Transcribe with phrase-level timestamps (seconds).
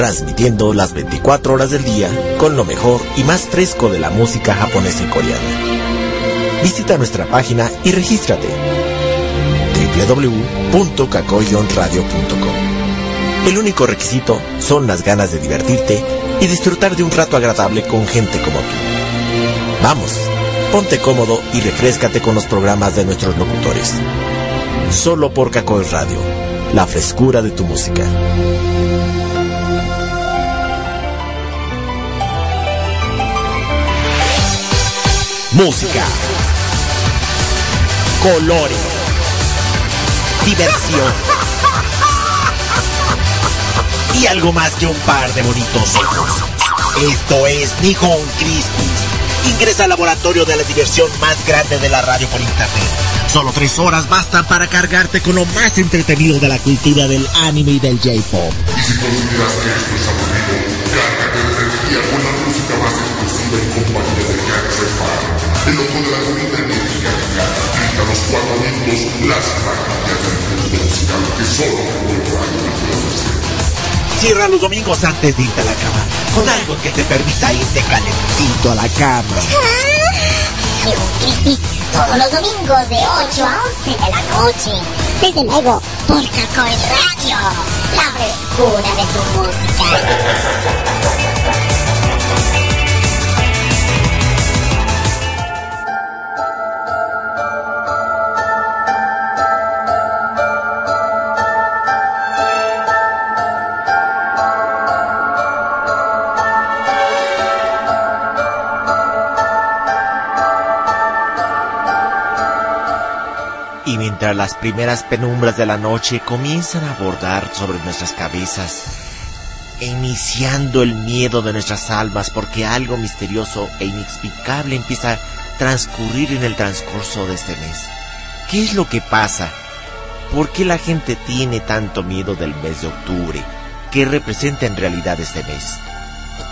[0.00, 2.08] transmitiendo las 24 horas del día
[2.38, 6.62] con lo mejor y más fresco de la música japonesa y coreana.
[6.62, 8.48] Visita nuestra página y regístrate
[10.72, 13.46] www.kakoyonradio.com.
[13.46, 16.02] El único requisito son las ganas de divertirte
[16.40, 19.82] y disfrutar de un rato agradable con gente como tú.
[19.82, 20.12] Vamos,
[20.72, 23.96] ponte cómodo y refrescate con los programas de nuestros locutores.
[24.90, 26.16] Solo por Kakoi Radio,
[26.72, 28.02] la frescura de tu música.
[35.52, 36.04] Música,
[38.22, 38.78] colores,
[40.44, 41.12] diversión
[44.20, 46.44] y algo más que un par de bonitos ojos.
[47.02, 49.52] Esto es Nihon Crispis.
[49.52, 52.88] Ingresa al laboratorio de la diversión más grande de la radio por internet.
[53.26, 57.72] Solo tres horas bastan para cargarte con lo más entretenido de la cultura del anime
[57.72, 58.52] y del J-pop.
[58.76, 60.54] Y si consideras que esto es aburrido,
[60.94, 64.29] cárgate de energía con la música más exclusiva en compañía
[65.66, 67.10] el loco de la comida energética
[67.74, 71.82] grita los cuatro minutos las maravillas del mundo musical que solo
[74.20, 76.04] Cierra los domingos antes de irte a la cama
[76.34, 79.36] con algo que te permita irte calentito a la cama.
[81.92, 84.70] Todos los domingos de 8 a 11 de la noche.
[85.20, 87.36] Desde luego, por Cacoy Radio.
[87.96, 89.88] La frescura de tu música.
[114.20, 118.84] Mientras las primeras penumbras de la noche comienzan a bordar sobre nuestras cabezas,
[119.80, 125.18] iniciando el miedo de nuestras almas porque algo misterioso e inexplicable empieza a
[125.58, 127.86] transcurrir en el transcurso de este mes.
[128.50, 129.50] ¿Qué es lo que pasa?
[130.34, 133.42] ¿Por qué la gente tiene tanto miedo del mes de octubre?
[133.90, 135.78] ¿Qué representa en realidad este mes?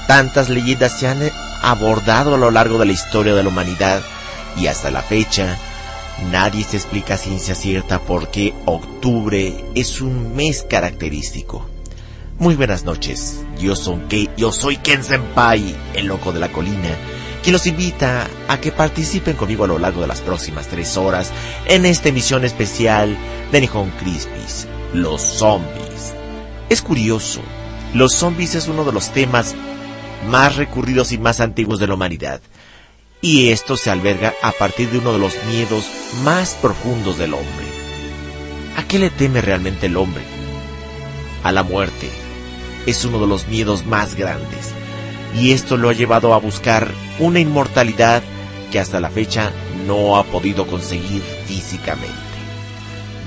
[0.07, 1.21] Tantas leyendas se han
[1.61, 4.01] abordado a lo largo de la historia de la humanidad
[4.57, 5.59] y hasta la fecha
[6.25, 11.65] Nadie se explica a ciencia cierta por qué octubre es un mes característico.
[12.39, 16.91] Muy buenas noches, yo soy, yo soy Ken Senpai, el loco de la colina,
[17.43, 21.33] quien los invita a que participen conmigo a lo largo de las próximas tres horas
[21.67, 23.17] en esta emisión especial
[23.51, 26.15] de Nihon Crispis, los zombies.
[26.69, 27.41] Es curioso,
[27.95, 29.55] los zombies es uno de los temas
[30.29, 32.43] más recurridos y más antiguos de la humanidad
[33.21, 35.87] y esto se alberga a partir de uno de los miedos
[36.23, 37.67] más profundos del hombre.
[38.77, 40.23] ¿A qué le teme realmente el hombre?
[41.43, 42.09] A la muerte.
[42.87, 44.73] Es uno de los miedos más grandes,
[45.37, 48.23] y esto lo ha llevado a buscar una inmortalidad
[48.71, 49.51] que hasta la fecha
[49.87, 52.15] no ha podido conseguir físicamente.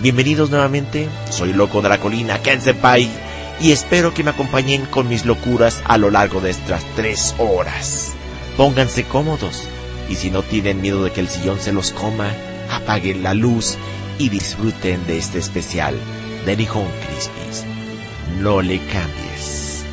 [0.01, 2.59] Bienvenidos nuevamente, soy Loco de la Colina, Ken
[3.59, 8.13] y espero que me acompañen con mis locuras a lo largo de estas tres horas.
[8.57, 9.67] Pónganse cómodos
[10.11, 12.33] y si no tienen miedo de que el sillón se los coma,
[12.69, 13.77] apaguen la luz
[14.19, 15.95] y disfruten de este especial
[16.45, 17.65] de Nihon Crispis.
[18.41, 19.85] No le cambies.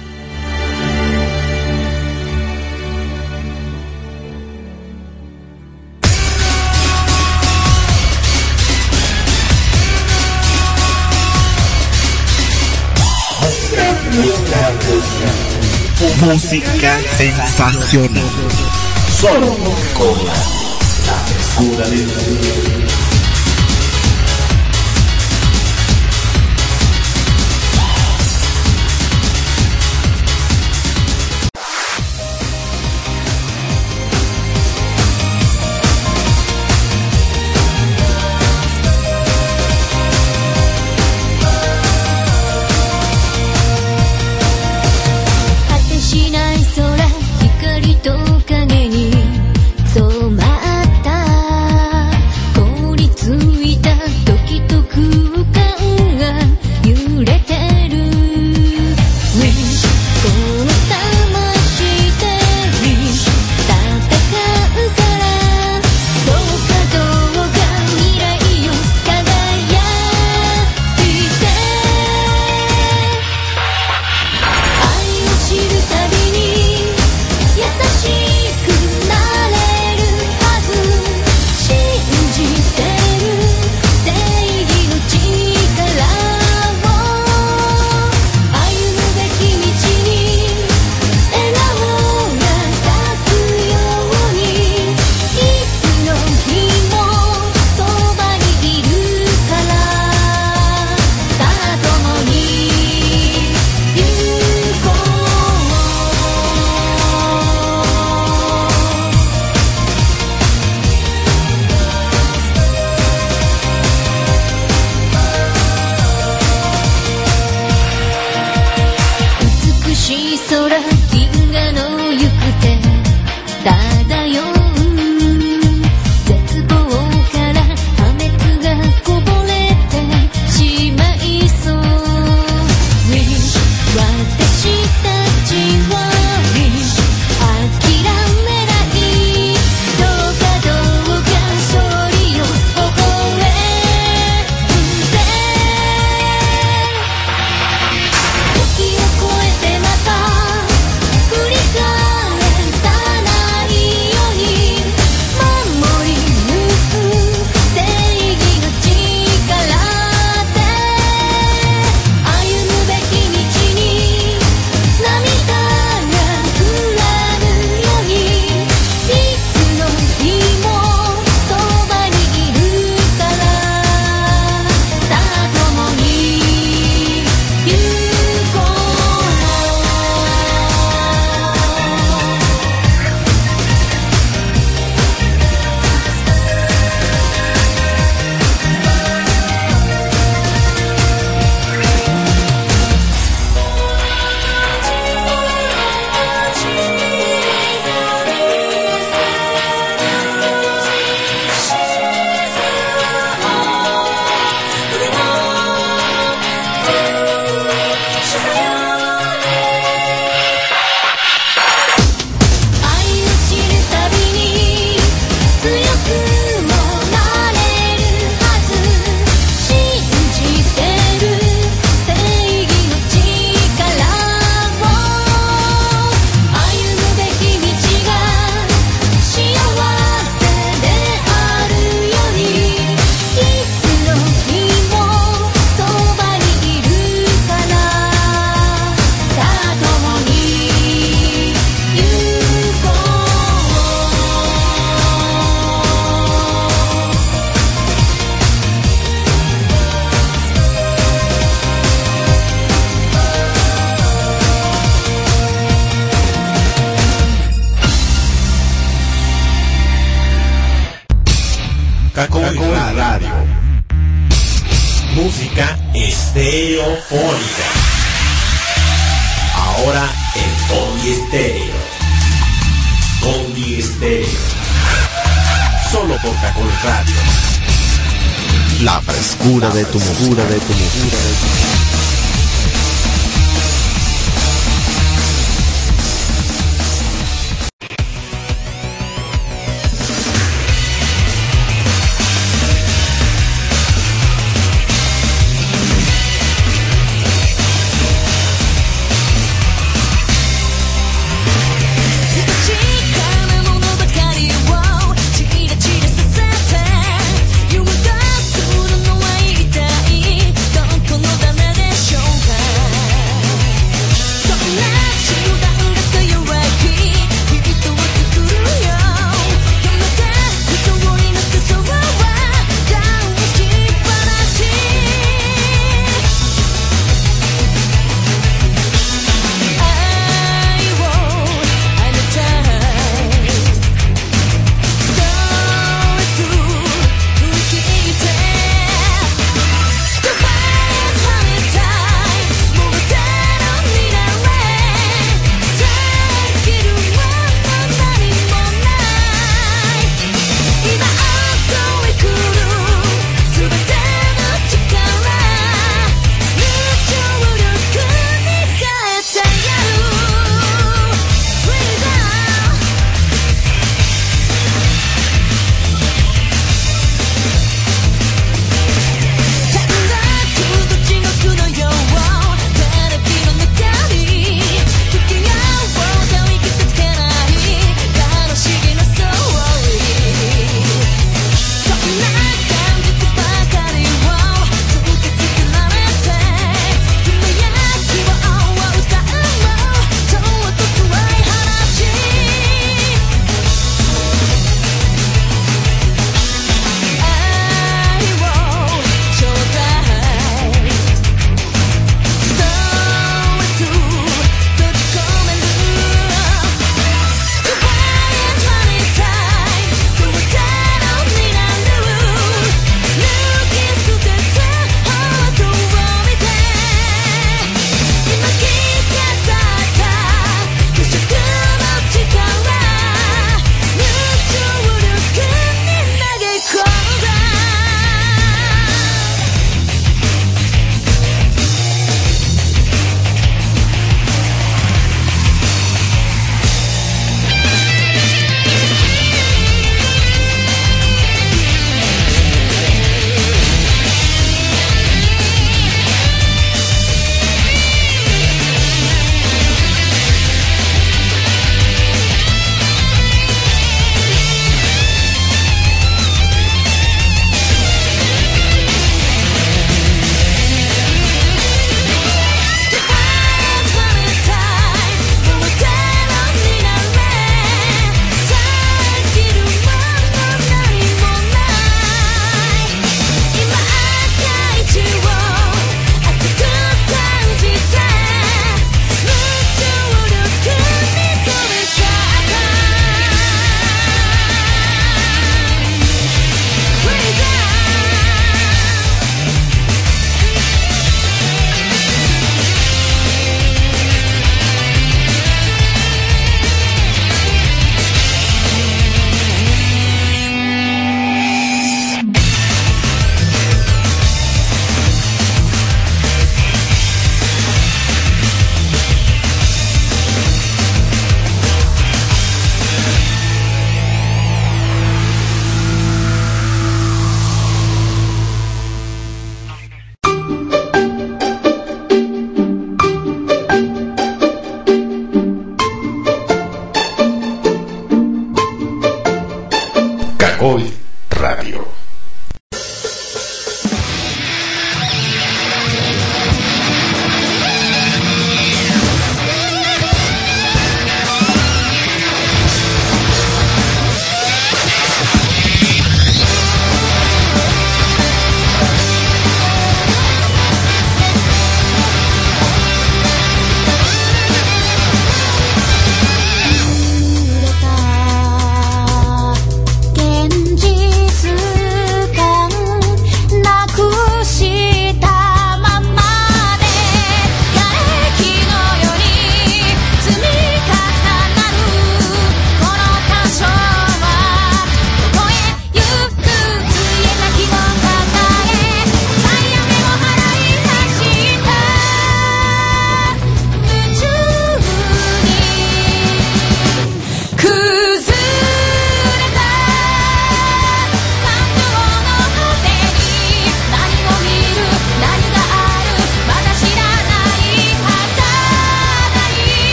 [16.21, 18.88] Música sensacional
[19.21, 19.57] solo
[19.95, 20.33] con la
[21.27, 22.88] frescura de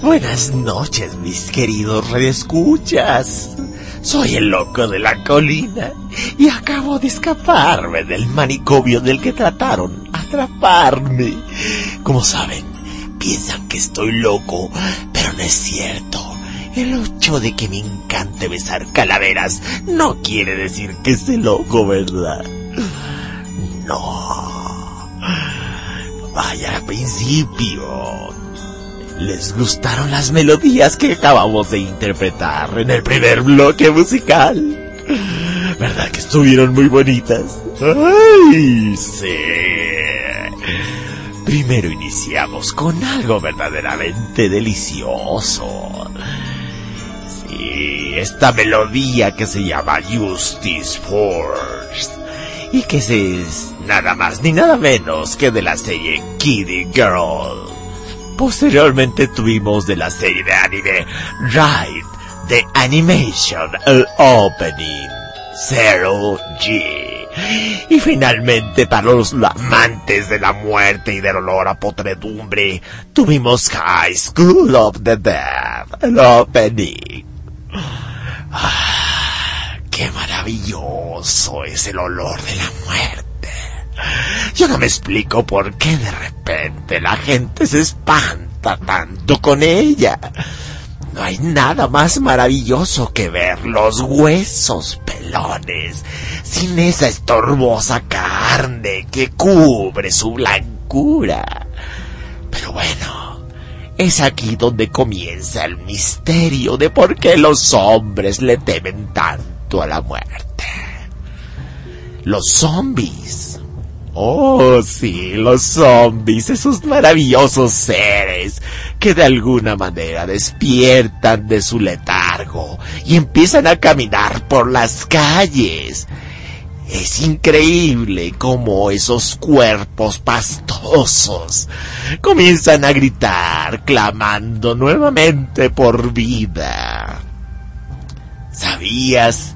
[0.00, 3.56] Buenas noches, mis queridos redescuchas.
[4.02, 5.92] Soy el loco de la colina
[6.36, 11.34] y acabo de escaparme del manicomio del que trataron atraparme.
[12.02, 12.64] Como saben,
[13.18, 14.70] piensan que estoy loco,
[15.12, 16.41] pero no es cierto.
[16.74, 22.44] El hecho de que me encante besar calaveras no quiere decir que esté loco, ¿verdad?
[23.86, 25.10] No.
[26.34, 28.32] Vaya principio.
[29.18, 34.78] ¿Les gustaron las melodías que acabamos de interpretar en el primer bloque musical?
[35.78, 37.62] ¿Verdad que estuvieron muy bonitas?
[37.80, 39.36] ¡Ay, sí!
[41.44, 46.10] Primero iniciamos con algo verdaderamente delicioso.
[48.16, 52.10] Esta melodía que se llama Justice Force.
[52.72, 57.70] Y que es nada más ni nada menos que de la serie Kitty Girl.
[58.36, 61.06] Posteriormente tuvimos de la serie de anime
[61.50, 62.12] Ride
[62.48, 65.08] the Animation el Opening
[65.54, 67.28] Zero G.
[67.88, 74.14] Y finalmente para los amantes de la muerte y del olor a potredumbre tuvimos High
[74.14, 77.31] School of the Dead el Opening.
[77.74, 83.48] Ah, ¡Qué maravilloso es el olor de la muerte!
[84.54, 90.18] Yo no me explico por qué de repente la gente se espanta tanto con ella.
[91.12, 96.04] No hay nada más maravilloso que ver los huesos pelones
[96.42, 101.66] sin esa estorbosa carne que cubre su blancura.
[102.50, 103.31] Pero bueno,
[104.02, 109.86] es aquí donde comienza el misterio de por qué los hombres le temen tanto a
[109.86, 110.64] la muerte.
[112.24, 113.52] Los zombies
[114.14, 118.60] Oh, sí, los zombies, esos maravillosos seres
[118.98, 126.08] que de alguna manera despiertan de su letargo y empiezan a caminar por las calles.
[126.88, 131.68] Es increíble cómo esos cuerpos pastosos
[132.20, 137.20] comienzan a gritar, clamando nuevamente por vida.
[138.52, 139.54] ¿Sabías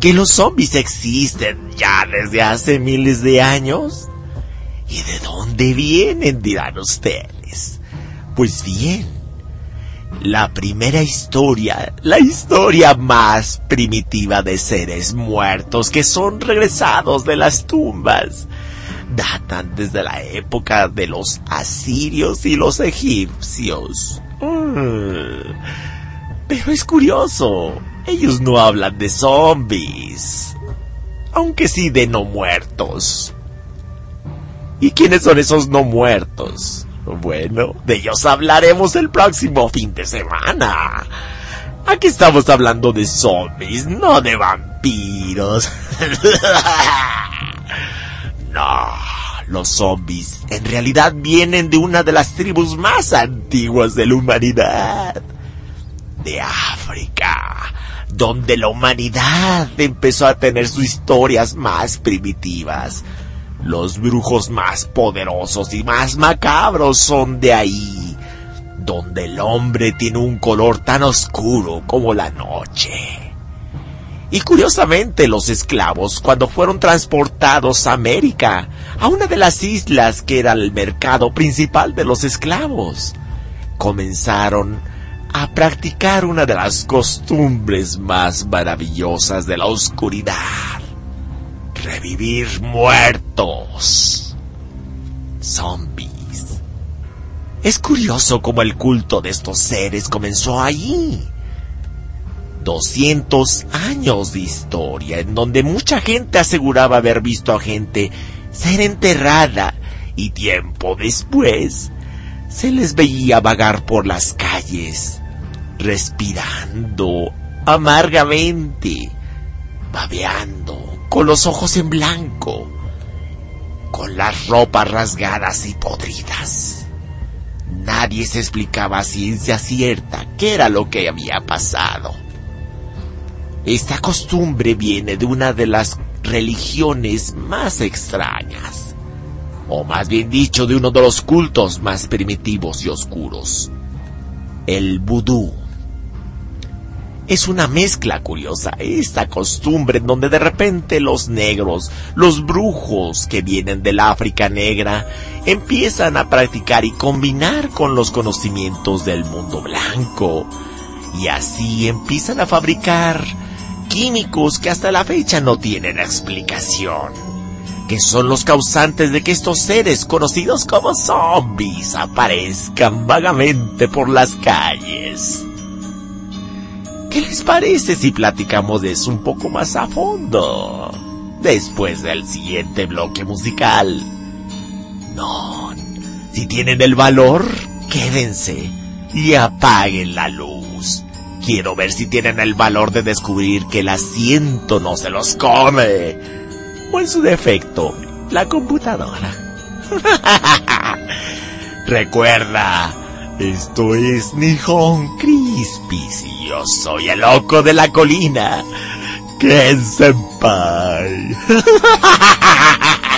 [0.00, 4.08] que los zombies existen ya desde hace miles de años?
[4.88, 6.40] ¿Y de dónde vienen?
[6.40, 7.80] dirán ustedes.
[8.34, 9.06] Pues bien,
[10.22, 17.66] la primera historia, la historia más primitiva de seres muertos que son regresados de las
[17.66, 18.46] tumbas,
[19.14, 24.20] datan desde la época de los asirios y los egipcios.
[24.40, 25.52] Mm.
[26.48, 27.74] Pero es curioso,
[28.06, 30.56] ellos no hablan de zombies,
[31.32, 33.32] aunque sí de no muertos.
[34.80, 36.86] ¿Y quiénes son esos no muertos?
[37.04, 41.04] Bueno, de ellos hablaremos el próximo fin de semana.
[41.86, 45.70] Aquí estamos hablando de zombies, no de vampiros.
[48.52, 48.88] no,
[49.48, 55.22] los zombies en realidad vienen de una de las tribus más antiguas de la humanidad.
[56.22, 57.70] De África
[58.12, 63.04] donde la humanidad empezó a tener sus historias más primitivas.
[63.62, 68.16] Los brujos más poderosos y más macabros son de ahí,
[68.78, 73.30] donde el hombre tiene un color tan oscuro como la noche.
[74.32, 78.68] Y curiosamente los esclavos, cuando fueron transportados a América,
[78.98, 83.12] a una de las islas que era el mercado principal de los esclavos,
[83.76, 84.80] comenzaron
[85.32, 90.79] a practicar una de las costumbres más maravillosas de la oscuridad.
[91.84, 94.36] Revivir muertos.
[95.40, 96.60] Zombies.
[97.62, 101.22] Es curioso cómo el culto de estos seres comenzó allí.
[102.64, 108.10] 200 años de historia en donde mucha gente aseguraba haber visto a gente
[108.50, 109.74] ser enterrada
[110.16, 111.90] y tiempo después
[112.50, 115.20] se les veía vagar por las calles
[115.78, 117.32] respirando
[117.64, 119.10] amargamente,
[119.92, 122.66] babeando, con los ojos en blanco,
[123.90, 126.86] con las ropas rasgadas y podridas.
[127.84, 132.14] Nadie se explicaba a ciencia cierta qué era lo que había pasado.
[133.66, 138.94] Esta costumbre viene de una de las religiones más extrañas,
[139.68, 143.70] o más bien dicho, de uno de los cultos más primitivos y oscuros,
[144.66, 145.52] el vudú.
[147.30, 153.40] Es una mezcla curiosa, esta costumbre en donde de repente los negros, los brujos que
[153.40, 155.06] vienen del África negra,
[155.46, 160.44] empiezan a practicar y combinar con los conocimientos del mundo blanco.
[161.20, 163.24] Y así empiezan a fabricar
[163.88, 167.12] químicos que hasta la fecha no tienen explicación.
[167.88, 174.34] Que son los causantes de que estos seres conocidos como zombies aparezcan vagamente por las
[174.34, 175.44] calles.
[177.10, 180.92] ¿Qué les parece si platicamos de eso un poco más a fondo?
[181.42, 184.00] Después del siguiente bloque musical.
[185.16, 185.74] No,
[186.32, 187.44] si tienen el valor,
[187.90, 188.70] quédense
[189.12, 191.02] y apaguen la luz.
[191.44, 196.16] Quiero ver si tienen el valor de descubrir que el asiento no se los come.
[196.92, 197.96] O en su defecto,
[198.30, 199.32] la computadora.
[201.86, 202.94] Recuerda,
[203.40, 208.62] esto es Nihon Crispis y yo soy el loco de la colina.
[209.38, 211.34] Ken Senpai.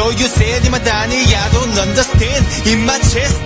[0.00, 2.40] So you said in my Danny, I don't understand
[2.72, 3.39] In my chest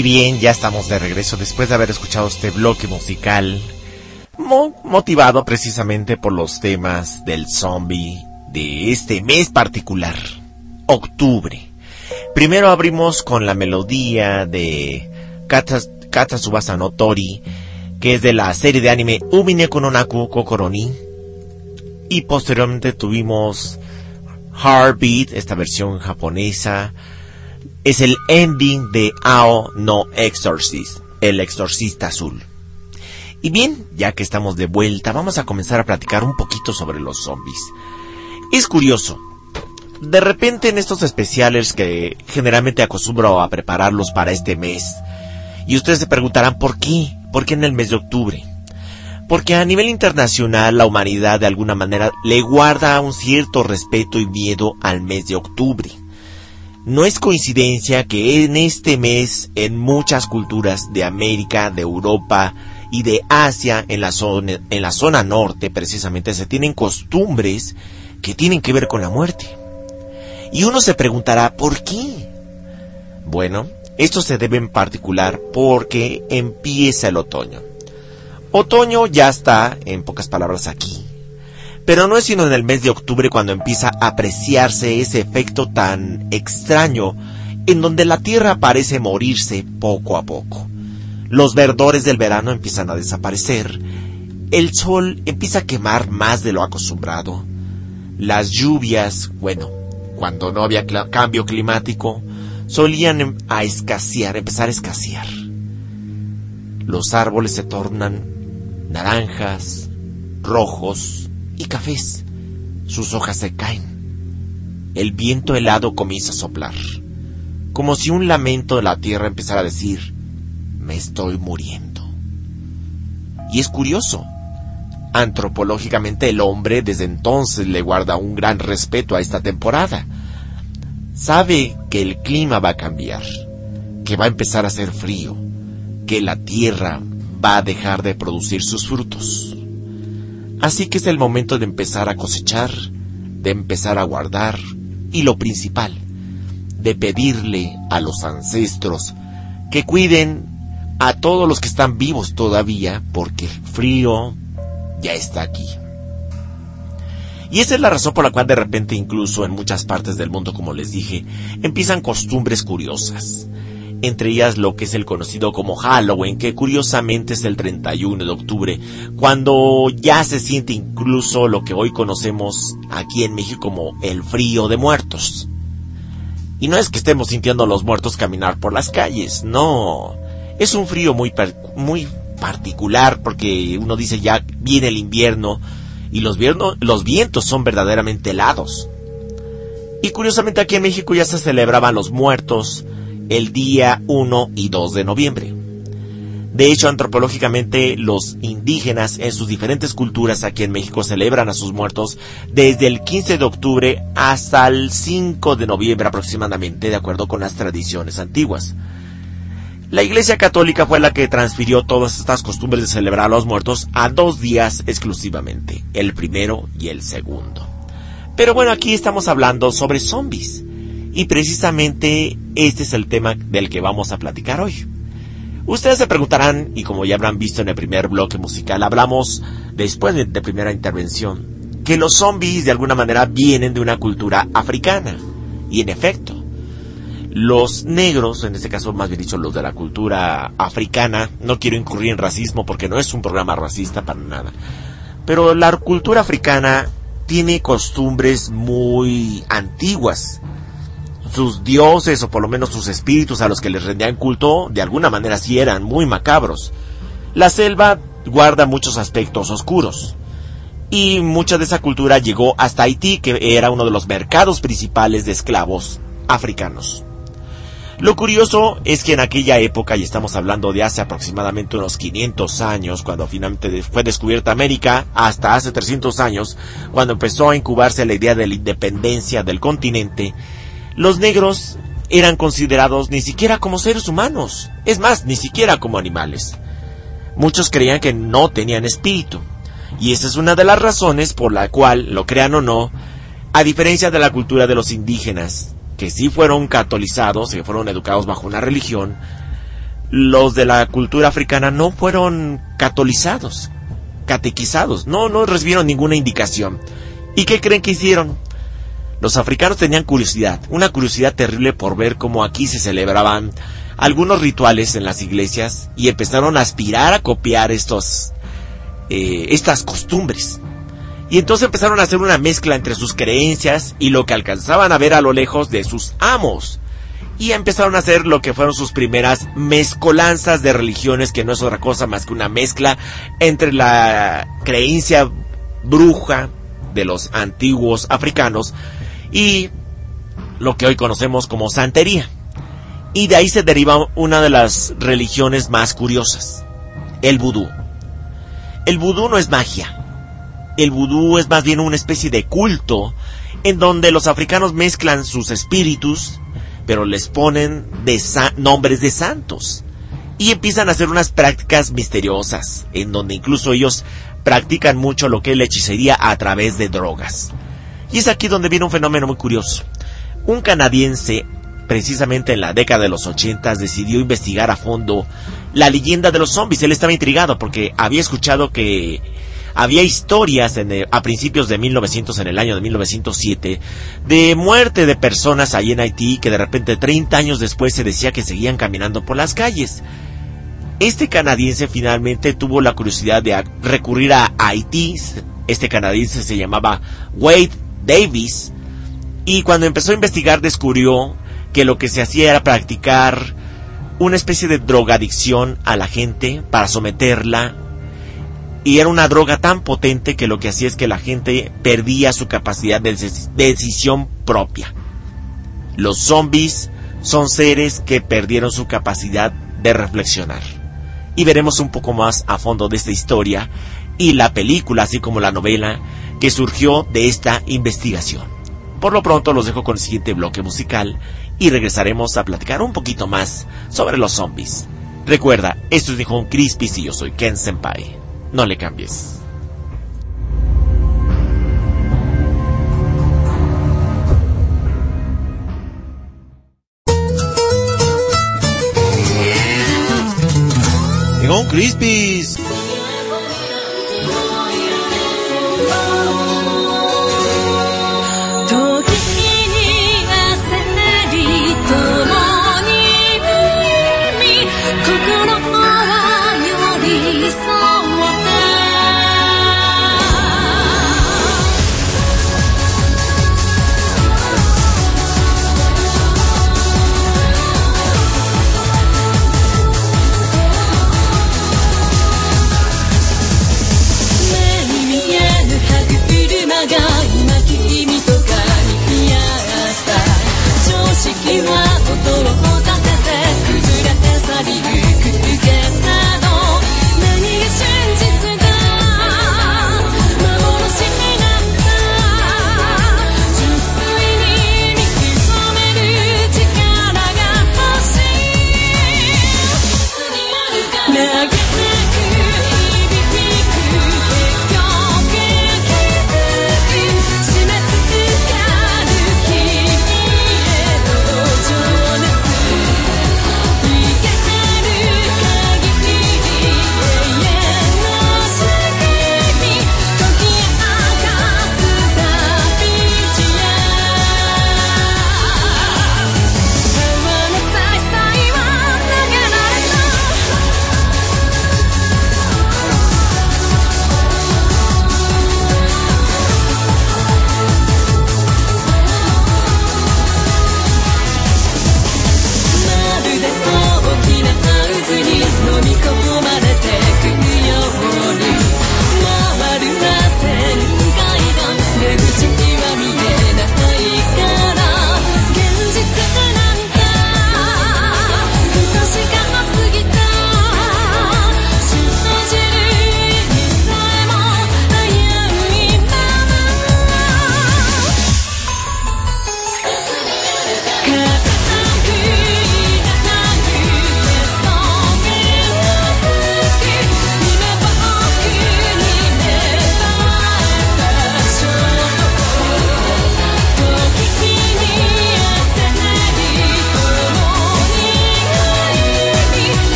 [0.00, 3.60] Y bien, ya estamos de regreso después de haber escuchado este bloque musical
[4.82, 8.18] motivado precisamente por los temas del zombie
[8.50, 10.16] de este mes particular,
[10.86, 11.70] octubre.
[12.34, 15.10] Primero abrimos con la melodía de
[15.46, 17.42] Katsubasa no Tori,
[18.00, 20.94] que es de la serie de anime Umine Kononaku Kokoroni.
[22.08, 23.78] Y posteriormente tuvimos
[24.64, 26.94] Heartbeat, esta versión japonesa,
[27.82, 32.42] es el ending de Ao No Exorcist, el exorcista azul.
[33.42, 37.00] Y bien, ya que estamos de vuelta, vamos a comenzar a platicar un poquito sobre
[37.00, 37.60] los zombies.
[38.52, 39.18] Es curioso.
[40.02, 44.96] De repente en estos especiales que generalmente acostumbro a prepararlos para este mes,
[45.66, 48.42] y ustedes se preguntarán por qué, por qué en el mes de octubre.
[49.26, 54.26] Porque a nivel internacional la humanidad de alguna manera le guarda un cierto respeto y
[54.26, 55.90] miedo al mes de octubre.
[56.86, 62.54] No es coincidencia que en este mes en muchas culturas de América, de Europa
[62.90, 67.76] y de Asia, en la zona, en la zona norte precisamente, se tienen costumbres
[68.22, 69.46] que tienen que ver con la muerte.
[70.52, 72.28] Y uno se preguntará, ¿por qué?
[73.26, 73.66] Bueno,
[73.98, 77.60] esto se debe en particular porque empieza el otoño.
[78.52, 81.04] Otoño ya está, en pocas palabras, aquí,
[81.90, 85.66] pero no es sino en el mes de octubre cuando empieza a apreciarse ese efecto
[85.72, 87.16] tan extraño
[87.66, 90.68] en donde la tierra parece morirse poco a poco.
[91.28, 93.80] Los verdores del verano empiezan a desaparecer.
[94.52, 97.42] El sol empieza a quemar más de lo acostumbrado.
[98.18, 99.68] Las lluvias, bueno,
[100.14, 102.22] cuando no había cambio climático,
[102.68, 105.26] solían em- a escasear, empezar a escasear.
[106.86, 108.22] Los árboles se tornan
[108.90, 109.90] naranjas,
[110.40, 111.29] rojos
[111.60, 112.24] y cafés.
[112.86, 114.92] Sus hojas se caen.
[114.94, 116.74] El viento helado comienza a soplar,
[117.72, 120.14] como si un lamento de la tierra empezara a decir,
[120.78, 122.02] me estoy muriendo.
[123.52, 124.24] Y es curioso,
[125.12, 130.06] antropológicamente el hombre desde entonces le guarda un gran respeto a esta temporada.
[131.14, 133.22] Sabe que el clima va a cambiar,
[134.04, 135.36] que va a empezar a hacer frío,
[136.06, 137.00] que la tierra
[137.44, 139.59] va a dejar de producir sus frutos.
[140.60, 144.58] Así que es el momento de empezar a cosechar, de empezar a guardar
[145.10, 145.94] y lo principal,
[146.76, 149.14] de pedirle a los ancestros
[149.70, 150.44] que cuiden
[150.98, 154.34] a todos los que están vivos todavía porque el frío
[155.00, 155.66] ya está aquí.
[157.50, 160.30] Y esa es la razón por la cual de repente incluso en muchas partes del
[160.30, 161.24] mundo, como les dije,
[161.62, 163.48] empiezan costumbres curiosas.
[164.02, 168.30] Entre ellas lo que es el conocido como Halloween, que curiosamente es el 31 de
[168.30, 168.80] octubre,
[169.16, 174.68] cuando ya se siente incluso lo que hoy conocemos aquí en México como el frío
[174.68, 175.48] de muertos.
[176.60, 180.14] Y no es que estemos sintiendo a los muertos caminar por las calles, no.
[180.58, 181.32] Es un frío muy,
[181.76, 182.08] muy
[182.40, 185.60] particular porque uno dice ya viene el invierno
[186.10, 186.38] y los,
[186.80, 188.88] los vientos son verdaderamente helados.
[190.02, 192.84] Y curiosamente aquí en México ya se celebraban los muertos
[193.30, 195.54] el día 1 y 2 de noviembre.
[196.52, 201.72] De hecho, antropológicamente, los indígenas en sus diferentes culturas aquí en México celebran a sus
[201.72, 202.18] muertos
[202.52, 207.54] desde el 15 de octubre hasta el 5 de noviembre aproximadamente, de acuerdo con las
[207.54, 208.74] tradiciones antiguas.
[209.90, 213.88] La Iglesia Católica fue la que transfirió todas estas costumbres de celebrar a los muertos
[213.92, 217.66] a dos días exclusivamente, el primero y el segundo.
[218.36, 220.64] Pero bueno, aquí estamos hablando sobre zombies.
[221.12, 224.86] Y precisamente este es el tema del que vamos a platicar hoy.
[225.66, 229.42] Ustedes se preguntarán, y como ya habrán visto en el primer bloque musical, hablamos
[229.72, 235.16] después de, primera intervención, que los zombies de alguna manera vienen de una cultura africana.
[235.70, 236.42] Y en efecto,
[237.30, 241.76] los negros, en este caso más bien dicho los de la cultura africana, no quiero
[241.76, 244.52] incurrir en racismo porque no es un programa racista para nada,
[245.24, 246.88] pero la cultura africana
[247.26, 250.40] tiene costumbres muy antiguas.
[251.32, 254.82] Sus dioses, o por lo menos sus espíritus a los que les rendían culto, de
[254.82, 256.72] alguna manera sí eran muy macabros.
[257.34, 260.16] La selva guarda muchos aspectos oscuros.
[260.90, 265.24] Y mucha de esa cultura llegó hasta Haití, que era uno de los mercados principales
[265.24, 267.04] de esclavos africanos.
[268.00, 272.62] Lo curioso es que en aquella época, y estamos hablando de hace aproximadamente unos 500
[272.62, 276.56] años, cuando finalmente fue descubierta América, hasta hace 300 años,
[276.92, 280.34] cuando empezó a incubarse la idea de la independencia del continente,
[280.96, 281.78] los negros
[282.08, 286.56] eran considerados ni siquiera como seres humanos, es más, ni siquiera como animales.
[287.36, 289.40] Muchos creían que no tenían espíritu,
[290.00, 292.90] y esa es una de las razones por la cual, lo crean o no,
[293.52, 298.26] a diferencia de la cultura de los indígenas, que sí fueron catolizados, que fueron educados
[298.26, 299.16] bajo una religión,
[300.10, 303.70] los de la cultura africana no fueron catolizados,
[304.26, 306.80] catequizados, no, no recibieron ninguna indicación.
[307.36, 308.36] ¿Y qué creen que hicieron?
[309.20, 313.50] Los africanos tenían curiosidad, una curiosidad terrible por ver cómo aquí se celebraban
[313.98, 318.32] algunos rituales en las iglesias y empezaron a aspirar a copiar estos,
[319.10, 320.58] eh, estas costumbres.
[321.28, 324.98] Y entonces empezaron a hacer una mezcla entre sus creencias y lo que alcanzaban a
[324.98, 326.80] ver a lo lejos de sus amos.
[327.38, 331.62] Y empezaron a hacer lo que fueron sus primeras mezcolanzas de religiones, que no es
[331.62, 332.96] otra cosa más que una mezcla
[333.38, 335.30] entre la creencia
[335.84, 336.48] bruja
[336.94, 338.74] de los antiguos africanos
[339.32, 339.70] y
[340.58, 342.28] lo que hoy conocemos como santería.
[343.12, 346.64] Y de ahí se deriva una de las religiones más curiosas,
[347.22, 347.68] el vudú.
[348.86, 350.00] El vudú no es magia,
[350.76, 353.12] el vudú es más bien una especie de culto
[353.64, 356.40] en donde los africanos mezclan sus espíritus,
[356.86, 357.86] pero les ponen
[358.56, 359.84] nombres de santos.
[360.38, 364.06] y empiezan a hacer unas prácticas misteriosas, en donde incluso ellos
[364.42, 367.52] practican mucho lo que es la hechicería a través de drogas.
[368.12, 369.84] Y es aquí donde viene un fenómeno muy curioso.
[370.46, 371.44] Un canadiense,
[371.86, 375.26] precisamente en la década de los 80, decidió investigar a fondo
[375.74, 376.82] la leyenda de los zombies.
[376.82, 379.20] Él estaba intrigado porque había escuchado que
[379.74, 383.80] había historias el- a principios de 1900, en el año de 1907,
[384.26, 388.32] de muerte de personas allí en Haití que de repente 30 años después se decía
[388.32, 390.02] que seguían caminando por las calles.
[390.98, 395.14] Este canadiense finalmente tuvo la curiosidad de recurrir a Haití.
[395.68, 397.00] Este canadiense se llamaba
[397.34, 397.70] Wade
[398.10, 398.72] Davis.
[399.44, 401.36] Y cuando empezó a investigar descubrió
[401.72, 403.54] que lo que se hacía era practicar
[404.18, 407.74] una especie de drogadicción a la gente para someterla.
[408.82, 412.32] Y era una droga tan potente que lo que hacía es que la gente perdía
[412.32, 414.92] su capacidad de decis- decisión propia.
[415.96, 416.90] Los zombies
[417.22, 420.62] son seres que perdieron su capacidad de reflexionar.
[421.36, 423.68] Y veremos un poco más a fondo de esta historia
[424.18, 426.00] y la película, así como la novela,
[426.40, 428.44] que surgió de esta investigación.
[429.00, 431.18] Por lo pronto los dejo con el siguiente bloque musical
[431.58, 434.88] y regresaremos a platicar un poquito más sobre los zombies.
[435.26, 438.16] Recuerda, esto es Nihon Crispy y yo soy Ken Senpai.
[438.52, 439.40] No le cambies.
[451.72, 452.69] 日本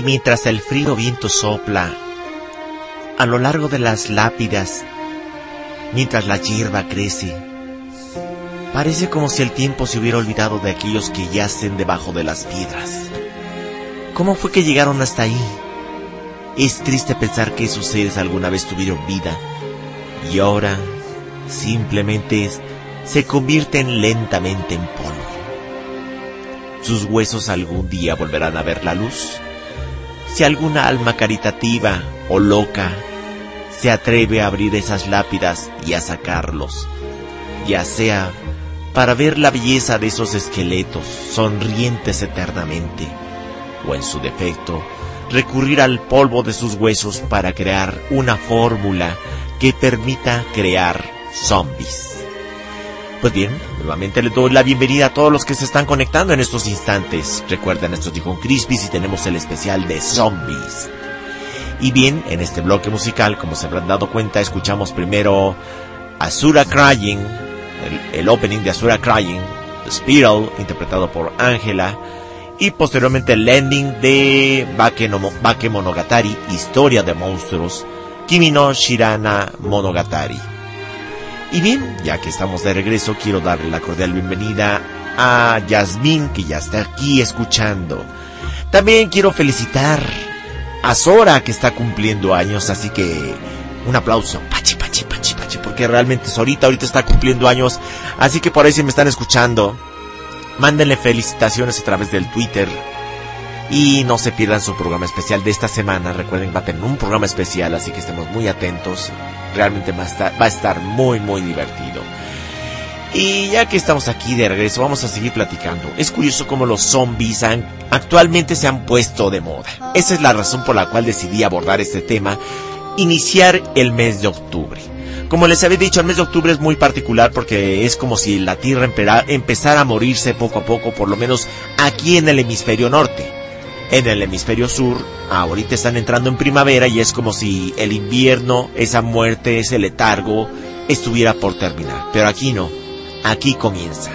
[0.00, 1.94] Y mientras el frío viento sopla
[3.18, 4.82] a lo largo de las lápidas,
[5.92, 7.36] mientras la hierba crece,
[8.72, 12.46] parece como si el tiempo se hubiera olvidado de aquellos que yacen debajo de las
[12.46, 13.10] piedras.
[14.14, 15.44] ¿Cómo fue que llegaron hasta ahí?
[16.56, 19.36] Es triste pensar que esos seres alguna vez tuvieron vida
[20.32, 20.78] y ahora
[21.46, 22.48] simplemente
[23.04, 25.30] se convierten lentamente en polvo.
[26.80, 29.38] ¿Sus huesos algún día volverán a ver la luz?
[30.34, 32.90] Si alguna alma caritativa o loca
[33.70, 36.86] se atreve a abrir esas lápidas y a sacarlos,
[37.66, 38.30] ya sea
[38.94, 43.06] para ver la belleza de esos esqueletos sonrientes eternamente,
[43.86, 44.82] o en su defecto,
[45.30, 49.16] recurrir al polvo de sus huesos para crear una fórmula
[49.58, 52.24] que permita crear zombies.
[53.20, 56.40] Pues bien, nuevamente les doy la bienvenida a todos los que se están conectando en
[56.40, 57.44] estos instantes.
[57.50, 60.88] Recuerden, esto es Dijon Crispis y tenemos el especial de zombies.
[61.80, 65.54] Y bien, en este bloque musical, como se habrán dado cuenta, escuchamos primero
[66.18, 67.18] Asura Crying,
[68.14, 69.40] el, opening de Asura Crying,
[69.90, 71.98] Spiral, interpretado por Angela,
[72.58, 77.84] y posteriormente el ending de Bake, no, Mo- Bake Monogatari, Historia de Monstruos,
[78.26, 80.38] Kimi no Shirana Monogatari.
[81.52, 84.80] Y bien, ya que estamos de regreso, quiero darle la cordial bienvenida
[85.18, 88.04] a Yasmín, que ya está aquí escuchando.
[88.70, 90.00] También quiero felicitar
[90.84, 93.34] a Sora, que está cumpliendo años, así que
[93.84, 94.40] un aplauso.
[94.48, 97.80] Pachi, pachi, pachi, pachi, porque realmente Sorita ahorita está cumpliendo años,
[98.16, 99.76] así que por ahí si me están escuchando,
[100.60, 102.68] mándenle felicitaciones a través del Twitter.
[103.70, 106.12] Y no se pierdan su programa especial de esta semana.
[106.12, 109.10] Recuerden, va a tener un programa especial, así que estemos muy atentos.
[109.54, 112.02] Realmente va a estar, va a estar muy, muy divertido.
[113.14, 115.88] Y ya que estamos aquí de regreso, vamos a seguir platicando.
[115.98, 119.68] Es curioso cómo los zombies han, actualmente se han puesto de moda.
[119.94, 122.38] Esa es la razón por la cual decidí abordar este tema.
[122.96, 124.80] Iniciar el mes de octubre.
[125.28, 128.40] Como les había dicho, el mes de octubre es muy particular porque es como si
[128.40, 131.46] la Tierra empera- empezara a morirse poco a poco, por lo menos
[131.78, 133.32] aquí en el hemisferio norte.
[133.90, 134.98] En el hemisferio sur,
[135.30, 140.48] ahorita están entrando en primavera y es como si el invierno, esa muerte, ese letargo,
[140.88, 142.06] estuviera por terminar.
[142.12, 142.70] Pero aquí no,
[143.24, 144.12] aquí comienza.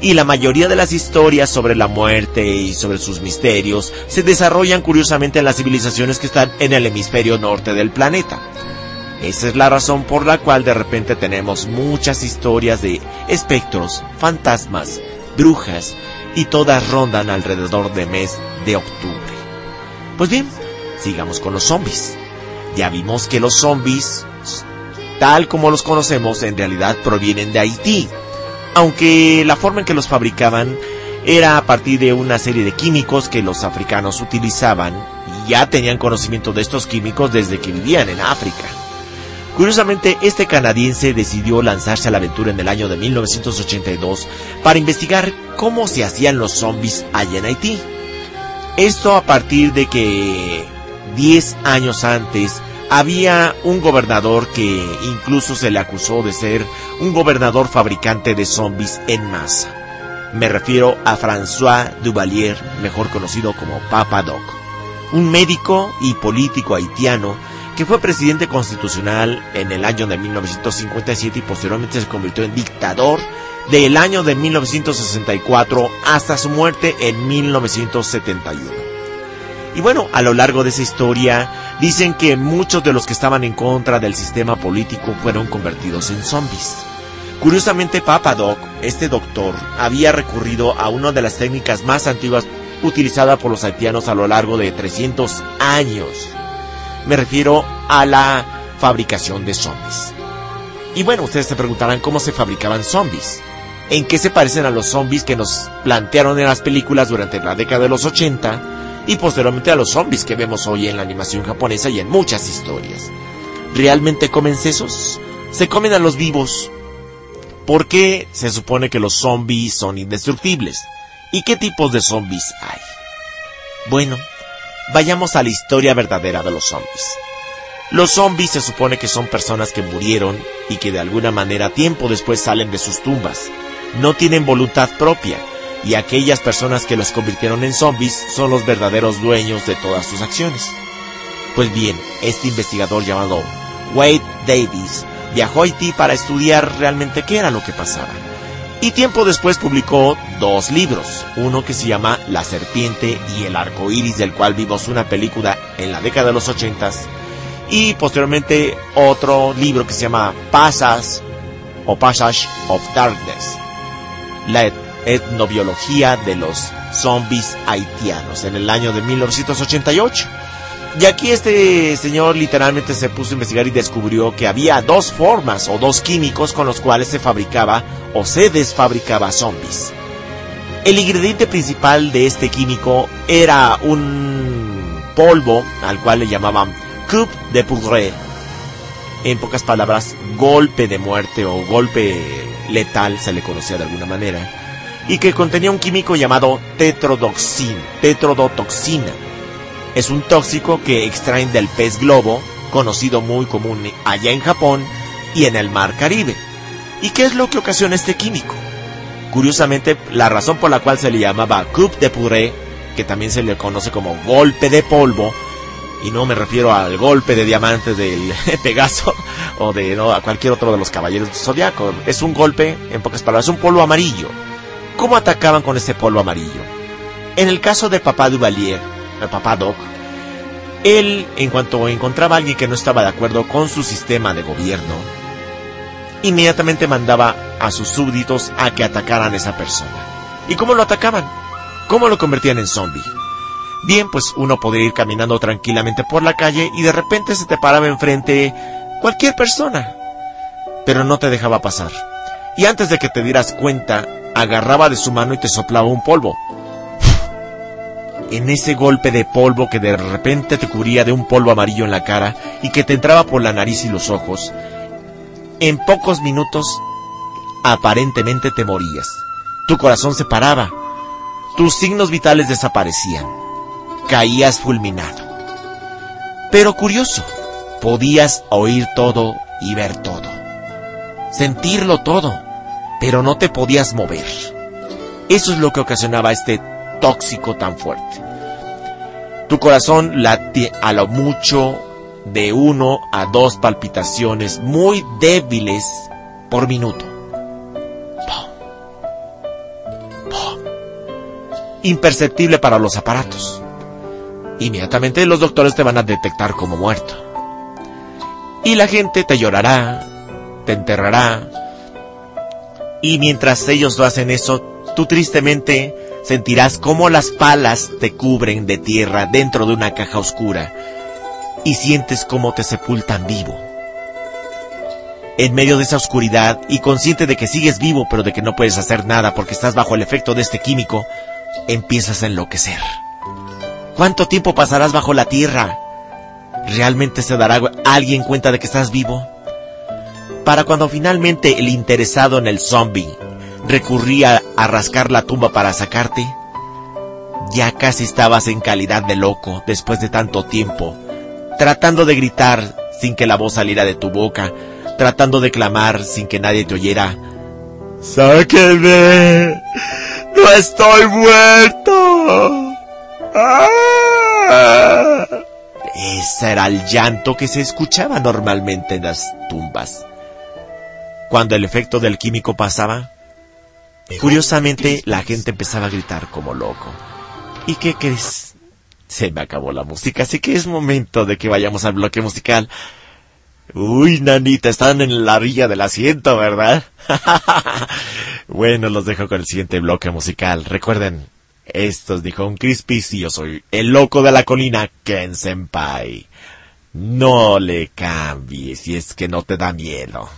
[0.00, 4.82] Y la mayoría de las historias sobre la muerte y sobre sus misterios se desarrollan
[4.82, 8.42] curiosamente en las civilizaciones que están en el hemisferio norte del planeta.
[9.22, 15.00] Esa es la razón por la cual de repente tenemos muchas historias de espectros, fantasmas,
[15.38, 15.94] brujas
[16.34, 19.32] y todas rondan alrededor del mes de octubre.
[20.16, 20.48] Pues bien,
[20.98, 22.16] sigamos con los zombies.
[22.76, 24.24] Ya vimos que los zombies,
[25.18, 28.08] tal como los conocemos, en realidad provienen de Haití.
[28.74, 30.76] Aunque la forma en que los fabricaban
[31.24, 34.94] era a partir de una serie de químicos que los africanos utilizaban
[35.26, 38.81] y ya tenían conocimiento de estos químicos desde que vivían en África.
[39.56, 44.26] Curiosamente, este canadiense decidió lanzarse a la aventura en el año de 1982
[44.62, 47.78] para investigar cómo se hacían los zombies allá en Haití.
[48.78, 50.64] Esto a partir de que
[51.16, 56.66] 10 años antes, había un gobernador que incluso se le acusó de ser
[57.00, 59.74] un gobernador fabricante de zombies en masa.
[60.34, 64.42] Me refiero a François Duvalier, mejor conocido como Papa Doc,
[65.12, 67.36] un médico y político haitiano
[67.84, 73.20] fue presidente constitucional en el año de 1957 y posteriormente se convirtió en dictador
[73.70, 78.60] del año de 1964 hasta su muerte en 1971.
[79.74, 83.42] Y bueno, a lo largo de esa historia dicen que muchos de los que estaban
[83.44, 86.76] en contra del sistema político fueron convertidos en zombies.
[87.40, 92.44] Curiosamente, Papa Doc, este doctor, había recurrido a una de las técnicas más antiguas
[92.82, 96.28] utilizada por los haitianos a lo largo de 300 años.
[97.06, 98.44] Me refiero a la
[98.78, 100.12] fabricación de zombies.
[100.94, 103.40] Y bueno, ustedes se preguntarán cómo se fabricaban zombies.
[103.90, 107.54] ¿En qué se parecen a los zombies que nos plantearon en las películas durante la
[107.54, 111.42] década de los 80 y posteriormente a los zombies que vemos hoy en la animación
[111.44, 113.10] japonesa y en muchas historias?
[113.74, 115.20] ¿Realmente comen sesos?
[115.50, 116.70] Se comen a los vivos.
[117.66, 120.78] ¿Por qué se supone que los zombies son indestructibles?
[121.32, 122.80] ¿Y qué tipos de zombies hay?
[123.90, 124.18] Bueno,
[124.92, 127.18] vayamos a la historia verdadera de los zombies.
[127.90, 132.08] Los zombies se supone que son personas que murieron y que de alguna manera tiempo
[132.08, 133.50] después salen de sus tumbas.
[134.00, 135.36] No tienen voluntad propia
[135.84, 140.22] y aquellas personas que los convirtieron en zombies son los verdaderos dueños de todas sus
[140.22, 140.70] acciones.
[141.54, 143.42] Pues bien, este investigador llamado
[143.94, 145.04] Wade Davis
[145.34, 148.08] viajó a Haití para estudiar realmente qué era lo que pasaba.
[148.82, 153.90] Y tiempo después publicó dos libros, uno que se llama La serpiente y el arco
[153.92, 157.06] iris, del cual vimos una película en la década de los ochentas,
[157.70, 161.20] y posteriormente otro libro que se llama Passage
[161.86, 163.56] o Passage of Darkness,
[164.48, 164.74] la et-
[165.06, 170.26] etnobiología de los zombies haitianos, en el año de 1988.
[171.00, 175.68] Y aquí este señor literalmente se puso a investigar y descubrió que había dos formas
[175.68, 177.82] o dos químicos con los cuales se fabricaba
[178.12, 179.92] o se desfabricaba zombies.
[180.84, 186.74] El ingrediente principal de este químico era un polvo al cual le llamaban
[187.10, 188.12] coup de poudre.
[189.24, 192.20] En pocas palabras, golpe de muerte o golpe
[192.68, 194.50] letal se le conocía de alguna manera.
[195.08, 199.12] Y que contenía un químico llamado tetrodoxin, tetrodotoxina.
[199.94, 204.84] Es un tóxico que extraen del pez globo, conocido muy común allá en Japón
[205.34, 206.34] y en el mar Caribe.
[207.02, 208.54] ¿Y qué es lo que ocasiona este químico?
[209.30, 212.52] Curiosamente, la razón por la cual se le llamaba coup de puré,
[212.96, 215.32] que también se le conoce como golpe de polvo,
[216.04, 218.32] y no me refiero al golpe de diamante del
[218.62, 219.14] Pegaso
[219.58, 223.48] o de cualquier otro de los caballeros del zodiaco, es un golpe, en pocas palabras,
[223.48, 224.28] un polvo amarillo.
[224.96, 226.62] ¿Cómo atacaban con este polvo amarillo?
[227.36, 228.80] En el caso de Papá Duvalier,
[229.22, 229.76] el Papá Doc,
[230.84, 234.42] él, en cuanto encontraba a alguien que no estaba de acuerdo con su sistema de
[234.42, 234.94] gobierno,
[236.22, 239.90] inmediatamente mandaba a sus súbditos a que atacaran a esa persona.
[240.48, 241.24] ¿Y cómo lo atacaban?
[241.88, 243.02] ¿Cómo lo convertían en zombie?
[243.84, 247.58] Bien, pues uno podría ir caminando tranquilamente por la calle y de repente se te
[247.58, 248.54] paraba enfrente
[249.00, 249.92] cualquier persona,
[250.86, 251.90] pero no te dejaba pasar.
[252.56, 256.02] Y antes de que te dieras cuenta, agarraba de su mano y te soplaba un
[256.02, 256.36] polvo.
[258.32, 261.90] En ese golpe de polvo que de repente te cubría de un polvo amarillo en
[261.90, 264.50] la cara y que te entraba por la nariz y los ojos,
[265.60, 266.66] en pocos minutos
[267.62, 269.06] aparentemente te morías.
[269.68, 270.70] Tu corazón se paraba,
[271.58, 273.26] tus signos vitales desaparecían,
[274.08, 275.28] caías fulminado.
[276.50, 277.22] Pero curioso,
[277.82, 280.30] podías oír todo y ver todo,
[281.32, 282.32] sentirlo todo,
[282.98, 284.24] pero no te podías mover.
[285.28, 286.71] Eso es lo que ocasionaba este
[287.02, 288.22] tóxico tan fuerte.
[289.48, 291.78] Tu corazón late a lo mucho
[292.24, 295.84] de uno a dos palpitaciones muy débiles
[296.48, 297.04] por minuto.
[301.82, 303.60] Imperceptible para los aparatos.
[304.60, 307.14] Inmediatamente los doctores te van a detectar como muerto.
[308.64, 310.06] Y la gente te llorará,
[310.64, 311.48] te enterrará.
[313.02, 314.62] Y mientras ellos lo hacen eso,
[314.94, 320.72] tú tristemente sentirás cómo las palas te cubren de tierra dentro de una caja oscura
[321.64, 323.58] y sientes cómo te sepultan vivo.
[325.38, 328.54] En medio de esa oscuridad y consciente de que sigues vivo pero de que no
[328.54, 331.06] puedes hacer nada porque estás bajo el efecto de este químico,
[331.68, 332.80] empiezas a enloquecer.
[333.96, 335.78] ¿Cuánto tiempo pasarás bajo la tierra?
[336.66, 339.26] ¿Realmente se dará alguien cuenta de que estás vivo?
[340.44, 343.08] Para cuando finalmente el interesado en el zombie
[343.72, 346.22] recurría a rascar la tumba para sacarte?
[347.54, 350.94] Ya casi estabas en calidad de loco después de tanto tiempo,
[351.58, 354.52] tratando de gritar sin que la voz saliera de tu boca,
[354.98, 357.16] tratando de clamar sin que nadie te oyera.
[358.02, 359.62] ¡Sáquenme!
[360.36, 362.74] ¡No estoy muerto!
[363.34, 365.26] ¡Ah!
[365.94, 370.04] Ese era el llanto que se escuchaba normalmente en las tumbas.
[371.30, 373.12] Cuando el efecto del químico pasaba,
[374.20, 376.92] Curiosamente, la gente empezaba a gritar como loco.
[377.66, 378.54] ¿Y qué crees?
[379.06, 382.68] Se me acabó la música, así que es momento de que vayamos al bloque musical.
[383.74, 386.84] Uy, nanita, están en la orilla del asiento, ¿verdad?
[388.48, 390.64] bueno, los dejo con el siguiente bloque musical.
[390.64, 391.26] Recuerden,
[391.66, 396.26] esto es un Crispis y yo soy el loco de la colina, Ken Senpai.
[396.92, 400.28] No le cambies si es que no te da miedo.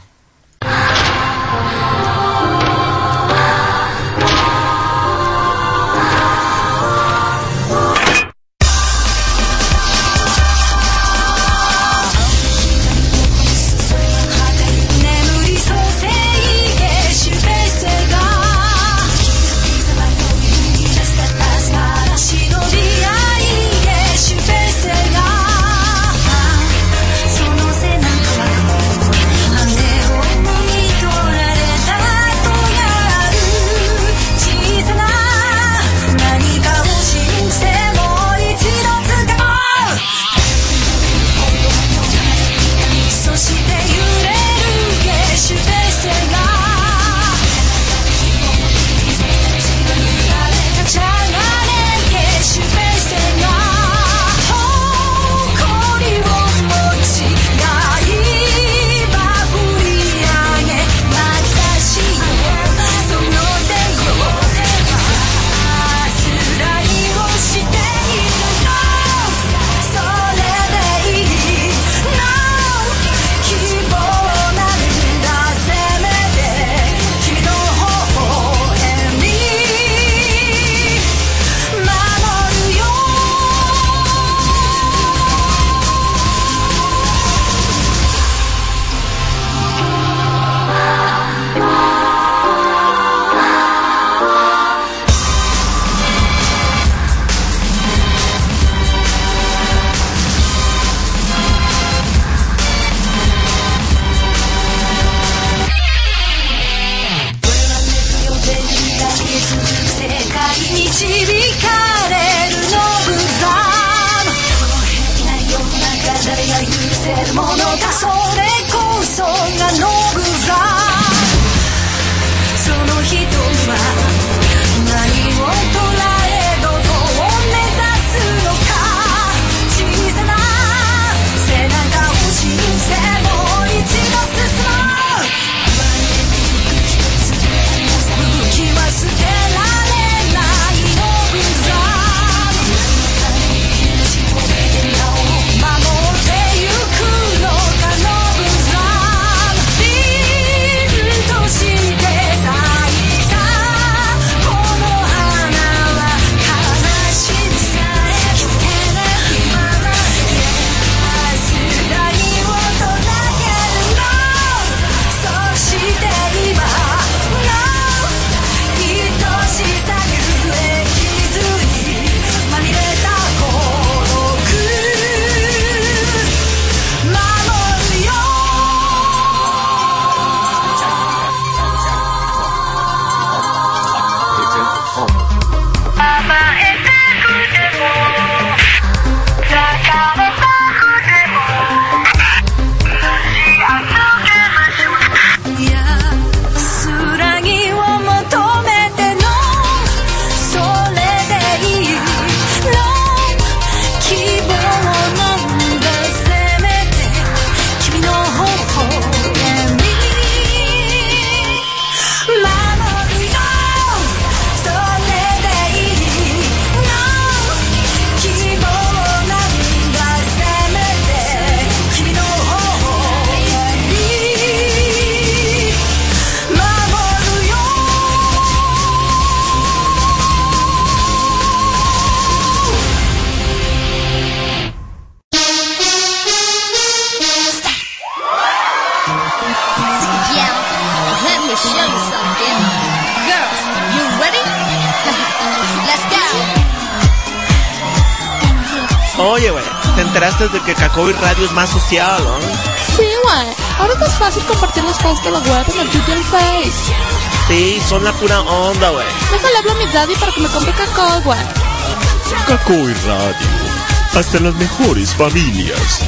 [251.95, 252.41] Social, ¿no?
[252.97, 253.55] Sí, güey.
[253.79, 256.25] Ahora es más fácil compartir los posts de la web en el Twitter y el
[256.25, 256.95] Face.
[257.49, 259.07] Sí, son la pura onda, güey.
[259.31, 261.39] Déjale hablar a mi daddy para que me compre cacao, güey.
[262.47, 263.49] Cacoy Radio.
[264.15, 266.01] Hasta las mejores familias.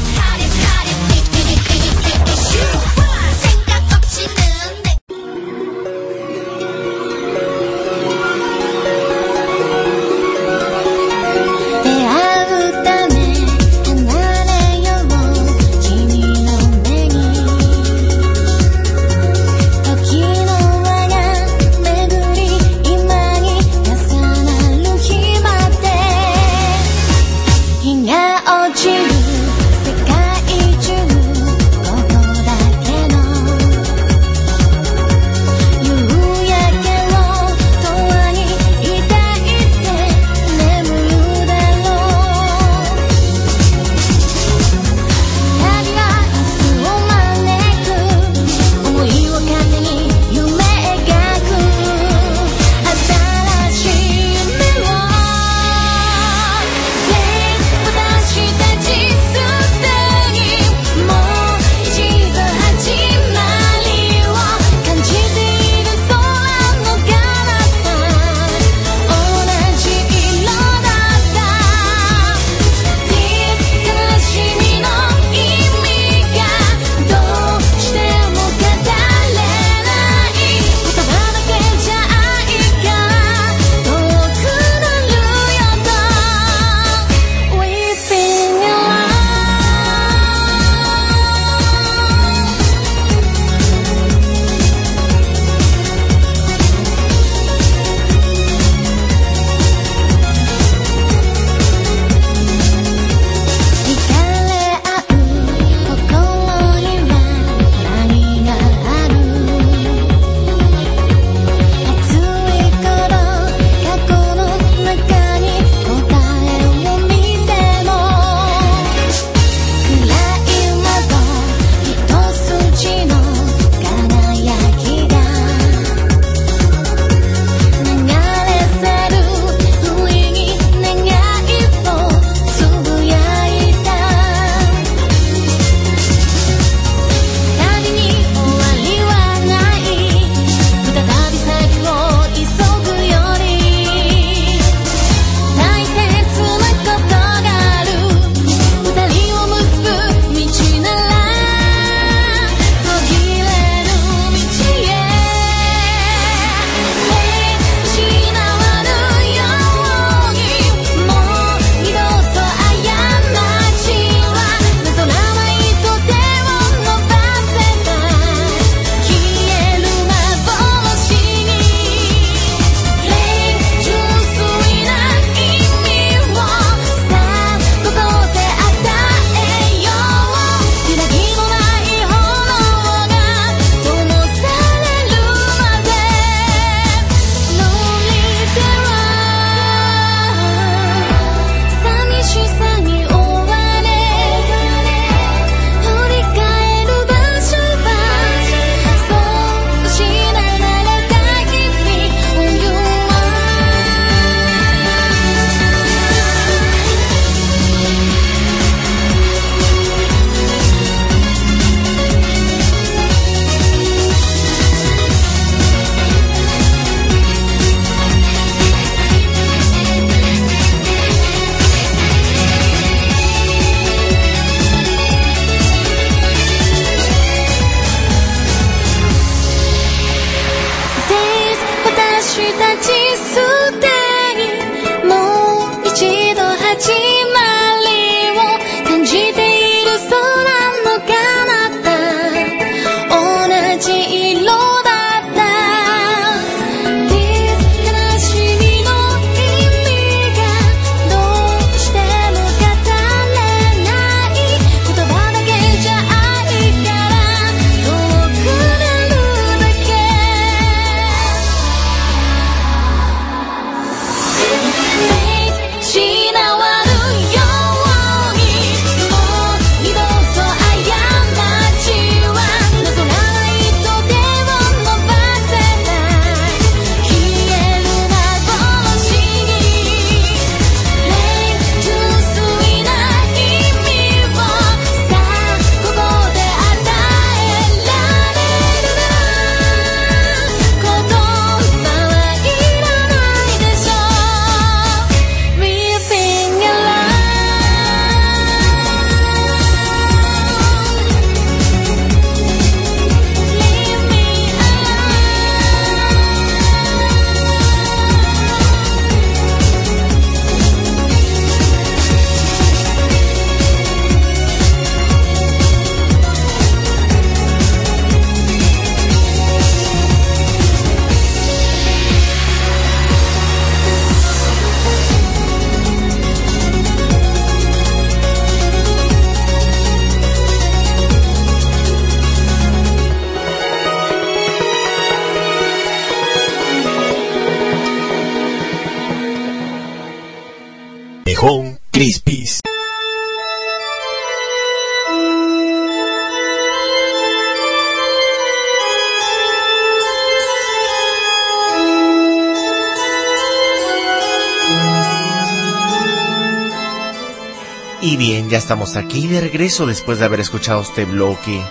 [358.66, 361.62] Estamos aquí de regreso después de haber escuchado este bloque,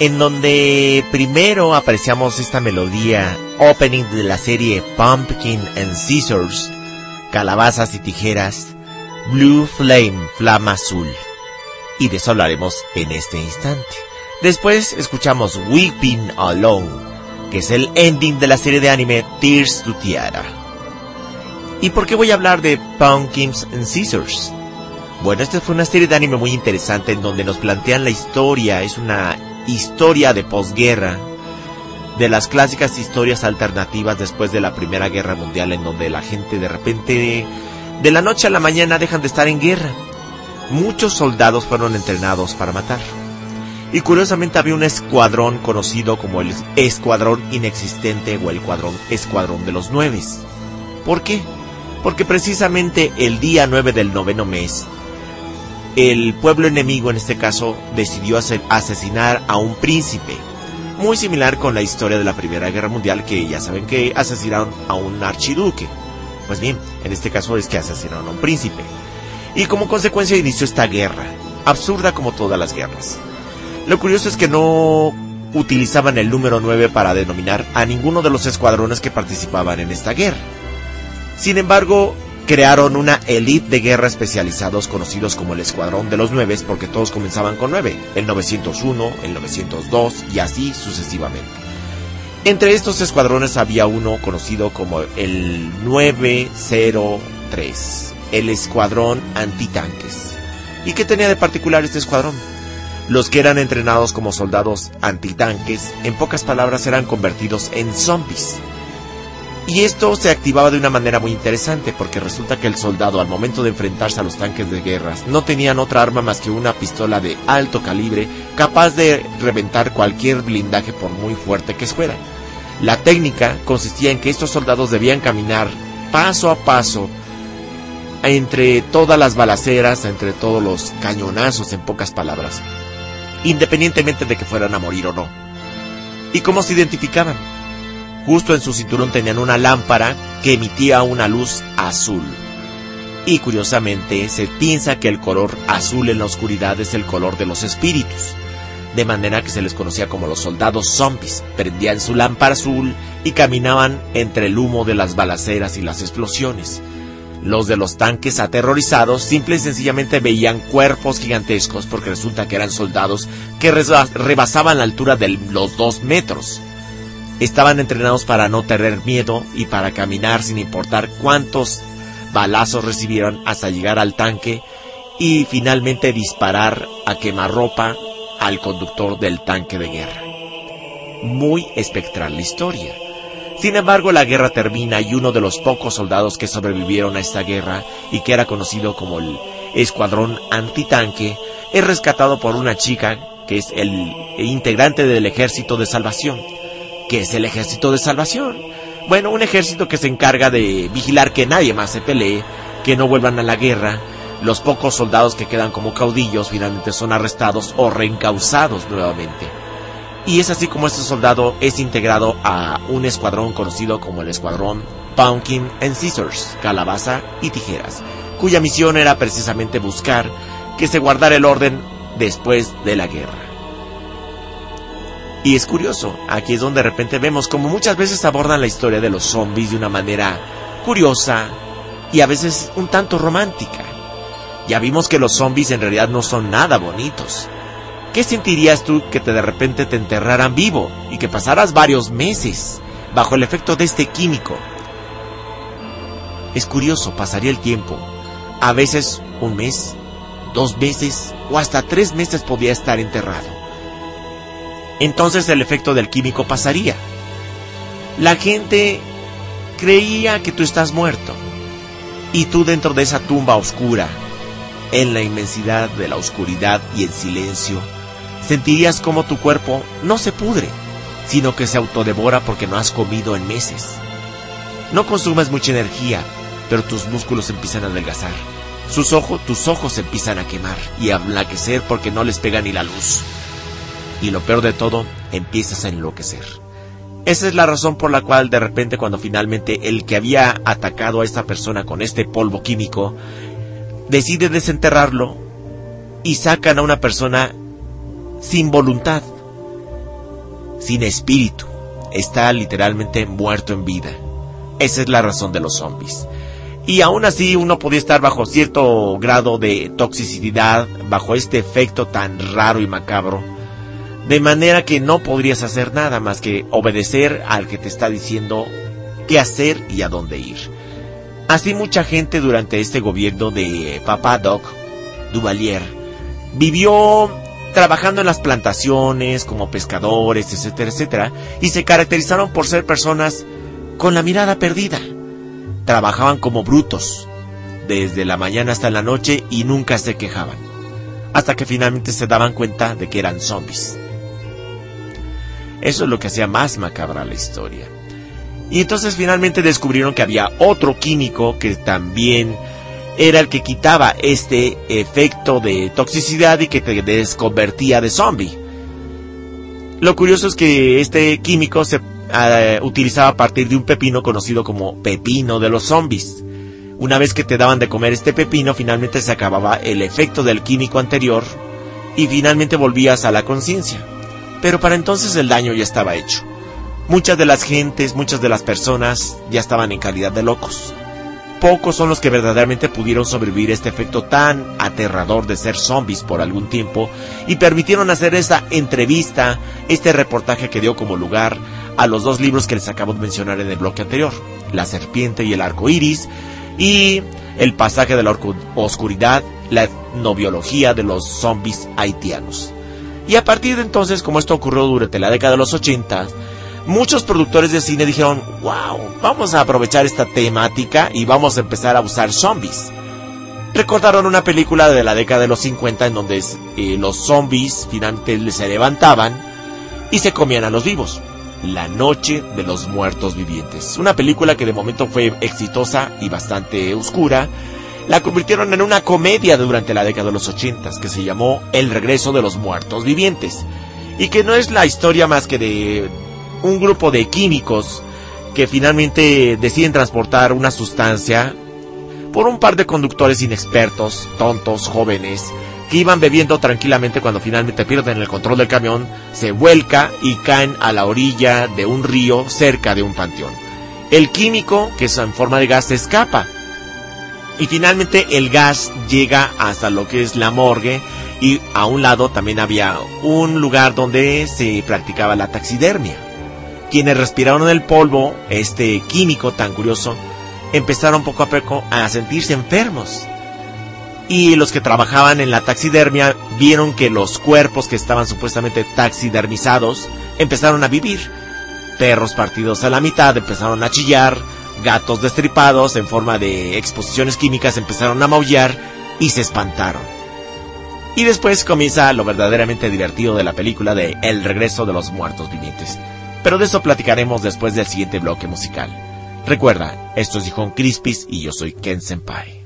[0.00, 6.70] en donde primero apreciamos esta melodía opening de la serie Pumpkin and Scissors,
[7.30, 8.74] Calabazas y Tijeras,
[9.32, 11.08] Blue Flame, Flama Azul.
[11.98, 13.96] Y de eso hablaremos en este instante.
[14.42, 16.90] Después escuchamos Weeping Alone,
[17.50, 20.44] que es el ending de la serie de anime Tears to Tiara.
[21.80, 24.52] ¿Y por qué voy a hablar de Pumpkins and Scissors?
[25.22, 28.82] Bueno, esta fue una serie de anime muy interesante en donde nos plantean la historia,
[28.82, 29.36] es una
[29.68, 31.16] historia de posguerra,
[32.18, 36.58] de las clásicas historias alternativas después de la Primera Guerra Mundial en donde la gente
[36.58, 37.46] de repente,
[38.02, 39.90] de la noche a la mañana dejan de estar en guerra.
[40.70, 43.00] Muchos soldados fueron entrenados para matar.
[43.92, 49.72] Y curiosamente había un escuadrón conocido como el Escuadrón Inexistente o el cuadrón, Escuadrón de
[49.72, 50.40] los Nueves.
[51.04, 51.40] ¿Por qué?
[52.02, 54.86] Porque precisamente el día 9 del noveno mes,
[55.96, 60.36] el pueblo enemigo en este caso decidió asesinar a un príncipe.
[60.98, 64.70] Muy similar con la historia de la Primera Guerra Mundial que ya saben que asesinaron
[64.88, 65.86] a un archiduque.
[66.46, 68.82] Pues bien, en este caso es que asesinaron a un príncipe.
[69.54, 71.24] Y como consecuencia inició esta guerra,
[71.64, 73.18] absurda como todas las guerras.
[73.86, 75.12] Lo curioso es que no
[75.54, 80.14] utilizaban el número 9 para denominar a ninguno de los escuadrones que participaban en esta
[80.14, 80.38] guerra.
[81.36, 82.14] Sin embargo,
[82.46, 87.10] crearon una elite de guerra especializados conocidos como el Escuadrón de los Nueve porque todos
[87.10, 91.46] comenzaban con 9, el 901, el 902 y así sucesivamente.
[92.44, 100.36] Entre estos escuadrones había uno conocido como el 903, el Escuadrón Antitanques.
[100.84, 102.34] ¿Y qué tenía de particular este escuadrón?
[103.08, 108.56] Los que eran entrenados como soldados antitanques, en pocas palabras, eran convertidos en zombies.
[109.66, 113.28] Y esto se activaba de una manera muy interesante porque resulta que el soldado al
[113.28, 116.72] momento de enfrentarse a los tanques de guerras no tenían otra arma más que una
[116.72, 118.26] pistola de alto calibre
[118.56, 122.14] capaz de reventar cualquier blindaje por muy fuerte que fuera.
[122.80, 125.68] La técnica consistía en que estos soldados debían caminar
[126.10, 127.08] paso a paso
[128.24, 132.60] entre todas las balaceras, entre todos los cañonazos en pocas palabras,
[133.44, 135.28] independientemente de que fueran a morir o no.
[136.32, 137.61] ¿Y cómo se identificaban?
[138.26, 142.22] Justo en su cinturón tenían una lámpara que emitía una luz azul.
[143.26, 147.46] Y curiosamente se piensa que el color azul en la oscuridad es el color de
[147.46, 148.34] los espíritus.
[148.96, 151.42] De manera que se les conocía como los soldados zombies.
[151.56, 152.94] Prendían su lámpara azul
[153.24, 156.80] y caminaban entre el humo de las balaceras y las explosiones.
[157.42, 162.70] Los de los tanques aterrorizados simple y sencillamente veían cuerpos gigantescos porque resulta que eran
[162.70, 163.28] soldados
[163.58, 166.60] que reba- rebasaban la altura de los dos metros.
[167.40, 171.82] Estaban entrenados para no tener miedo y para caminar sin importar cuántos
[172.32, 174.62] balazos recibieron hasta llegar al tanque
[175.18, 177.96] y finalmente disparar a quemarropa
[178.40, 180.22] al conductor del tanque de guerra.
[181.22, 182.94] Muy espectral la historia.
[183.58, 187.42] Sin embargo, la guerra termina y uno de los pocos soldados que sobrevivieron a esta
[187.42, 189.38] guerra y que era conocido como el
[189.74, 191.36] Escuadrón Antitanque
[191.72, 193.90] es rescatado por una chica que es el
[194.38, 196.40] integrante del Ejército de Salvación.
[197.12, 198.56] ¿Qué es el Ejército de Salvación?
[199.06, 202.42] Bueno, un ejército que se encarga de vigilar que nadie más se pelee,
[202.84, 204.00] que no vuelvan a la guerra.
[204.40, 209.46] Los pocos soldados que quedan como caudillos finalmente son arrestados o reencausados nuevamente.
[210.24, 214.82] Y es así como este soldado es integrado a un escuadrón conocido como el Escuadrón
[215.14, 218.02] Pumpkin and Scissors, Calabaza y Tijeras,
[218.40, 220.30] cuya misión era precisamente buscar
[220.78, 221.78] que se guardara el orden
[222.18, 223.41] después de la guerra.
[225.44, 229.00] Y es curioso, aquí es donde de repente vemos como muchas veces abordan la historia
[229.00, 230.38] de los zombies de una manera
[230.84, 231.48] curiosa
[232.12, 233.84] y a veces un tanto romántica.
[234.68, 237.48] Ya vimos que los zombies en realidad no son nada bonitos.
[238.12, 242.80] ¿Qué sentirías tú que te de repente te enterraran vivo y que pasaras varios meses
[243.14, 244.56] bajo el efecto de este químico?
[246.54, 247.98] Es curioso, pasaría el tiempo.
[248.60, 249.96] A veces un mes,
[250.54, 253.61] dos meses o hasta tres meses podía estar enterrado.
[255.02, 256.94] Entonces el efecto del químico pasaría.
[258.20, 259.00] La gente
[259.76, 261.34] creía que tú estás muerto.
[262.32, 264.08] Y tú dentro de esa tumba oscura,
[264.92, 267.80] en la inmensidad de la oscuridad y el silencio,
[268.46, 270.68] sentirías como tu cuerpo no se pudre,
[271.26, 273.96] sino que se autodevora porque no has comido en meses.
[274.92, 276.22] No consumes mucha energía,
[276.70, 278.30] pero tus músculos empiezan a adelgazar.
[278.88, 282.70] Sus ojos, tus ojos empiezan a quemar y a blanquecer porque no les pega ni
[282.70, 283.24] la luz.
[284.22, 286.44] Y lo peor de todo, empiezas a enloquecer.
[287.26, 291.20] Esa es la razón por la cual de repente cuando finalmente el que había atacado
[291.20, 293.14] a esta persona con este polvo químico
[294.08, 295.36] decide desenterrarlo,
[296.22, 297.52] y sacan a una persona
[298.40, 299.22] sin voluntad,
[300.78, 301.66] sin espíritu.
[302.12, 304.10] Está literalmente muerto en vida.
[304.78, 306.26] Esa es la razón de los zombies.
[306.86, 312.38] Y aún así uno podía estar bajo cierto grado de toxicidad, bajo este efecto tan
[312.54, 313.42] raro y macabro,
[314.32, 318.64] de manera que no podrías hacer nada más que obedecer al que te está diciendo
[319.28, 320.56] qué hacer y a dónde ir.
[321.48, 324.62] Así mucha gente durante este gobierno de Papa Doc
[325.34, 325.82] Duvalier
[326.54, 327.30] vivió
[327.74, 333.44] trabajando en las plantaciones como pescadores, etcétera, etcétera, y se caracterizaron por ser personas
[333.98, 334.98] con la mirada perdida.
[335.84, 337.28] Trabajaban como brutos,
[337.86, 340.56] desde la mañana hasta la noche y nunca se quejaban,
[341.34, 343.98] hasta que finalmente se daban cuenta de que eran zombies.
[345.82, 347.86] Eso es lo que hacía más macabra la historia.
[348.70, 352.56] Y entonces finalmente descubrieron que había otro químico que también
[353.18, 358.58] era el que quitaba este efecto de toxicidad y que te desconvertía de zombie.
[360.00, 362.00] Lo curioso es que este químico se
[362.34, 366.42] eh, utilizaba a partir de un pepino conocido como pepino de los zombies.
[366.98, 370.62] Una vez que te daban de comer este pepino, finalmente se acababa el efecto del
[370.62, 371.44] químico anterior
[372.16, 374.11] y finalmente volvías a la conciencia.
[374.62, 376.44] Pero para entonces el daño ya estaba hecho.
[377.08, 380.94] Muchas de las gentes, muchas de las personas ya estaban en calidad de locos.
[381.60, 386.22] Pocos son los que verdaderamente pudieron sobrevivir a este efecto tan aterrador de ser zombies
[386.22, 387.08] por algún tiempo
[387.46, 389.58] y permitieron hacer esa entrevista,
[389.88, 391.58] este reportaje que dio como lugar
[391.96, 394.32] a los dos libros que les acabo de mencionar en el bloque anterior,
[394.72, 396.28] La serpiente y el arco iris
[396.78, 397.22] y
[397.58, 398.36] El pasaje de la
[398.74, 402.72] oscuridad, la etnobiología de los zombies haitianos.
[403.28, 406.26] Y a partir de entonces, como esto ocurrió durante la década de los 80,
[406.86, 411.96] muchos productores de cine dijeron, wow, vamos a aprovechar esta temática y vamos a empezar
[411.96, 412.90] a usar zombies.
[413.74, 416.42] Recordaron una película de la década de los 50 en donde
[416.76, 419.40] eh, los zombies finalmente se levantaban
[420.10, 421.20] y se comían a los vivos.
[421.64, 423.96] La Noche de los Muertos Vivientes.
[423.96, 427.48] Una película que de momento fue exitosa y bastante oscura.
[428.12, 431.88] La convirtieron en una comedia durante la década de los 80 que se llamó El
[431.88, 433.64] Regreso de los Muertos Vivientes.
[434.18, 436.10] Y que no es la historia más que de
[436.62, 438.02] un grupo de químicos
[438.54, 441.54] que finalmente deciden transportar una sustancia
[442.34, 445.50] por un par de conductores inexpertos, tontos, jóvenes,
[445.90, 450.76] que iban bebiendo tranquilamente cuando finalmente pierden el control del camión, se vuelca y caen
[450.80, 453.54] a la orilla de un río cerca de un panteón.
[454.10, 456.46] El químico, que es en forma de gas, escapa.
[457.62, 461.00] Y finalmente el gas llega hasta lo que es la morgue
[461.40, 466.16] y a un lado también había un lugar donde se practicaba la taxidermia.
[466.90, 470.16] Quienes respiraron el polvo, este químico tan curioso,
[470.72, 473.28] empezaron poco a poco a sentirse enfermos.
[474.26, 480.08] Y los que trabajaban en la taxidermia vieron que los cuerpos que estaban supuestamente taxidermizados
[480.36, 481.30] empezaron a vivir.
[481.96, 484.36] Perros partidos a la mitad empezaron a chillar,
[484.82, 488.76] gatos destripados en forma de exposiciones químicas empezaron a maullar
[489.18, 490.02] y se espantaron.
[491.14, 495.50] Y después comienza lo verdaderamente divertido de la película de El regreso de los muertos
[495.50, 495.98] vivientes.
[496.42, 498.90] Pero de eso platicaremos después del siguiente bloque musical.
[499.46, 502.62] Recuerda, esto es Dijon Crispis y yo soy Ken Senpai.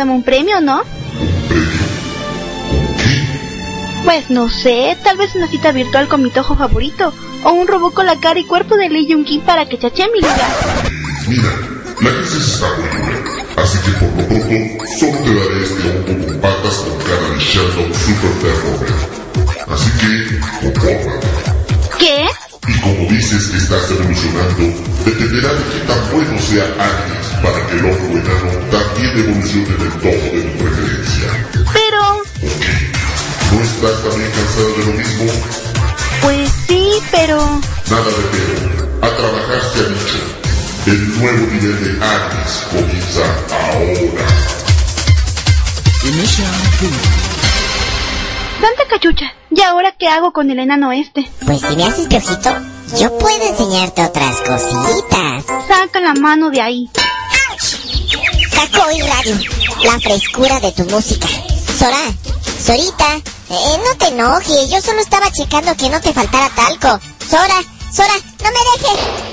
[0.00, 0.80] Dame un premio, ¿no?
[4.02, 7.12] Pues no sé, tal vez una cita virtual con mi tojo favorito.
[7.44, 10.08] O un robot con la cara y cuerpo de Lee Jung Kim para que chache
[10.10, 10.48] mi liga.
[11.28, 11.50] Mira,
[12.00, 13.62] la crisis está muy dura.
[13.62, 17.38] Así que por lo pronto, solo te daré este hongo con patas con cara de
[17.38, 18.78] Sherlock Super Terror.
[19.68, 21.26] Así que, compórtate.
[21.98, 22.26] ¿Qué?
[22.68, 24.64] Y como dices que estás evolucionando,
[25.04, 27.09] dependerá de qué tan bueno sea Agnes
[27.42, 31.28] para que el hongo enano también evolucione del todo de tu preferencia.
[31.72, 32.00] Pero...
[33.52, 35.24] ¿No estás también cansado de lo mismo?
[36.22, 37.36] Pues sí, pero...
[37.90, 39.06] Nada de pero.
[39.06, 40.40] A trabajar se ha dicho.
[40.86, 44.26] El nuevo nivel de Agnes comienza ahora.
[48.60, 51.30] Santa cachucha, ¿y ahora qué hago con el enano este?
[51.44, 52.50] Pues si me haces piojito,
[52.98, 55.44] yo puedo enseñarte otras cositas.
[55.68, 56.90] Saca la mano de ahí.
[58.60, 59.38] Cacoy Radio,
[59.84, 61.26] la frescura de tu música.
[61.78, 61.96] Sora,
[62.62, 63.16] Sorita,
[63.48, 67.00] eh, no te enojes, yo solo estaba checando que no te faltara talco.
[67.26, 68.12] Sora, Sora,
[68.42, 69.29] no me dejes.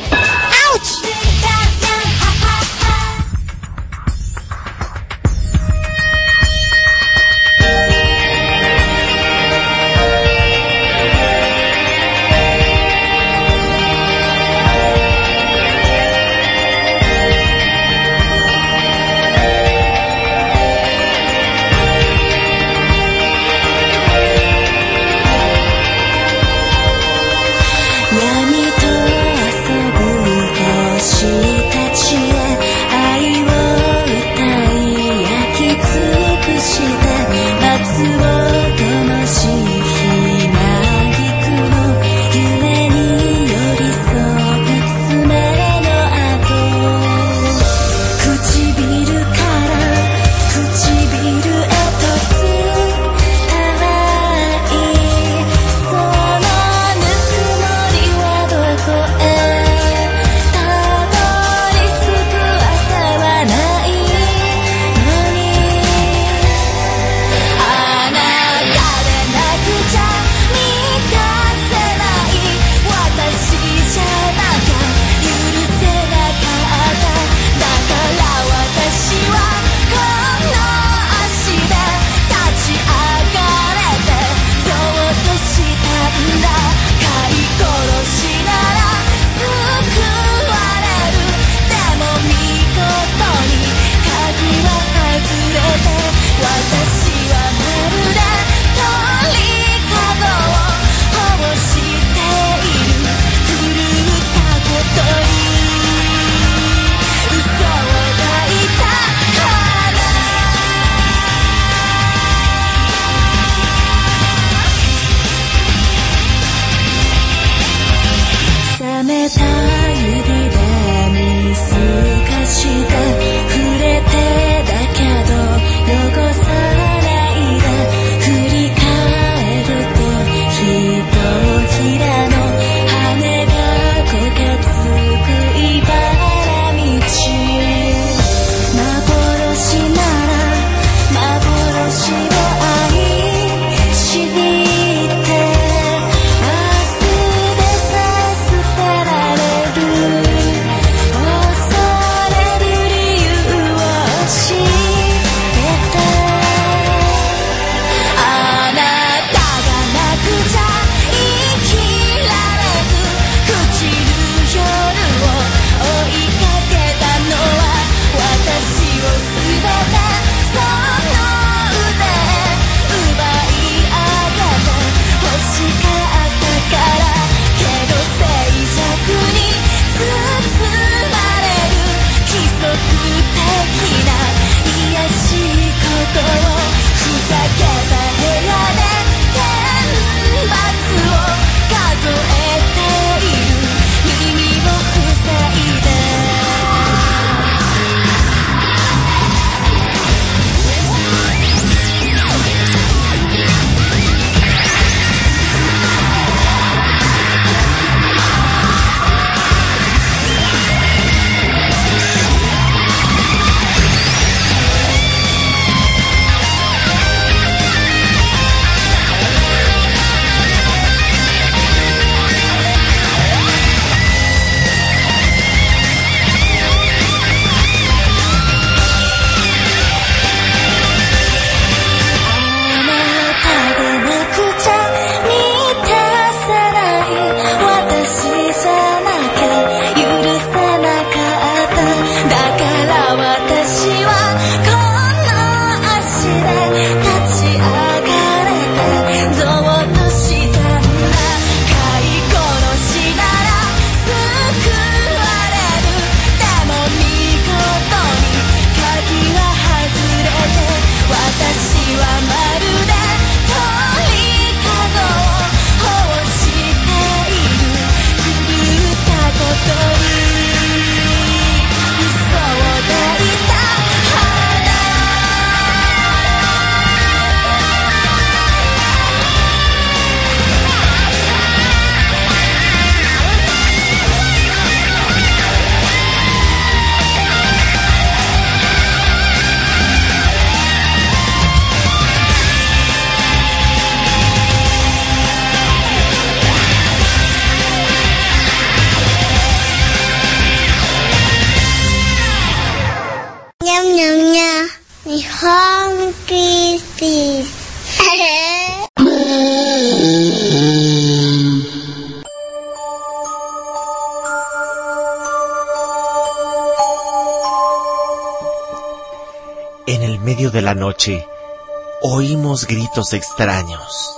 [322.65, 324.17] Gritos extraños.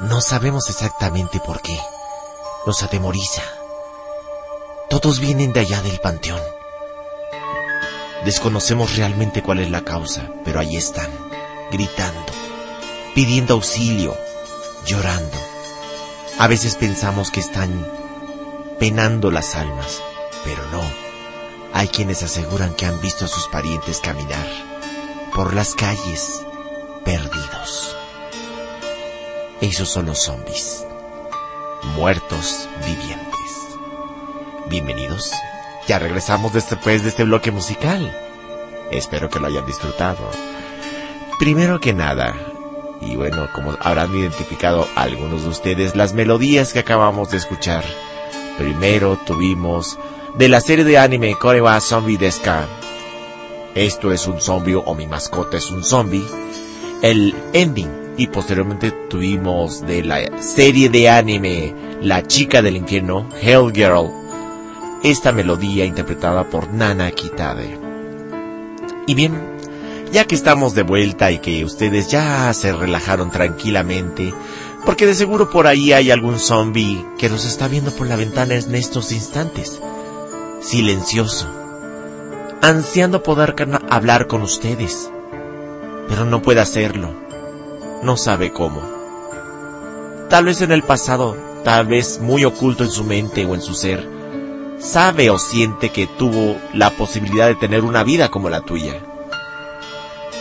[0.00, 1.78] No sabemos exactamente por qué.
[2.66, 3.42] Nos atemoriza.
[4.88, 6.40] Todos vienen de allá del panteón.
[8.24, 11.10] Desconocemos realmente cuál es la causa, pero ahí están,
[11.70, 12.32] gritando,
[13.14, 14.16] pidiendo auxilio,
[14.86, 15.36] llorando.
[16.38, 17.86] A veces pensamos que están
[18.78, 20.00] penando las almas,
[20.44, 20.82] pero no.
[21.74, 24.46] Hay quienes aseguran que han visto a sus parientes caminar
[25.34, 26.42] por las calles
[27.04, 27.96] perdidos.
[29.60, 30.84] Esos son los zombies,
[31.96, 33.28] muertos vivientes.
[34.68, 35.32] Bienvenidos.
[35.86, 38.16] Ya regresamos después de este bloque musical.
[38.90, 40.28] Espero que lo hayan disfrutado.
[41.38, 42.34] Primero que nada,
[43.00, 47.84] y bueno, como habrán identificado algunos de ustedes, las melodías que acabamos de escuchar.
[48.58, 49.98] Primero tuvimos
[50.36, 52.66] de la serie de anime Korewa Zombie Deska.
[53.74, 56.41] Esto es un zombie o mi mascota es un zombie.
[57.02, 58.14] El ending.
[58.16, 64.08] Y posteriormente tuvimos de la serie de anime La chica del infierno, Hell Girl.
[65.02, 67.76] Esta melodía interpretada por Nana Kitade.
[69.08, 69.32] Y bien,
[70.12, 74.32] ya que estamos de vuelta y que ustedes ya se relajaron tranquilamente,
[74.84, 78.54] porque de seguro por ahí hay algún zombie que nos está viendo por la ventana
[78.54, 79.80] en estos instantes,
[80.60, 81.48] silencioso,
[82.60, 83.56] ansiando poder
[83.90, 85.10] hablar con ustedes,
[86.12, 87.14] pero no puede hacerlo,
[88.02, 88.82] no sabe cómo.
[90.28, 93.72] Tal vez en el pasado, tal vez muy oculto en su mente o en su
[93.72, 94.06] ser,
[94.78, 99.00] sabe o siente que tuvo la posibilidad de tener una vida como la tuya.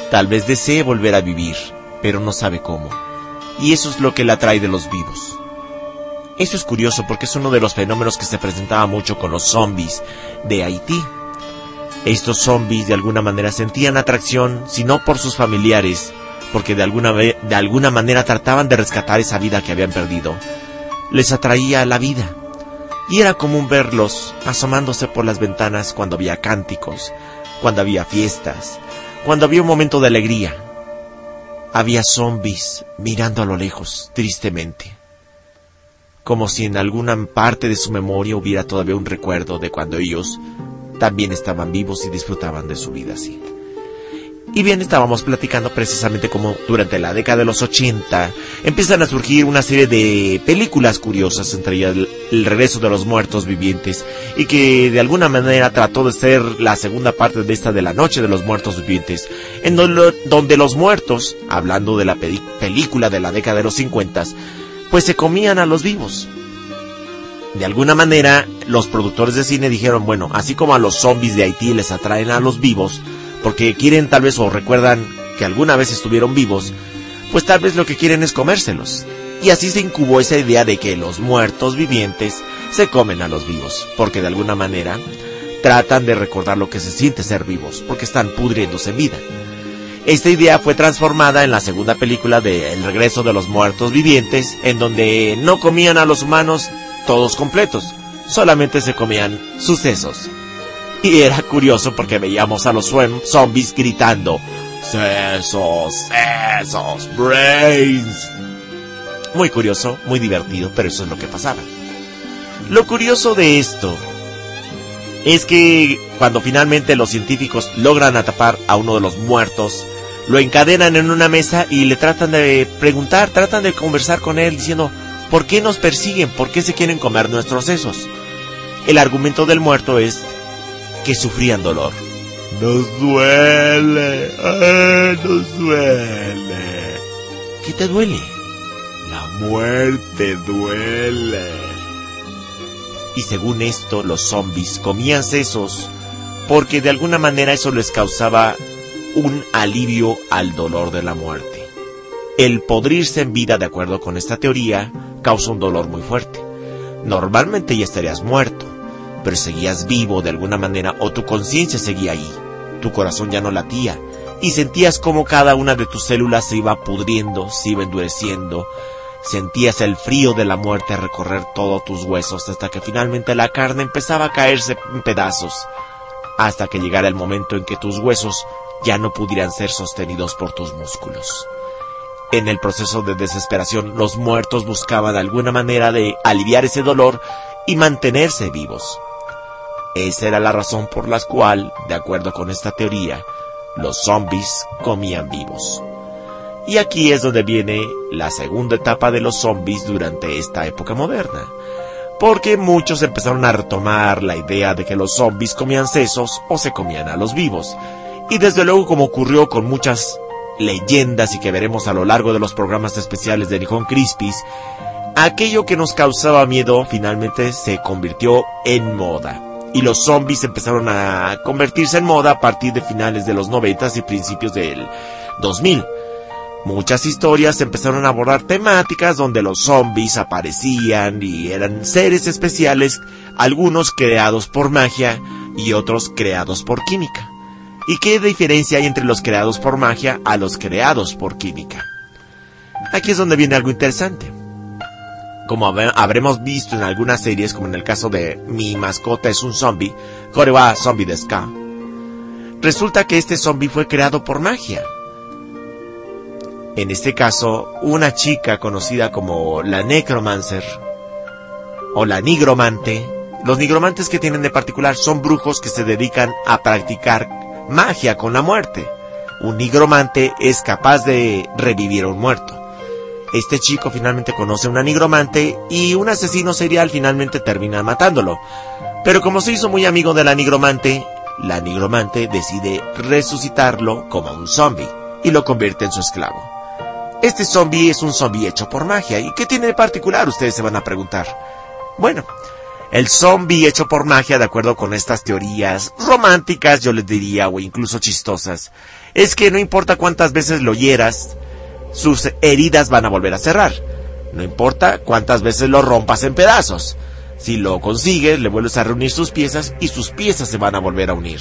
[0.10, 1.56] Tal vez desee volver a vivir,
[2.02, 2.90] pero no sabe cómo.
[3.58, 5.40] Y eso es lo que la atrae de los vivos.
[6.38, 9.44] Eso es curioso porque es uno de los fenómenos que se presentaba mucho con los
[9.44, 10.04] zombies
[10.44, 11.02] de Haití.
[12.06, 16.12] Estos zombies de alguna manera sentían atracción, si no por sus familiares,
[16.52, 20.36] porque de alguna, de alguna manera trataban de rescatar esa vida que habían perdido.
[21.12, 22.28] Les atraía la vida.
[23.10, 27.14] Y era común verlos asomándose por las ventanas cuando había cánticos,
[27.62, 28.80] cuando había fiestas,
[29.24, 30.56] cuando había un momento de alegría.
[31.72, 34.98] Había zombies mirando a lo lejos, tristemente.
[36.24, 40.40] Como si en alguna parte de su memoria hubiera todavía un recuerdo de cuando ellos
[41.02, 43.42] también estaban vivos y disfrutaban de su vida así.
[44.54, 48.32] Y bien, estábamos platicando precisamente como durante la década de los 80
[48.66, 53.48] empiezan a surgir una serie de películas curiosas, entre ellas el, regreso de los muertos
[53.48, 54.06] vivientes,
[54.38, 57.94] y que de alguna manera trató de ser la segunda parte de esta de la
[57.94, 59.28] noche de los muertos vivientes,
[59.64, 62.16] en donde, los muertos, hablando de la
[62.60, 64.24] película de la década de los 50,
[64.92, 66.28] pues se comían a los vivos.
[67.54, 71.44] De alguna manera, los productores de cine dijeron, bueno, así como a los zombies de
[71.44, 73.02] Haití les atraen a los vivos,
[73.44, 75.06] porque quieren tal vez o recuerdan
[75.38, 76.74] que alguna vez estuvieron vivos,
[77.32, 79.06] pues tal vez lo que quieren es comérselos.
[79.44, 82.42] Y así se incubó esa idea de que los muertos vivientes
[82.72, 84.98] se comen a los vivos, porque de alguna manera
[85.62, 89.18] tratan de recordar lo que se siente ser vivos, porque están pudriéndose vida.
[90.06, 94.58] Esta idea fue transformada en la segunda película de El regreso de los muertos vivientes,
[94.64, 96.70] en donde no comían a los humanos
[97.08, 97.94] todos completos,
[98.28, 100.30] solamente se comían sucesos.
[101.04, 104.40] Y era curioso porque veíamos a los zom- zombies gritando,
[104.84, 105.94] sesos,
[106.60, 108.30] sesos, brains.
[109.34, 111.62] Muy curioso, muy divertido, pero eso es lo que pasaba.
[112.70, 113.96] Lo curioso de esto
[115.26, 119.86] es que cuando finalmente los científicos logran atrapar a uno de los muertos,
[120.28, 124.58] lo encadenan en una mesa y le tratan de preguntar, tratan de conversar con él
[124.58, 124.92] diciendo,
[125.32, 126.30] ¿por qué nos persiguen?
[126.30, 128.08] ¿Por qué se quieren comer nuestros sesos?
[128.86, 130.22] El argumento del muerto es
[131.06, 131.94] que sufrían dolor.
[132.62, 136.96] Nos duele, ah, nos duele.
[137.66, 138.20] ¿Qué te duele?
[139.10, 141.50] La muerte duele.
[143.16, 145.90] Y según esto, los zombies comían sesos
[146.48, 148.56] porque de alguna manera eso les causaba
[149.16, 151.66] un alivio al dolor de la muerte.
[152.38, 154.92] El podrirse en vida, de acuerdo con esta teoría,
[155.22, 156.44] causa un dolor muy fuerte.
[157.04, 158.66] Normalmente ya estarías muerto,
[159.24, 162.32] pero seguías vivo de alguna manera o tu conciencia seguía ahí.
[162.82, 164.00] Tu corazón ya no latía
[164.42, 168.68] y sentías como cada una de tus células se iba pudriendo, se iba endureciendo.
[169.24, 173.84] Sentías el frío de la muerte recorrer todos tus huesos hasta que finalmente la carne
[173.84, 175.54] empezaba a caerse en pedazos,
[176.40, 178.48] hasta que llegara el momento en que tus huesos
[178.84, 181.48] ya no pudieran ser sostenidos por tus músculos.
[182.34, 187.20] En el proceso de desesperación, los muertos buscaban alguna manera de aliviar ese dolor
[187.68, 188.84] y mantenerse vivos.
[189.96, 193.22] Esa era la razón por la cual, de acuerdo con esta teoría,
[193.76, 195.84] los zombies comían vivos.
[196.68, 197.82] Y aquí es donde viene
[198.12, 201.52] la segunda etapa de los zombies durante esta época moderna.
[202.18, 206.72] Porque muchos empezaron a retomar la idea de que los zombies comían sesos o se
[206.72, 207.76] comían a los vivos.
[208.30, 210.18] Y desde luego como ocurrió con muchas
[210.62, 214.36] leyendas y que veremos a lo largo de los programas especiales de Nihon Crispis,
[215.16, 219.42] aquello que nos causaba miedo finalmente se convirtió en moda.
[219.74, 223.88] Y los zombies empezaron a convertirse en moda a partir de finales de los 90
[223.96, 224.88] y principios del
[225.42, 225.84] 2000.
[226.66, 233.02] Muchas historias empezaron a abordar temáticas donde los zombies aparecían y eran seres especiales,
[233.38, 235.20] algunos creados por magia
[235.58, 237.31] y otros creados por química.
[237.92, 241.84] ¿Y qué diferencia hay entre los creados por magia a los creados por química?
[242.94, 244.32] Aquí es donde viene algo interesante.
[245.46, 249.54] Como habremos visto en algunas series, como en el caso de Mi mascota es un
[249.54, 249.94] zombie,
[250.32, 251.50] Korewa Zombie de Ska,
[252.62, 254.82] resulta que este zombie fue creado por magia.
[256.78, 260.64] En este caso, una chica conocida como la Necromancer
[261.94, 263.06] o la Nigromante.
[263.44, 268.34] Los nigromantes que tienen de particular son brujos que se dedican a practicar magia con
[268.34, 268.88] la muerte.
[269.42, 272.58] Un nigromante es capaz de revivir a un muerto.
[273.34, 278.38] Este chico finalmente conoce a una nigromante y un asesino serial finalmente termina matándolo.
[279.04, 281.06] Pero como se hizo muy amigo de la nigromante,
[281.40, 284.88] la nigromante decide resucitarlo como un zombie
[285.24, 286.44] y lo convierte en su esclavo.
[287.22, 289.20] Este zombie es un zombie hecho por magia.
[289.20, 290.28] ¿Y qué tiene de particular?
[290.28, 291.28] Ustedes se van a preguntar.
[291.98, 292.24] Bueno,
[292.92, 297.60] el zombie hecho por magia, de acuerdo con estas teorías románticas, yo les diría, o
[297.60, 298.72] incluso chistosas,
[299.14, 301.38] es que no importa cuántas veces lo hieras,
[301.94, 303.74] sus heridas van a volver a cerrar.
[304.34, 306.98] No importa cuántas veces lo rompas en pedazos.
[307.38, 310.80] Si lo consigues, le vuelves a reunir sus piezas y sus piezas se van a
[310.80, 311.40] volver a unir.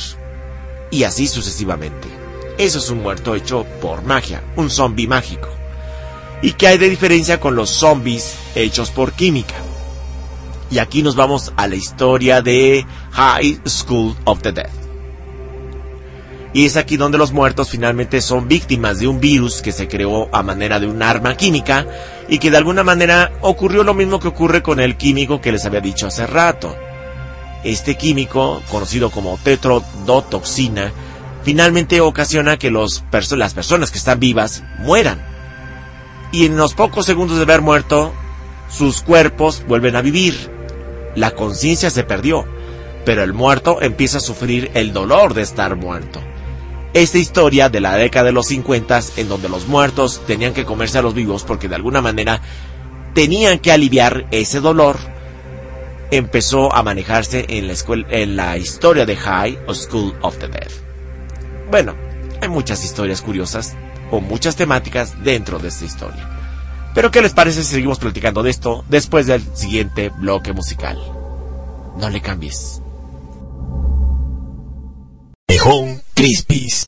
[0.90, 2.08] Y así sucesivamente.
[2.58, 5.48] Eso es un muerto hecho por magia, un zombie mágico.
[6.42, 9.54] ¿Y qué hay de diferencia con los zombies hechos por química?
[10.70, 14.70] Y aquí nos vamos a la historia de High School of the Dead.
[16.52, 20.28] Y es aquí donde los muertos finalmente son víctimas de un virus que se creó
[20.32, 21.86] a manera de un arma química
[22.28, 25.64] y que de alguna manera ocurrió lo mismo que ocurre con el químico que les
[25.64, 26.76] había dicho hace rato.
[27.62, 30.92] Este químico, conocido como tetrodotoxina,
[31.44, 35.20] finalmente ocasiona que los las personas que están vivas mueran.
[36.32, 38.12] Y en los pocos segundos de haber muerto,
[38.68, 40.59] sus cuerpos vuelven a vivir.
[41.14, 42.46] La conciencia se perdió,
[43.04, 46.20] pero el muerto empieza a sufrir el dolor de estar muerto.
[46.92, 50.98] Esta historia de la década de los 50 en donde los muertos tenían que comerse
[50.98, 52.40] a los vivos porque de alguna manera
[53.14, 54.96] tenían que aliviar ese dolor,
[56.10, 60.48] empezó a manejarse en la, escuela, en la historia de High o School of the
[60.48, 60.70] Dead.
[61.70, 61.94] Bueno,
[62.40, 63.76] hay muchas historias curiosas
[64.10, 66.39] o muchas temáticas dentro de esta historia.
[66.94, 70.98] Pero ¿qué les parece si seguimos platicando de esto después del siguiente bloque musical?
[71.96, 72.82] No le cambies.
[76.14, 76.86] Crispis.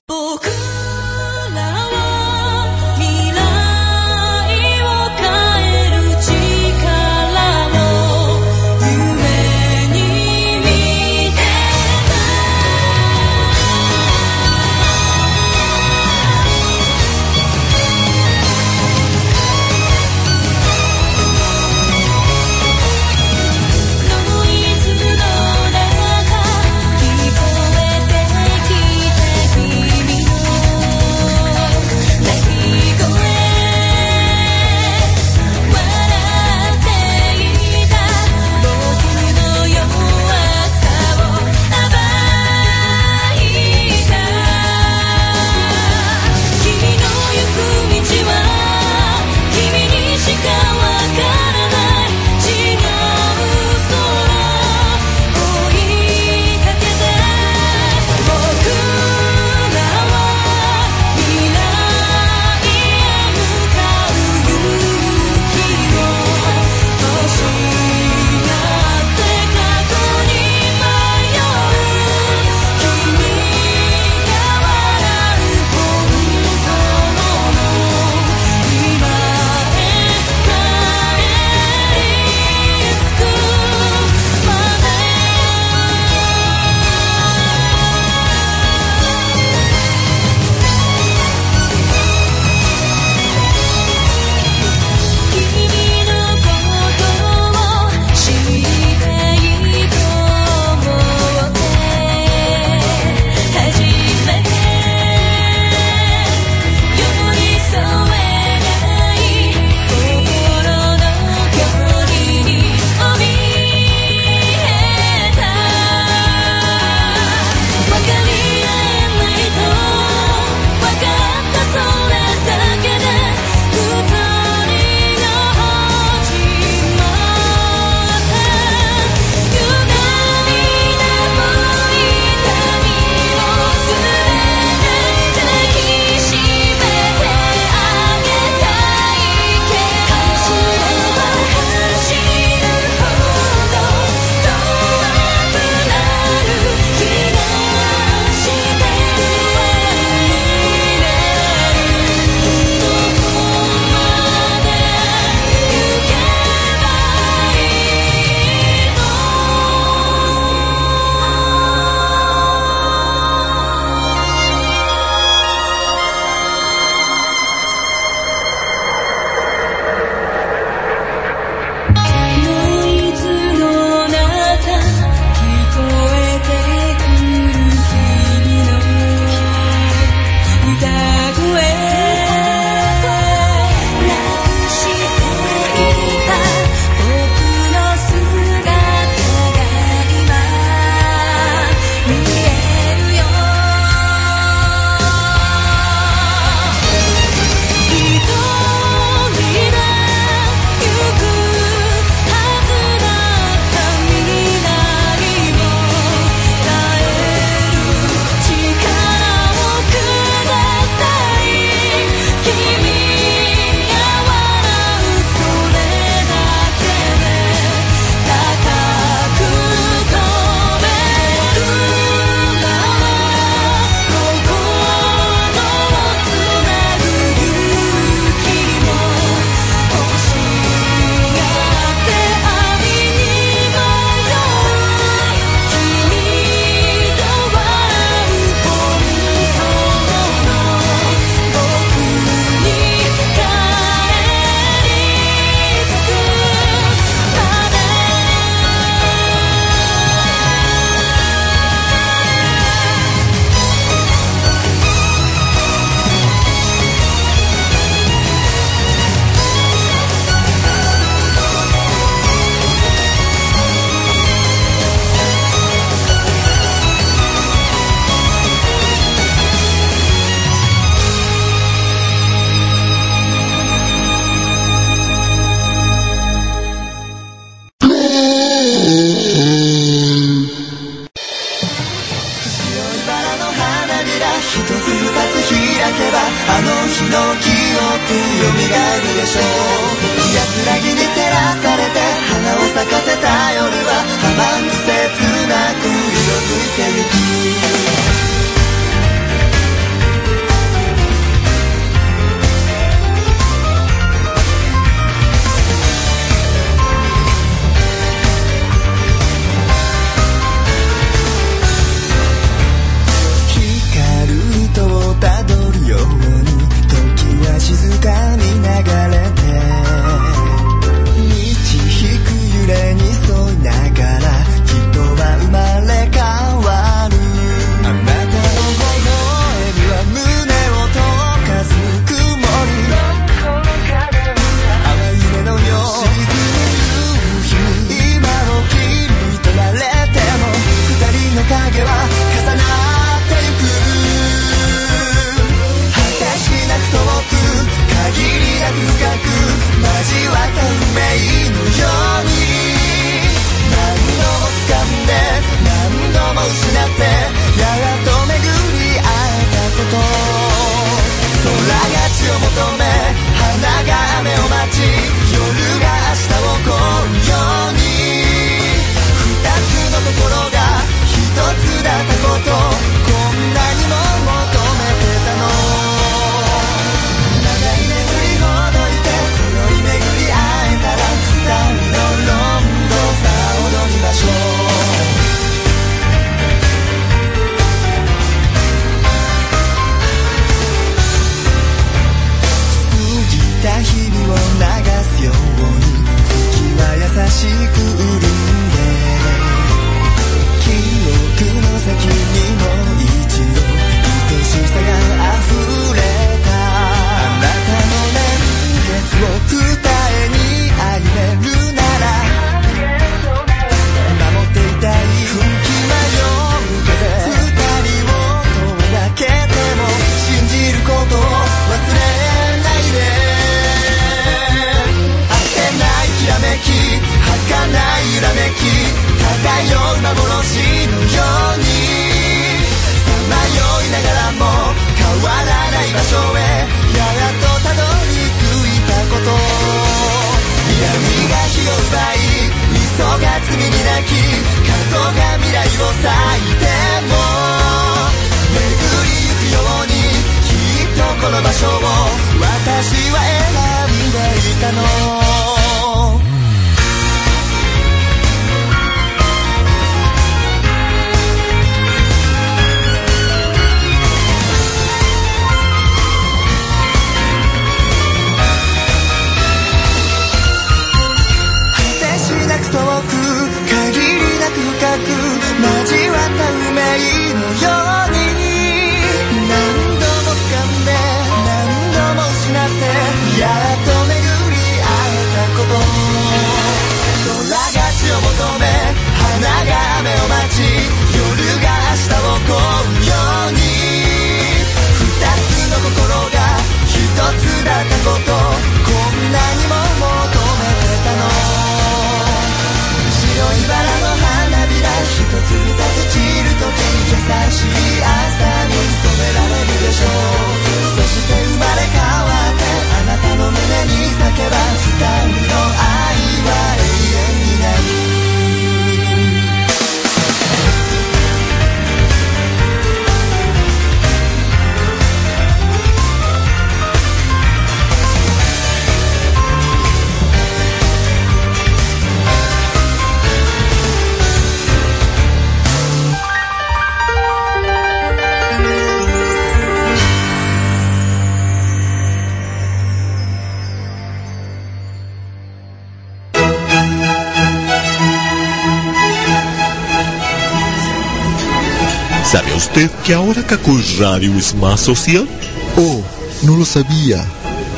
[553.53, 555.29] Kakun Radio es más social?
[555.77, 556.01] Oh,
[556.45, 557.23] no lo sabía.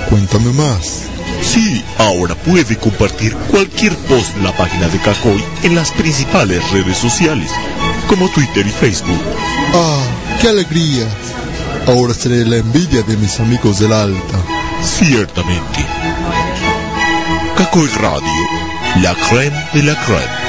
[0.08, 1.02] Cuéntame más.
[1.42, 6.96] Sí, ahora puede compartir cualquier post en la página de Kakoi en las principales redes
[6.96, 7.50] sociales,
[8.06, 9.18] como Twitter y Facebook.
[9.74, 10.04] ¡Ah,
[10.40, 11.08] qué alegría!
[11.88, 14.38] Ahora seré la envidia de mis amigos del alta.
[14.80, 15.84] Ciertamente.
[17.56, 18.44] Kakoi Radio,
[19.02, 20.43] la creme de la creme.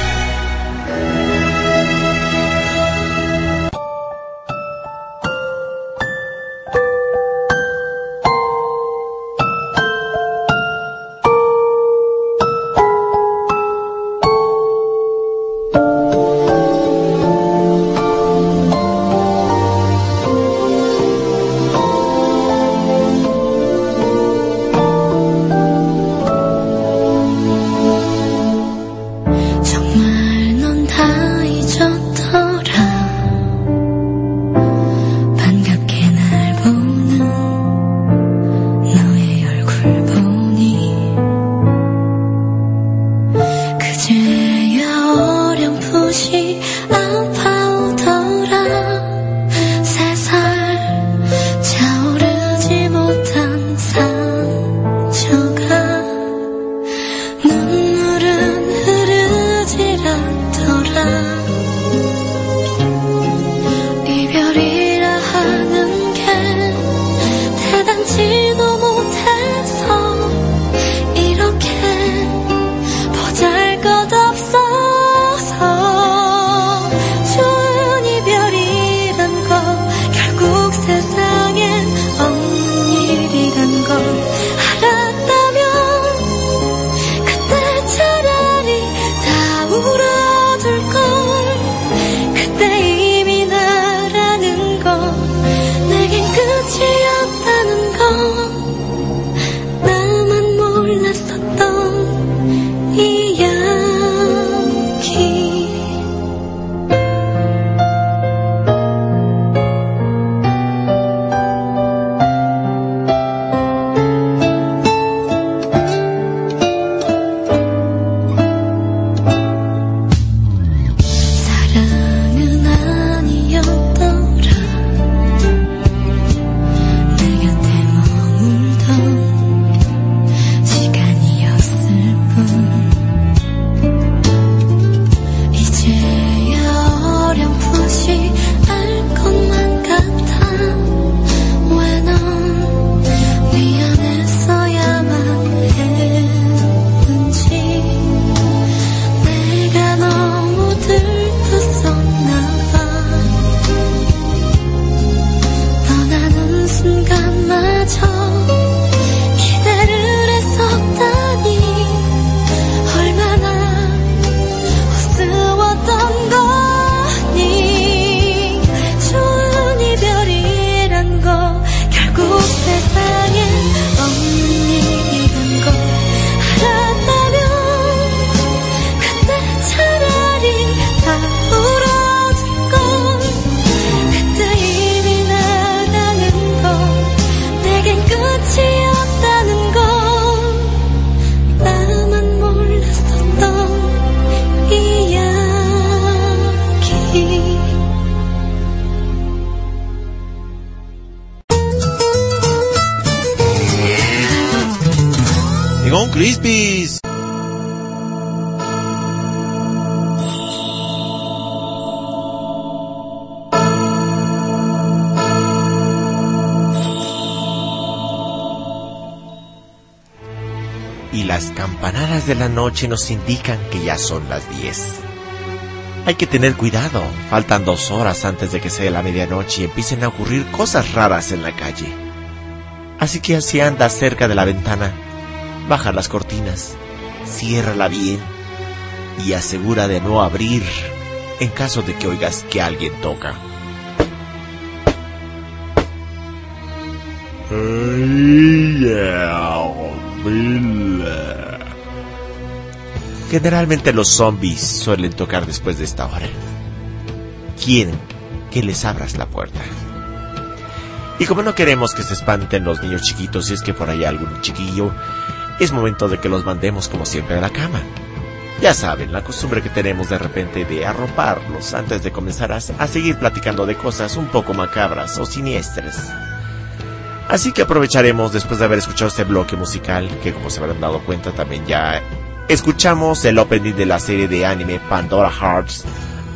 [222.84, 225.00] Nos indican que ya son las 10.
[226.06, 230.04] Hay que tener cuidado, faltan dos horas antes de que sea la medianoche y empiecen
[230.04, 231.88] a ocurrir cosas raras en la calle.
[233.00, 234.94] Así que si andas cerca de la ventana,
[235.68, 236.74] baja las cortinas,
[237.26, 238.20] ciérrala bien
[239.26, 240.64] y asegura de no abrir
[241.40, 243.34] en caso de que oigas que alguien toca.
[253.30, 256.28] Generalmente los zombies suelen tocar después de esta hora.
[257.64, 257.96] Quieren
[258.52, 259.62] que les abras la puerta.
[261.18, 264.00] Y como no queremos que se espanten los niños chiquitos si es que por ahí
[264.00, 264.92] hay algún chiquillo,
[265.60, 267.82] es momento de que los mandemos como siempre a la cama.
[268.62, 272.88] Ya saben, la costumbre que tenemos de repente de arroparlos antes de comenzar a, a
[272.88, 276.12] seguir platicando de cosas un poco macabras o siniestras.
[277.28, 281.00] Así que aprovecharemos después de haber escuchado este bloque musical, que como se habrán dado
[281.00, 282.02] cuenta también ya
[282.48, 285.84] escuchamos el opening de la serie de anime Pandora Hearts,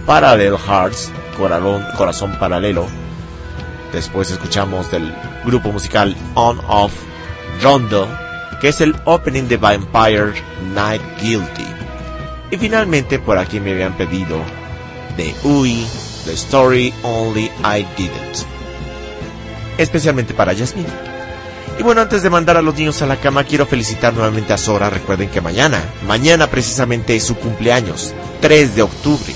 [0.06, 2.88] Parallel Hearts, Corazón, Corazón Paralelo.
[3.94, 5.14] Después escuchamos del
[5.46, 6.94] grupo musical On Off
[7.62, 8.08] Rondo,
[8.62, 10.34] que es el opening de Vampire
[10.74, 11.66] Night Guilty.
[12.52, 14.40] Y finalmente por aquí me habían pedido
[15.18, 15.86] de Ui,
[16.26, 18.46] The Story Only I Didn't.
[19.78, 21.09] Especialmente para Jasmine.
[21.80, 24.58] Y bueno, antes de mandar a los niños a la cama, quiero felicitar nuevamente a
[24.58, 24.90] Sora.
[24.90, 29.34] Recuerden que mañana, mañana precisamente es su cumpleaños, 3 de octubre.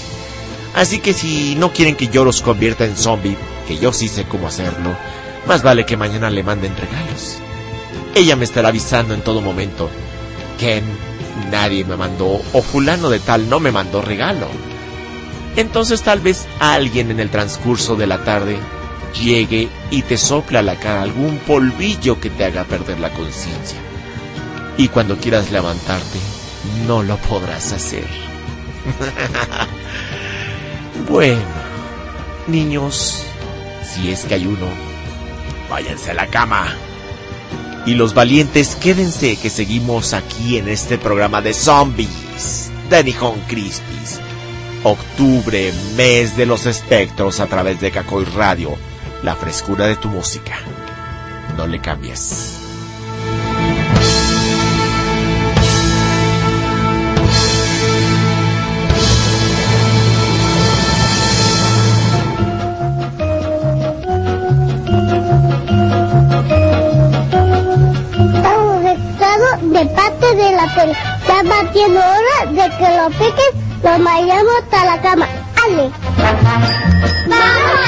[0.75, 4.25] Así que si no quieren que yo los convierta en zombie, que yo sí sé
[4.25, 4.93] cómo hacerlo,
[5.47, 7.37] más vale que mañana le manden regalos.
[8.13, 9.89] Ella me estará avisando en todo momento.
[10.59, 10.83] Ken,
[11.49, 14.47] nadie me mandó, o fulano de tal no me mandó regalo.
[15.55, 18.57] Entonces tal vez alguien en el transcurso de la tarde
[19.13, 23.79] llegue y te sopla a la cara algún polvillo que te haga perder la conciencia.
[24.77, 26.19] Y cuando quieras levantarte,
[26.87, 28.07] no lo podrás hacer.
[31.09, 31.41] bueno,
[32.47, 33.23] niños,
[33.83, 34.67] si es que hay uno,
[35.69, 36.75] váyanse a la cama.
[37.85, 44.19] Y los valientes, quédense que seguimos aquí en este programa de zombies de Nihon Crispis.
[44.83, 48.77] Octubre, mes de los espectros a través de Cacoy Radio.
[49.23, 50.53] La frescura de tu música.
[51.55, 52.59] No le cambies.
[69.61, 70.93] De parte de la tele.
[71.27, 75.27] Ya batiendo hora de que lo piques, lo vayamos hasta la cama.
[75.65, 75.89] ¡Ale!
[77.27, 77.82] Vamos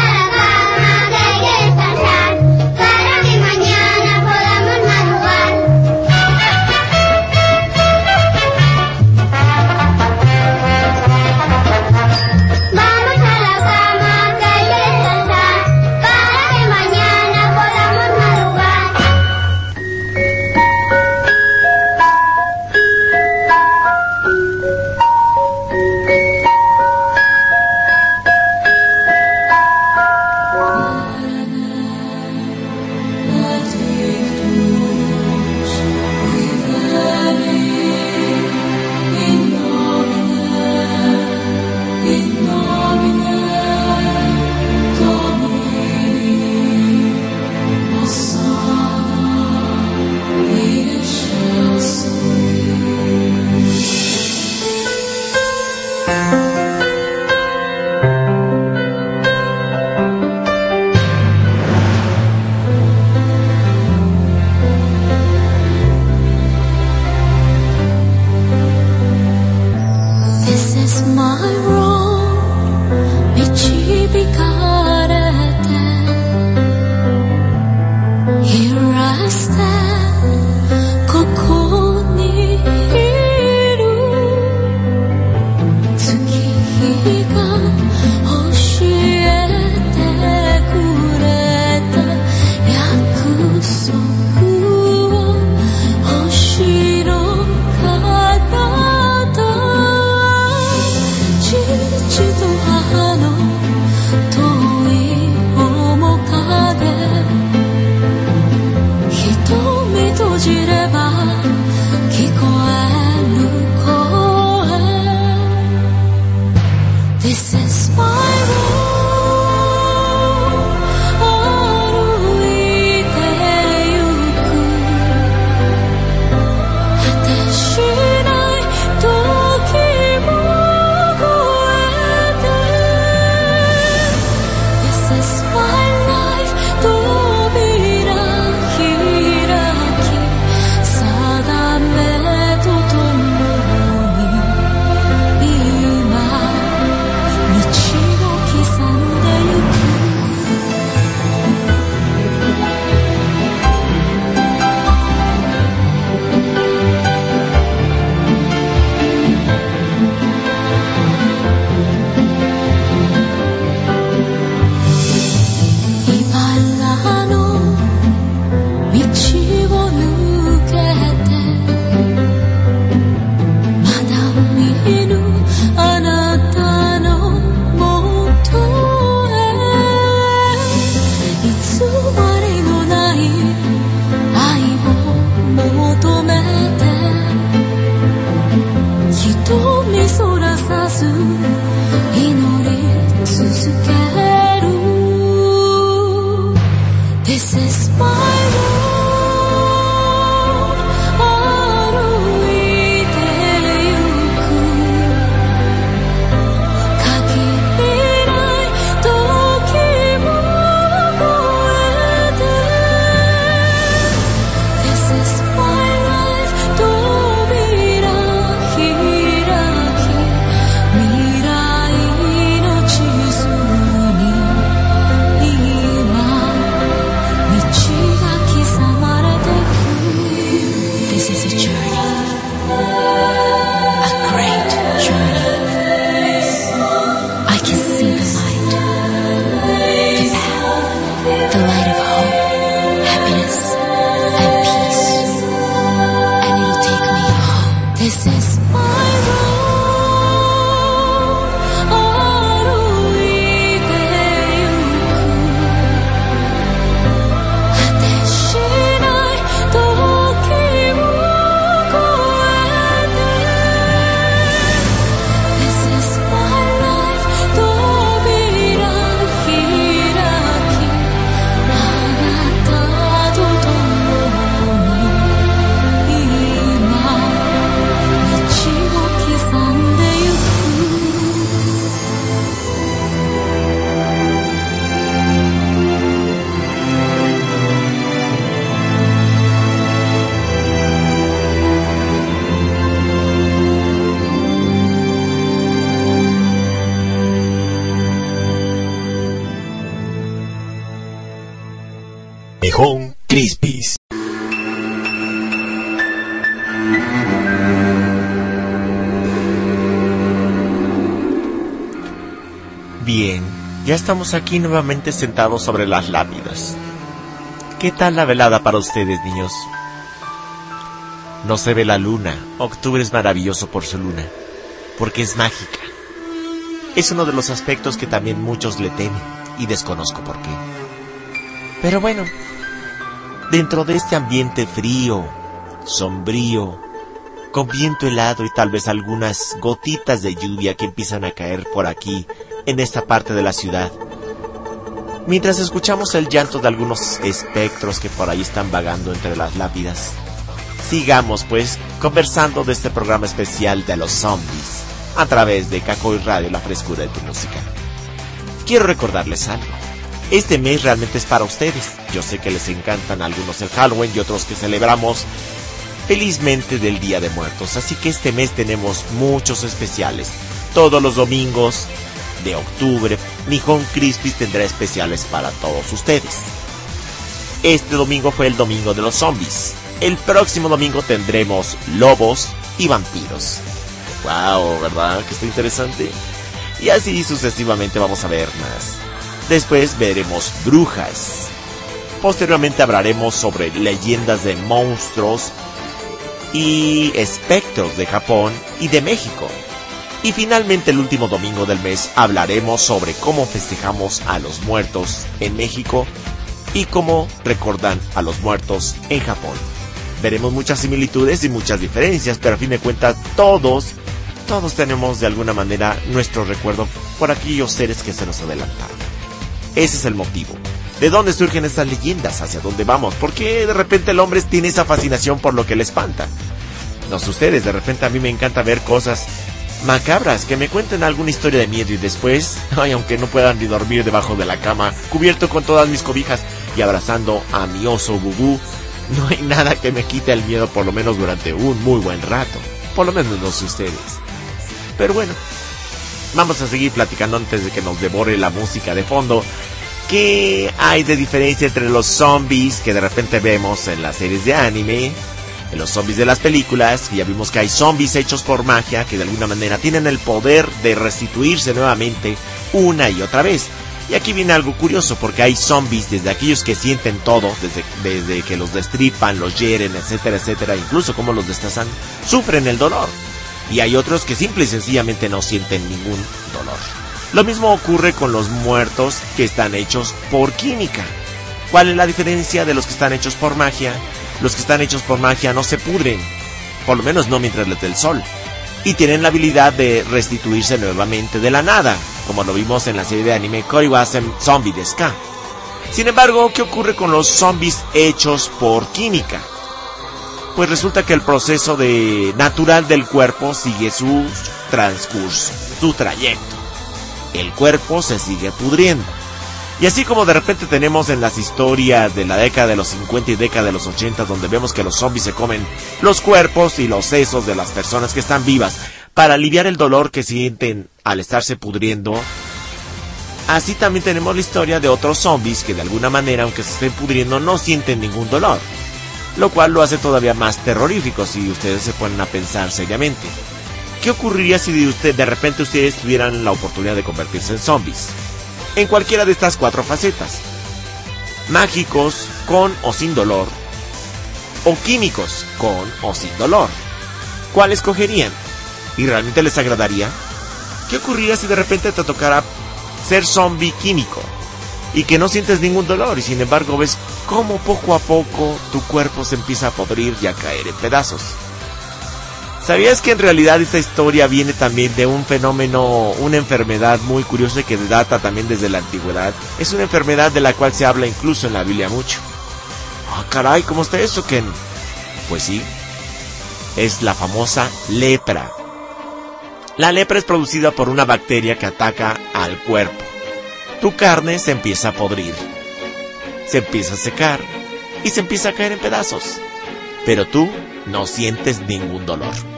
[314.05, 316.77] estamos aquí nuevamente sentados sobre las lápidas.
[317.79, 319.51] ¿Qué tal la velada para ustedes, niños?
[321.47, 322.37] No se ve la luna.
[322.59, 324.23] Octubre es maravilloso por su luna,
[324.99, 325.79] porque es mágica.
[326.95, 329.19] Es uno de los aspectos que también muchos le temen,
[329.57, 330.51] y desconozco por qué.
[331.81, 332.25] Pero bueno,
[333.49, 335.25] dentro de este ambiente frío,
[335.83, 336.79] sombrío,
[337.51, 341.87] con viento helado y tal vez algunas gotitas de lluvia que empiezan a caer por
[341.87, 342.27] aquí,
[342.65, 343.91] en esta parte de la ciudad.
[345.27, 350.11] Mientras escuchamos el llanto de algunos espectros que por ahí están vagando entre las lápidas,
[350.89, 354.83] sigamos pues conversando de este programa especial de los zombies
[355.15, 357.59] a través de Cacoy Radio, la frescura de tu música.
[358.65, 359.65] Quiero recordarles algo.
[360.31, 361.93] Este mes realmente es para ustedes.
[362.13, 365.23] Yo sé que les encantan algunos el Halloween y otros que celebramos
[366.07, 367.77] felizmente del Día de Muertos.
[367.77, 370.29] Así que este mes tenemos muchos especiales.
[370.73, 371.87] Todos los domingos
[372.45, 373.17] de octubre,
[373.49, 376.43] Nihon Crispis tendrá especiales para todos ustedes.
[377.63, 379.73] Este domingo fue el domingo de los zombies.
[379.99, 383.57] El próximo domingo tendremos lobos y vampiros.
[384.23, 385.25] Wow, ¿verdad?
[385.25, 386.09] Que está interesante.
[386.81, 388.95] Y así sucesivamente vamos a ver más.
[389.49, 391.47] Después veremos brujas.
[392.21, 395.51] Posteriormente hablaremos sobre leyendas de monstruos
[396.53, 399.47] y espectros de Japón y de México.
[400.25, 405.55] Y finalmente el último domingo del mes hablaremos sobre cómo festejamos a los muertos en
[405.55, 406.07] México
[406.73, 409.53] y cómo recordan a los muertos en Japón.
[410.23, 413.89] Veremos muchas similitudes y muchas diferencias, pero a fin de cuentas todos,
[414.47, 416.87] todos tenemos de alguna manera nuestro recuerdo
[417.19, 418.97] por aquellos seres que se nos adelantaron.
[419.75, 420.55] Ese es el motivo.
[420.99, 422.41] ¿De dónde surgen estas leyendas?
[422.41, 423.13] ¿Hacia dónde vamos?
[423.13, 426.25] ¿Por qué de repente el hombre tiene esa fascinación por lo que le espanta?
[427.11, 429.27] No sé ustedes, de repente a mí me encanta ver cosas
[429.85, 433.65] macabras, que me cuenten alguna historia de miedo y después, ay, aunque no puedan ni
[433.65, 436.41] dormir debajo de la cama, cubierto con todas mis cobijas
[436.75, 438.59] y abrazando a mi oso Bubú,
[439.17, 442.21] no hay nada que me quite el miedo por lo menos durante un muy buen
[442.21, 442.59] rato.
[442.95, 444.19] Por lo menos no sé ustedes.
[444.97, 445.33] Pero bueno,
[446.33, 449.43] vamos a seguir platicando antes de que nos devore la música de fondo.
[450.09, 454.53] ¿Qué hay de diferencia entre los zombies que de repente vemos en las series de
[454.53, 455.11] anime?
[455.71, 459.17] En los zombies de las películas, ya vimos que hay zombies hechos por magia que
[459.17, 462.37] de alguna manera tienen el poder de restituirse nuevamente
[462.73, 463.67] una y otra vez.
[464.07, 468.43] Y aquí viene algo curioso porque hay zombies desde aquellos que sienten todo, desde, desde
[468.43, 471.87] que los destripan, los hieren, etcétera, etcétera, incluso como los destazan,
[472.27, 473.09] sufren el dolor.
[473.71, 476.19] y hay otros que simple y sencillamente no sienten ningún
[476.53, 476.77] dolor.
[477.33, 481.03] Lo mismo ocurre con los muertos que están hechos por química.
[481.71, 483.93] ¿Cuál es la diferencia de los que están hechos por magia?
[484.41, 486.19] Los que están hechos por magia no se pudren,
[486.85, 488.21] por lo menos no mientras les dé el sol,
[488.83, 491.97] y tienen la habilidad de restituirse nuevamente de la nada,
[492.27, 495.13] como lo vimos en la serie de anime Koriwasen Zombie de Ska.
[495.91, 499.39] Sin embargo, ¿qué ocurre con los zombies hechos por química?
[500.55, 504.25] Pues resulta que el proceso de natural del cuerpo sigue su
[504.69, 506.55] transcurso, su trayecto.
[507.33, 509.03] El cuerpo se sigue pudriendo.
[509.81, 513.31] Y así como de repente tenemos en las historias de la década de los 50
[513.31, 515.65] y década de los 80 donde vemos que los zombies se comen
[516.01, 518.77] los cuerpos y los sesos de las personas que están vivas
[519.13, 522.19] para aliviar el dolor que sienten al estarse pudriendo,
[523.47, 526.91] así también tenemos la historia de otros zombies que de alguna manera aunque se estén
[526.91, 528.59] pudriendo no sienten ningún dolor,
[529.37, 533.27] lo cual lo hace todavía más terrorífico si ustedes se ponen a pensar seriamente.
[534.01, 538.09] ¿Qué ocurriría si de, usted, de repente ustedes tuvieran la oportunidad de convertirse en zombies?
[538.75, 540.39] En cualquiera de estas cuatro facetas.
[541.49, 543.47] Mágicos, con o sin dolor.
[544.65, 546.69] O químicos, con o sin dolor.
[547.53, 548.31] ¿Cuál escogerían?
[548.97, 550.09] ¿Y realmente les agradaría?
[550.89, 552.43] ¿Qué ocurriría si de repente te tocara
[553.07, 554.21] ser zombie químico?
[554.93, 556.97] Y que no sientes ningún dolor y sin embargo ves
[557.27, 561.21] cómo poco a poco tu cuerpo se empieza a podrir y a caer en pedazos.
[562.65, 567.61] ¿Sabías que en realidad esta historia viene también de un fenómeno, una enfermedad muy curiosa
[567.61, 569.35] que data también desde la antigüedad?
[569.59, 572.17] Es una enfermedad de la cual se habla incluso en la Biblia mucho.
[573.11, 574.45] Ah, caray, ¿cómo está eso, Ken?
[575.29, 575.61] Pues sí,
[576.75, 578.51] es la famosa lepra.
[579.77, 583.03] La lepra es producida por una bacteria que ataca al cuerpo.
[583.79, 585.35] Tu carne se empieza a podrir,
[586.47, 587.39] se empieza a secar
[588.03, 589.39] y se empieza a caer en pedazos.
[590.03, 590.49] Pero tú
[590.87, 592.54] no sientes ningún dolor.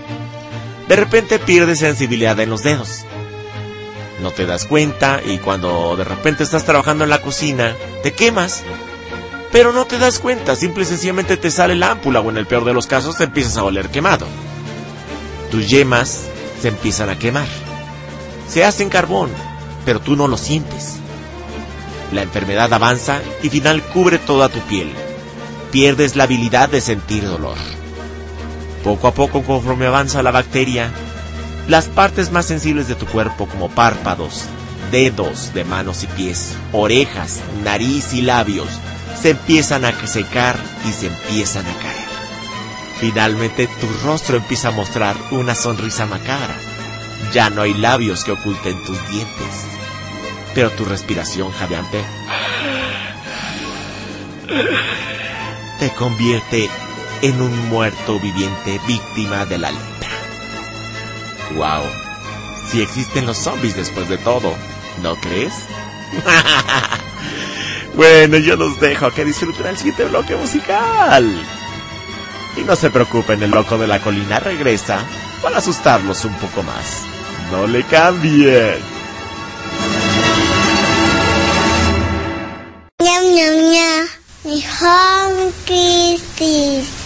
[0.88, 3.06] De repente pierdes sensibilidad en los dedos.
[4.22, 8.64] No te das cuenta y cuando de repente estás trabajando en la cocina, te quemas.
[9.52, 12.48] Pero no te das cuenta, simple y sencillamente te sale la ámpula o en el
[12.48, 14.26] peor de los casos te empiezas a oler quemado.
[15.52, 16.26] Tus yemas
[16.62, 17.48] se empiezan a quemar.
[18.48, 19.30] Se hacen carbón,
[19.86, 20.96] pero tú no lo sientes.
[22.12, 24.92] La enfermedad avanza y final cubre toda tu piel.
[25.72, 27.77] Pierdes la habilidad de sentir dolor.
[28.88, 30.90] Poco a poco, conforme avanza la bacteria,
[31.68, 34.46] las partes más sensibles de tu cuerpo, como párpados,
[34.92, 38.70] dedos de manos y pies, orejas, nariz y labios,
[39.22, 40.56] se empiezan a secar
[40.88, 42.08] y se empiezan a caer.
[43.02, 46.56] Finalmente, tu rostro empieza a mostrar una sonrisa macabra.
[47.34, 49.66] Ya no hay labios que oculten tus dientes,
[50.56, 52.06] pero tu respiración jadeante
[55.78, 56.70] te convierte
[57.22, 60.10] en un muerto viviente víctima de la lepra.
[61.56, 61.84] ¡Wow!
[62.70, 64.54] Si existen los zombies después de todo,
[65.02, 65.54] ¿no crees?
[67.96, 71.26] bueno, yo los dejo que disfruten el siguiente bloque musical.
[72.56, 75.00] Y no se preocupen, el loco de la colina regresa
[75.42, 77.04] para asustarlos un poco más.
[77.52, 78.80] No le cambien.
[83.00, 84.08] Ñam, ñam, ñam.
[84.48, 86.88] Nihon Kisses.
[86.94, 86.97] い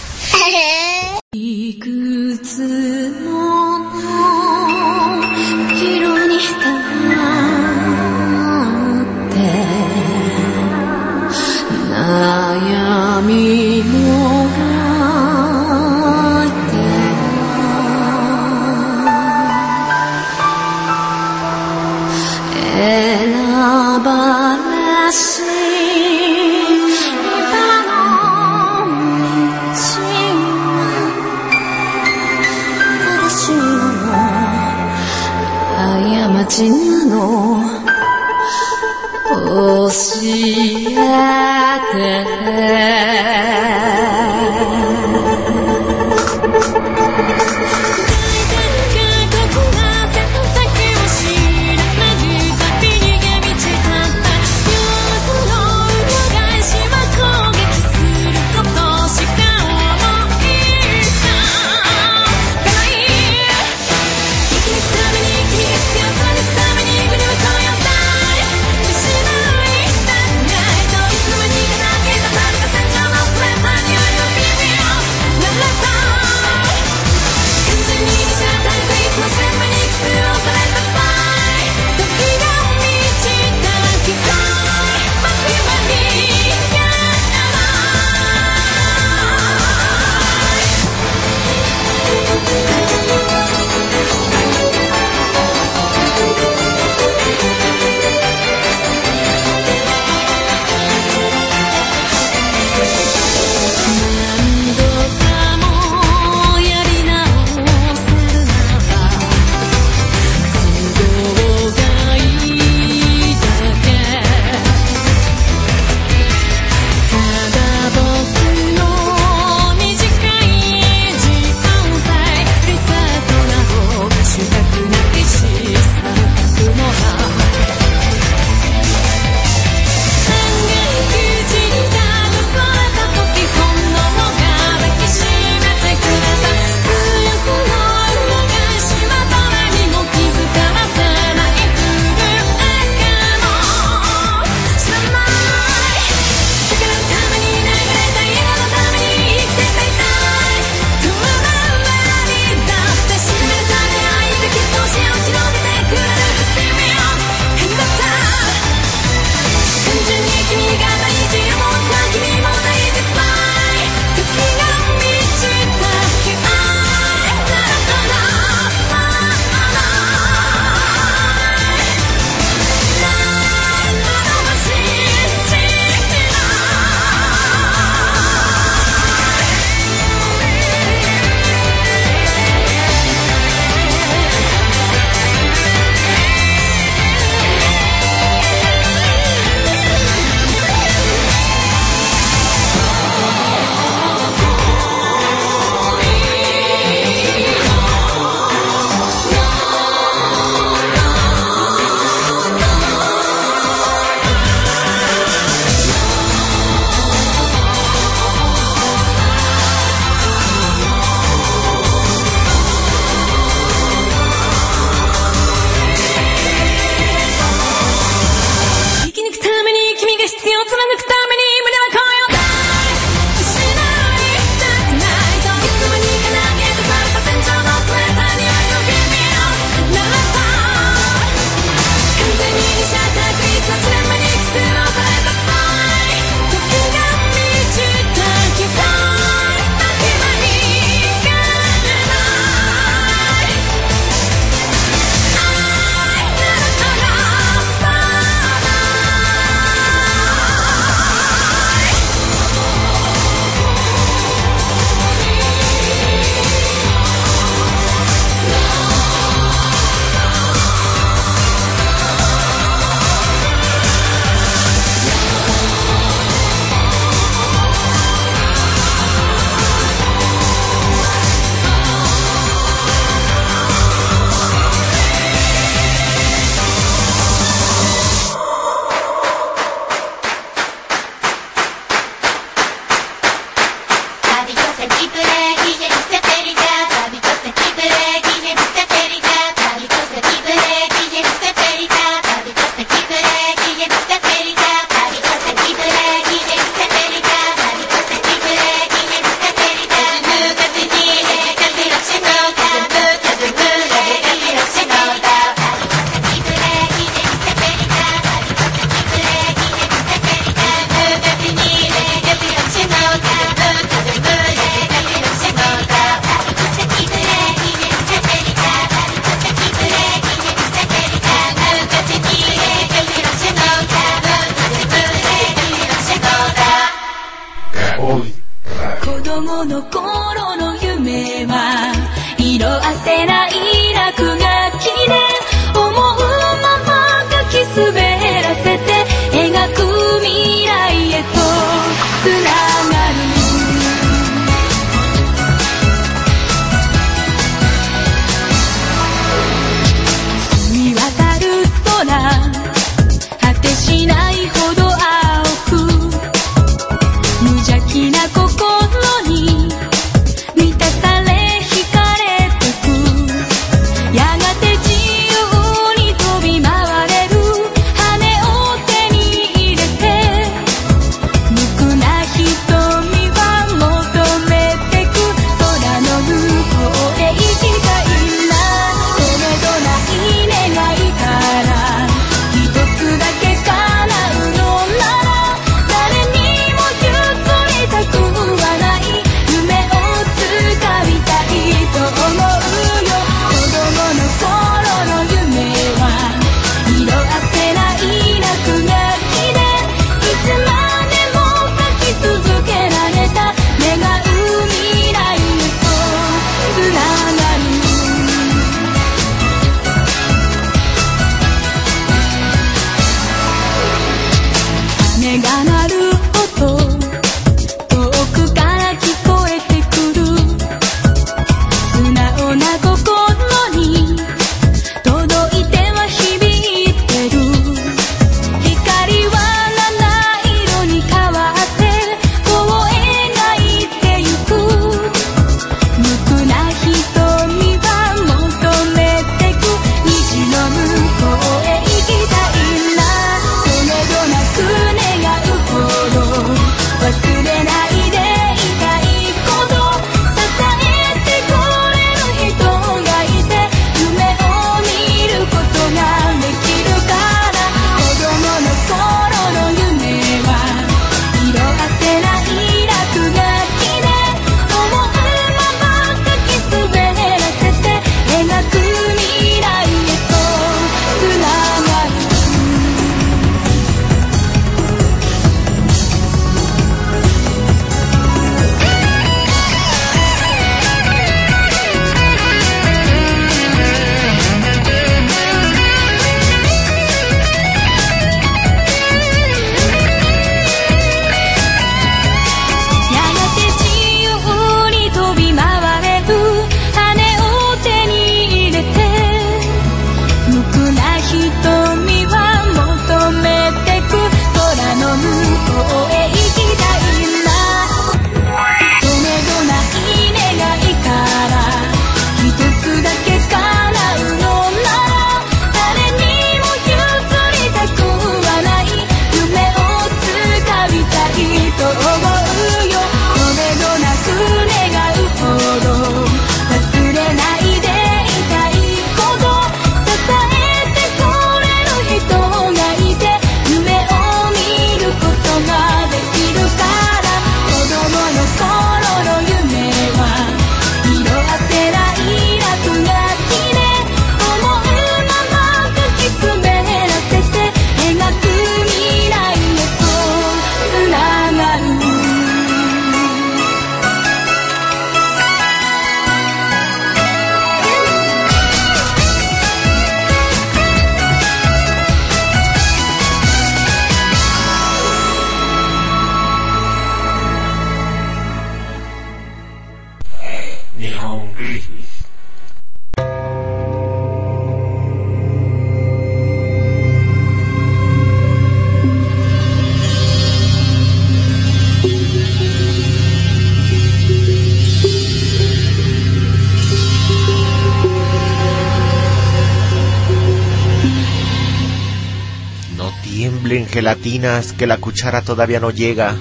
[594.22, 596.36] que la cuchara todavía no llega.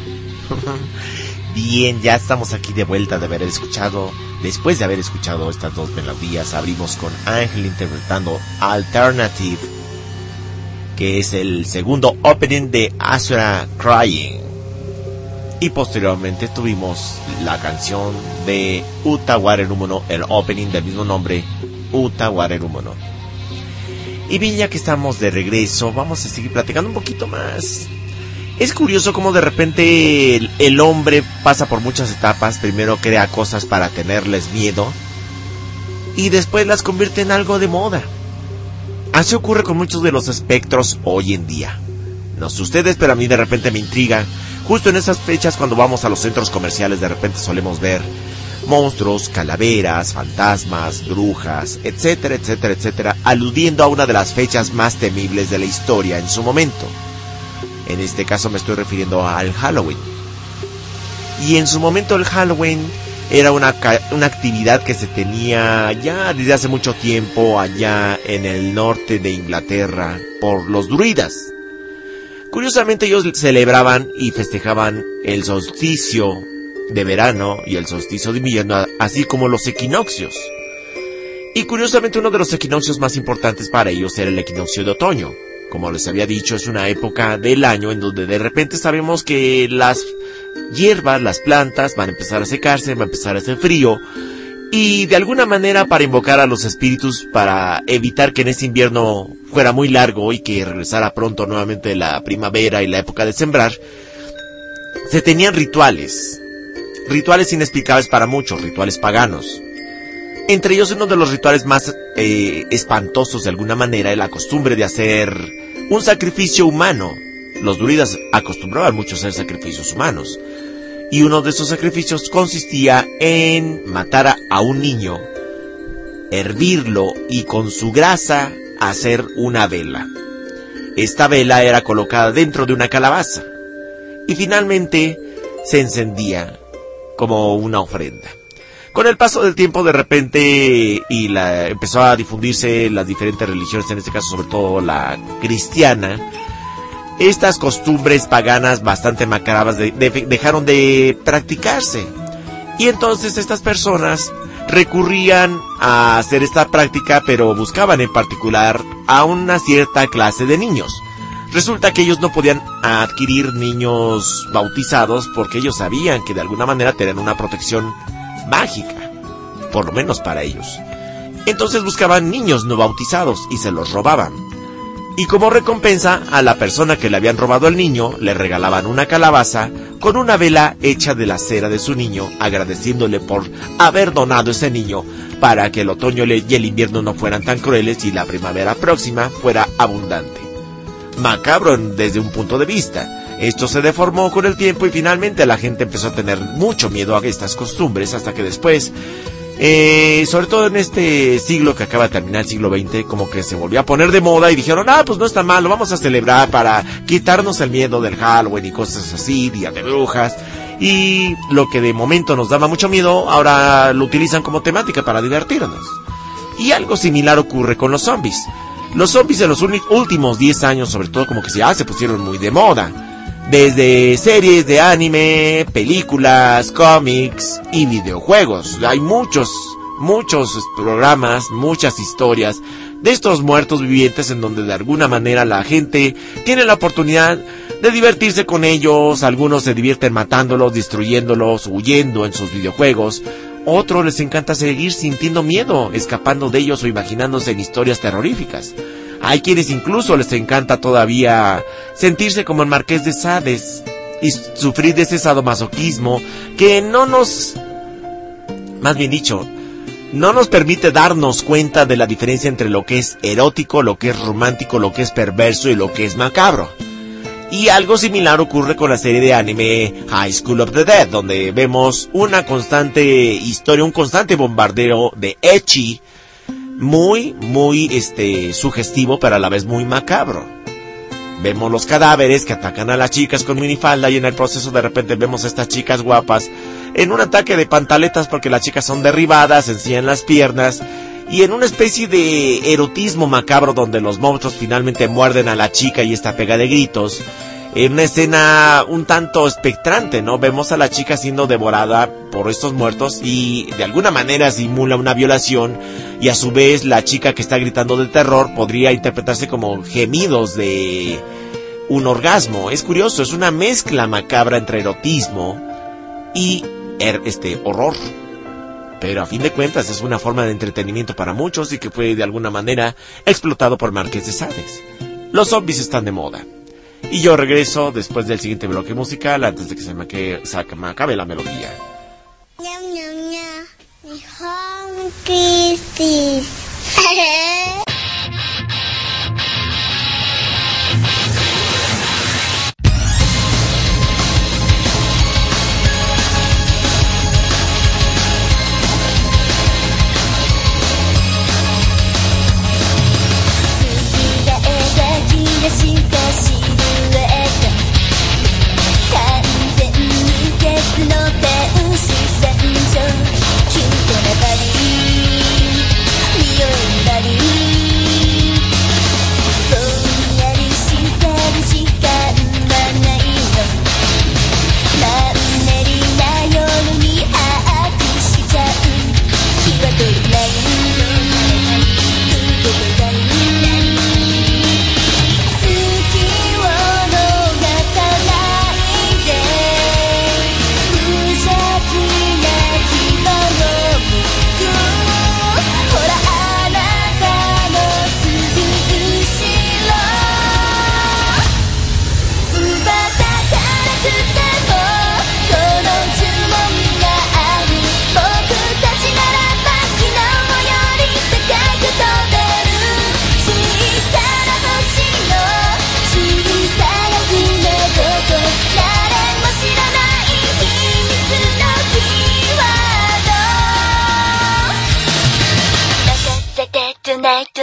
[1.56, 4.12] Bien, ya estamos aquí de vuelta de haber escuchado,
[4.44, 9.58] después de haber escuchado estas dos melodías, abrimos con Ángel interpretando Alternative,
[10.96, 14.40] que es el segundo opening de Asura Crying.
[15.60, 18.14] Y posteriormente tuvimos la canción
[18.46, 21.44] de Uta Warerumono, el opening del mismo nombre,
[21.92, 22.94] Uta Warerumono.
[24.32, 27.88] Y bien, ya que estamos de regreso, vamos a seguir platicando un poquito más.
[28.60, 32.58] Es curioso cómo de repente el, el hombre pasa por muchas etapas.
[32.58, 34.88] Primero crea cosas para tenerles miedo.
[36.16, 38.04] Y después las convierte en algo de moda.
[39.12, 41.78] Así ocurre con muchos de los espectros hoy en día.
[42.40, 44.24] No sé ustedes, pero a mí de repente me intriga.
[44.66, 48.02] Justo en esas fechas cuando vamos a los centros comerciales de repente solemos ver
[48.68, 55.50] monstruos, calaveras, fantasmas, brujas, etcétera, etcétera, etcétera, aludiendo a una de las fechas más temibles
[55.50, 56.86] de la historia en su momento.
[57.88, 59.98] En este caso me estoy refiriendo al Halloween.
[61.42, 62.80] Y en su momento el Halloween
[63.32, 63.76] era una,
[64.12, 69.32] una actividad que se tenía ya desde hace mucho tiempo allá en el norte de
[69.32, 71.52] Inglaterra por los druidas.
[72.52, 76.44] Curiosamente ellos celebraban y festejaban el solsticio
[76.94, 80.36] de verano y el solsticio de invierno, así como los equinoccios.
[81.54, 85.34] Y curiosamente uno de los equinoccios más importantes para ellos era el equinoccio de otoño.
[85.70, 89.68] Como les había dicho, es una época del año en donde de repente sabemos que
[89.70, 90.06] las
[90.74, 93.98] hierbas, las plantas van a empezar a secarse, va a empezar a hacer frío.
[94.72, 99.30] Y de alguna manera para invocar a los espíritus, para evitar que en ese invierno
[99.52, 103.74] fuera muy largo y que regresara pronto nuevamente la primavera y la época de sembrar,
[105.10, 106.42] se tenían rituales.
[107.12, 109.62] Rituales inexplicables para muchos, rituales paganos.
[110.48, 114.78] Entre ellos uno de los rituales más eh, espantosos de alguna manera es la costumbre
[114.78, 115.36] de hacer
[115.90, 117.14] un sacrificio humano.
[117.62, 120.40] Los druidas acostumbraban mucho a hacer sacrificios humanos.
[121.12, 125.20] Y uno de esos sacrificios consistía en matar a, a un niño,
[126.32, 130.08] hervirlo y con su grasa hacer una vela.
[130.96, 133.44] Esta vela era colocada dentro de una calabaza
[134.30, 135.20] y finalmente
[135.66, 136.58] se encendía
[137.22, 138.28] como una ofrenda.
[138.94, 143.92] Con el paso del tiempo, de repente, y la, empezó a difundirse las diferentes religiones,
[143.92, 146.20] en este caso sobre todo la cristiana,
[147.20, 152.08] estas costumbres paganas bastante macabras de- de- dejaron de practicarse.
[152.80, 154.32] Y entonces estas personas
[154.68, 160.92] recurrían a hacer esta práctica, pero buscaban en particular a una cierta clase de niños.
[161.54, 166.94] Resulta que ellos no podían adquirir niños bautizados porque ellos sabían que de alguna manera
[166.94, 167.94] tenían una protección
[168.50, 169.12] mágica,
[169.72, 170.80] por lo menos para ellos.
[171.46, 174.32] Entonces buscaban niños no bautizados y se los robaban.
[175.18, 179.08] Y como recompensa a la persona que le habían robado al niño, le regalaban una
[179.08, 183.44] calabaza con una vela hecha de la cera de su niño, agradeciéndole por
[183.78, 185.04] haber donado ese niño
[185.42, 189.30] para que el otoño y el invierno no fueran tan crueles y la primavera próxima
[189.30, 190.41] fuera abundante.
[191.22, 193.38] Macabro desde un punto de vista.
[193.40, 197.16] Esto se deformó con el tiempo y finalmente la gente empezó a tener mucho miedo
[197.16, 198.92] a estas costumbres hasta que después
[199.64, 203.44] eh, sobre todo en este siglo que acaba de terminar, el siglo XX, como que
[203.44, 205.92] se volvió a poner de moda y dijeron, ah, pues no está mal, lo vamos
[205.92, 210.36] a celebrar para quitarnos el miedo del Halloween y cosas así, Día de Brujas.
[210.80, 215.22] Y lo que de momento nos daba mucho miedo, ahora lo utilizan como temática para
[215.22, 215.86] divertirnos.
[216.58, 218.38] Y algo similar ocurre con los zombies.
[218.96, 222.38] Los zombies en los últimos 10 años, sobre todo, como que ya se pusieron muy
[222.38, 222.92] de moda.
[223.50, 228.80] Desde series de anime, películas, cómics y videojuegos.
[228.86, 229.50] Hay muchos,
[229.98, 232.62] muchos programas, muchas historias
[233.02, 237.40] de estos muertos vivientes en donde de alguna manera la gente tiene la oportunidad
[237.82, 239.24] de divertirse con ellos.
[239.24, 243.24] Algunos se divierten matándolos, destruyéndolos, huyendo en sus videojuegos.
[243.66, 248.74] Otros les encanta seguir sintiendo miedo, escapando de ellos o imaginándose en historias terroríficas.
[249.22, 253.84] Hay quienes incluso les encanta todavía sentirse como el marqués de Sades
[254.22, 256.22] y sufrir de ese sadomasoquismo
[256.58, 257.54] que no nos,
[258.82, 259.48] más bien dicho,
[260.12, 264.10] no nos permite darnos cuenta de la diferencia entre lo que es erótico, lo que
[264.10, 266.70] es romántico, lo que es perverso y lo que es macabro.
[267.52, 271.52] Y algo similar ocurre con la serie de anime High School of the Dead, donde
[271.52, 276.00] vemos una constante historia, un constante bombardeo de Echi,
[276.78, 280.46] muy, muy, este, sugestivo, pero a la vez muy macabro.
[281.44, 284.82] Vemos los cadáveres que atacan a las chicas con minifalda y en el proceso de
[284.82, 286.50] repente vemos a estas chicas guapas
[286.94, 290.82] en un ataque de pantaletas porque las chicas son derribadas, enseñan las piernas
[291.32, 296.04] y en una especie de erotismo macabro donde los monstruos finalmente muerden a la chica
[296.04, 297.22] y esta pega de gritos,
[297.74, 300.38] en una escena un tanto espectrante, ¿no?
[300.40, 305.14] Vemos a la chica siendo devorada por estos muertos y de alguna manera simula una
[305.14, 305.78] violación
[306.20, 310.56] y a su vez la chica que está gritando de terror podría interpretarse como gemidos
[310.56, 311.18] de
[311.88, 312.72] un orgasmo.
[312.72, 315.58] Es curioso, es una mezcla macabra entre erotismo
[316.36, 316.66] y
[317.00, 317.96] er- este horror.
[319.02, 322.16] Pero a fin de cuentas es una forma de entretenimiento para muchos y que fue
[322.16, 324.82] de alguna manera explotado por Marqués de Sades.
[325.32, 326.46] Los zombies están de moda.
[327.10, 330.64] Y yo regreso después del siguiente bloque musical antes de que se me, que- se
[330.76, 331.74] me acabe la melodía.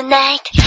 [0.09, 0.58] Tonight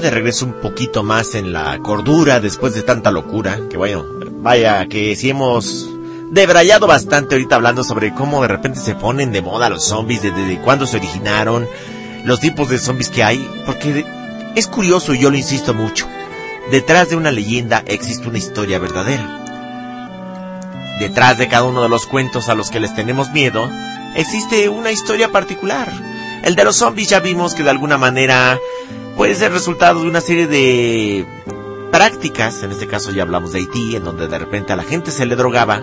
[0.00, 4.04] de regreso un poquito más en la cordura después de tanta locura, que bueno,
[4.40, 5.88] vaya que si hemos
[6.30, 10.44] debrayado bastante ahorita hablando sobre cómo de repente se ponen de moda los zombies, desde
[10.44, 11.68] de cuándo se originaron,
[12.24, 14.04] los tipos de zombies que hay, porque
[14.54, 16.06] es curioso y yo lo insisto mucho.
[16.70, 19.44] Detrás de una leyenda existe una historia verdadera.
[21.00, 23.70] Detrás de cada uno de los cuentos a los que les tenemos miedo,
[24.16, 25.90] existe una historia particular.
[26.42, 28.58] El de los zombies ya vimos que de alguna manera
[29.18, 31.26] puede ser resultado de una serie de
[31.90, 35.10] prácticas, en este caso ya hablamos de Haití, en donde de repente a la gente
[35.10, 35.82] se le drogaba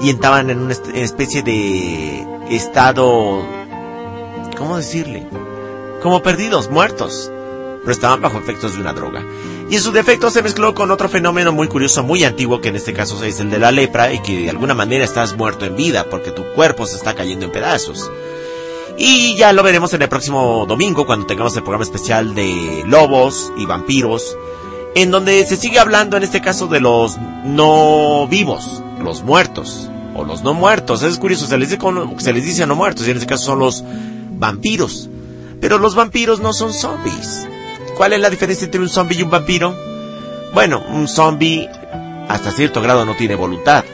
[0.00, 3.46] y entraban en una especie de estado,
[4.58, 5.28] ¿cómo decirle?
[6.02, 7.30] Como perdidos, muertos,
[7.82, 9.24] pero estaban bajo efectos de una droga.
[9.70, 12.76] Y en su defecto se mezcló con otro fenómeno muy curioso, muy antiguo, que en
[12.76, 15.76] este caso es el de la lepra, y que de alguna manera estás muerto en
[15.76, 18.10] vida, porque tu cuerpo se está cayendo en pedazos.
[18.98, 23.52] Y ya lo veremos en el próximo domingo, cuando tengamos el programa especial de lobos
[23.56, 24.36] y vampiros,
[24.94, 30.24] en donde se sigue hablando en este caso de los no vivos, los muertos, o
[30.24, 31.02] los no muertos.
[31.02, 31.82] Es curioso, se les dice,
[32.18, 33.82] se les dice no muertos, y en este caso son los
[34.32, 35.08] vampiros.
[35.60, 37.46] Pero los vampiros no son zombies.
[37.96, 39.74] ¿Cuál es la diferencia entre un zombie y un vampiro?
[40.52, 41.68] Bueno, un zombie
[42.28, 43.84] hasta cierto grado no tiene voluntad.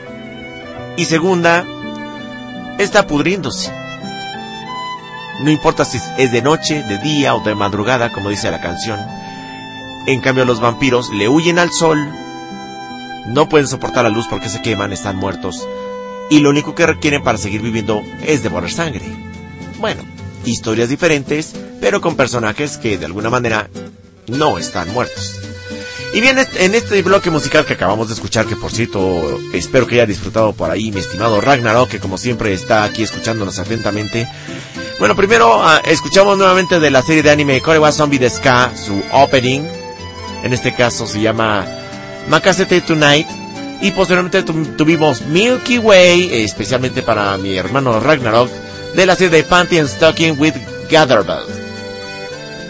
[0.97, 1.65] Y segunda,
[2.79, 3.78] está pudriéndose.
[5.41, 8.99] No importa si es de noche, de día o de madrugada, como dice la canción.
[10.07, 11.99] En cambio, los vampiros le huyen al sol,
[13.29, 15.69] no pueden soportar la luz porque se queman, están muertos,
[16.31, 19.05] y lo único que requieren para seguir viviendo es devorar sangre.
[19.79, 20.03] Bueno,
[20.45, 23.69] historias diferentes, pero con personajes que de alguna manera
[24.27, 25.48] no están muertos.
[26.15, 29.97] Y bien, en este bloque musical que acabamos de escuchar, que por cierto espero que
[29.97, 34.27] haya disfrutado por ahí mi estimado Ragnarok, que como siempre está aquí escuchándonos atentamente.
[34.99, 39.01] Bueno, primero ah, escuchamos nuevamente de la serie de anime Korewa Zombie de Ska, su
[39.13, 39.61] opening.
[40.43, 41.67] En este caso se llama
[42.29, 43.27] Makasete Tonight.
[43.81, 48.51] Y posteriormente tu- tuvimos Milky Way, especialmente para mi hermano Ragnarok,
[48.97, 50.55] de la serie de Panty and Stocking with
[50.91, 51.45] Gatherbell.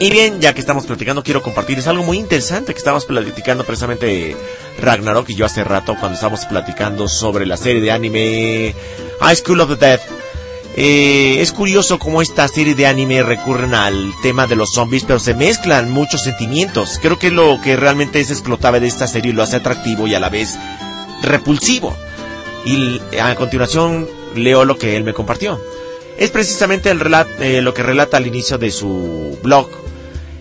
[0.01, 4.37] Y bien, ya que estamos platicando, quiero compartirles algo muy interesante que estábamos platicando precisamente
[4.81, 8.75] Ragnarok y yo hace rato cuando estábamos platicando sobre la serie de anime
[9.21, 10.01] High School of the Dead.
[10.77, 15.19] Eh, es curioso cómo esta serie de anime recurren al tema de los zombies, pero
[15.19, 17.01] se mezclan muchos sentimientos.
[17.03, 20.21] Creo que lo que realmente es explotable de esta serie lo hace atractivo y a
[20.21, 20.57] la vez
[21.25, 21.97] repulsivo.
[22.65, 25.61] Y a continuación leo lo que él me compartió.
[26.19, 29.69] Es precisamente el relat- eh, lo que relata al inicio de su blog.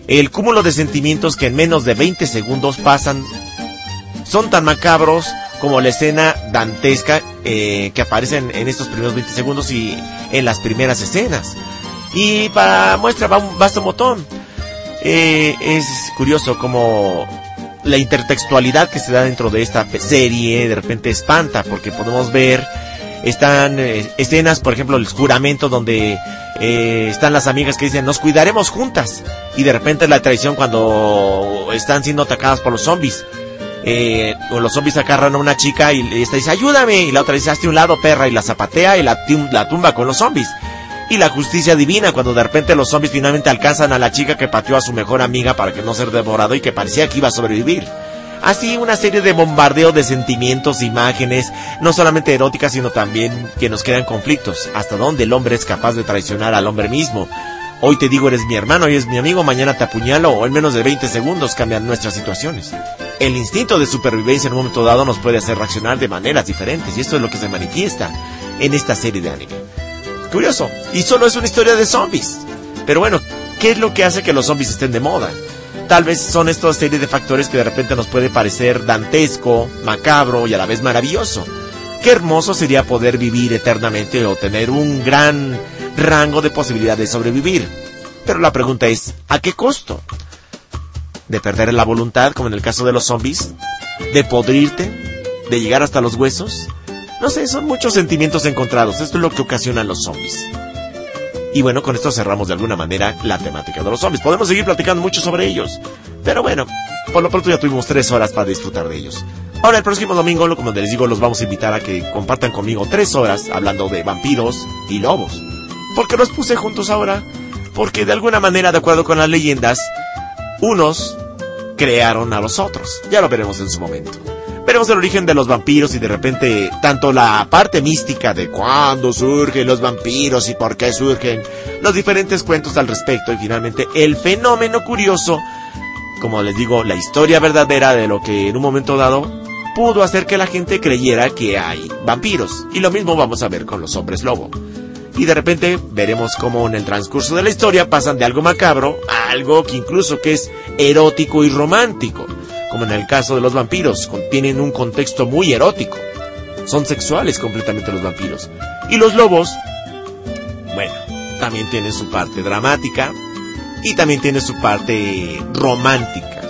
[0.08, 3.22] El cúmulo de sentimientos que en menos de 20 segundos pasan
[4.24, 5.26] son tan macabros
[5.60, 9.96] como la escena dantesca eh, que aparece en, estos primeros 20 segundos y
[10.32, 11.56] en las primeras escenas.
[12.14, 14.26] Y para muestra va un botón.
[15.02, 15.84] Eh, es
[16.16, 17.26] curioso como
[17.84, 22.66] la intertextualidad que se da dentro de esta serie de repente espanta porque podemos ver
[23.24, 26.18] están eh, escenas por ejemplo el juramento donde
[26.60, 29.22] eh, están las amigas que dicen nos cuidaremos juntas
[29.56, 33.24] y de repente la traición cuando están siendo atacadas por los zombies
[33.84, 37.34] eh, o los zombies agarran a una chica y esta dice ayúdame y la otra
[37.34, 39.18] dice hazte un lado perra y la zapatea y la,
[39.52, 40.48] la tumba con los zombies
[41.10, 44.48] y la justicia divina cuando de repente los zombies finalmente alcanzan a la chica que
[44.48, 47.28] pateó a su mejor amiga para que no ser devorado y que parecía que iba
[47.28, 47.88] a sobrevivir.
[48.48, 51.52] Así una serie de bombardeo de sentimientos, imágenes,
[51.82, 54.70] no solamente eróticas, sino también que nos crean conflictos.
[54.74, 57.28] Hasta dónde el hombre es capaz de traicionar al hombre mismo.
[57.82, 60.54] Hoy te digo eres mi hermano, hoy es mi amigo, mañana te apuñalo o en
[60.54, 62.72] menos de 20 segundos cambian nuestras situaciones.
[63.20, 66.96] El instinto de supervivencia en un momento dado nos puede hacer reaccionar de maneras diferentes
[66.96, 68.10] y esto es lo que se manifiesta
[68.60, 69.56] en esta serie de anime.
[70.32, 70.70] Curioso.
[70.94, 72.38] Y solo es una historia de zombies.
[72.86, 73.20] Pero bueno,
[73.60, 75.30] ¿qué es lo que hace que los zombies estén de moda?
[75.88, 80.46] Tal vez son esta serie de factores que de repente nos puede parecer dantesco, macabro
[80.46, 81.46] y a la vez maravilloso.
[82.02, 85.58] Qué hermoso sería poder vivir eternamente o tener un gran
[85.96, 87.66] rango de posibilidades de sobrevivir.
[88.26, 90.02] Pero la pregunta es, ¿a qué costo?
[91.26, 93.54] ¿De perder la voluntad, como en el caso de los zombies?
[94.12, 94.90] ¿De podrirte?
[95.50, 96.68] ¿De llegar hasta los huesos?
[97.22, 99.00] No sé, son muchos sentimientos encontrados.
[99.00, 100.44] Esto es lo que ocasionan los zombies.
[101.54, 104.22] Y bueno, con esto cerramos de alguna manera la temática de los zombies.
[104.22, 105.80] Podemos seguir platicando mucho sobre ellos.
[106.24, 106.66] Pero bueno,
[107.12, 109.24] por lo pronto ya tuvimos tres horas para disfrutar de ellos.
[109.62, 112.86] Ahora el próximo domingo, como les digo, los vamos a invitar a que compartan conmigo
[112.88, 115.42] tres horas hablando de vampiros y lobos.
[115.96, 117.24] ¿Por qué los puse juntos ahora?
[117.74, 119.80] Porque de alguna manera, de acuerdo con las leyendas,
[120.60, 121.16] unos
[121.76, 123.00] crearon a los otros.
[123.10, 124.12] Ya lo veremos en su momento.
[124.68, 129.14] Veremos el origen de los vampiros y de repente tanto la parte mística de cuándo
[129.14, 131.42] surgen los vampiros y por qué surgen,
[131.80, 135.40] los diferentes cuentos al respecto y finalmente el fenómeno curioso
[136.20, 139.30] como les digo, la historia verdadera de lo que en un momento dado
[139.74, 142.66] pudo hacer que la gente creyera que hay vampiros.
[142.74, 144.50] Y lo mismo vamos a ver con los hombres lobo.
[145.16, 148.98] Y de repente veremos cómo en el transcurso de la historia pasan de algo macabro
[149.08, 152.26] a algo que incluso que es erótico y romántico.
[152.70, 155.96] Como en el caso de los vampiros, contienen un contexto muy erótico.
[156.66, 158.50] Son sexuales completamente los vampiros.
[158.90, 159.50] Y los lobos,
[160.74, 160.92] bueno,
[161.40, 163.12] también tienen su parte dramática
[163.82, 166.42] y también tiene su parte romántica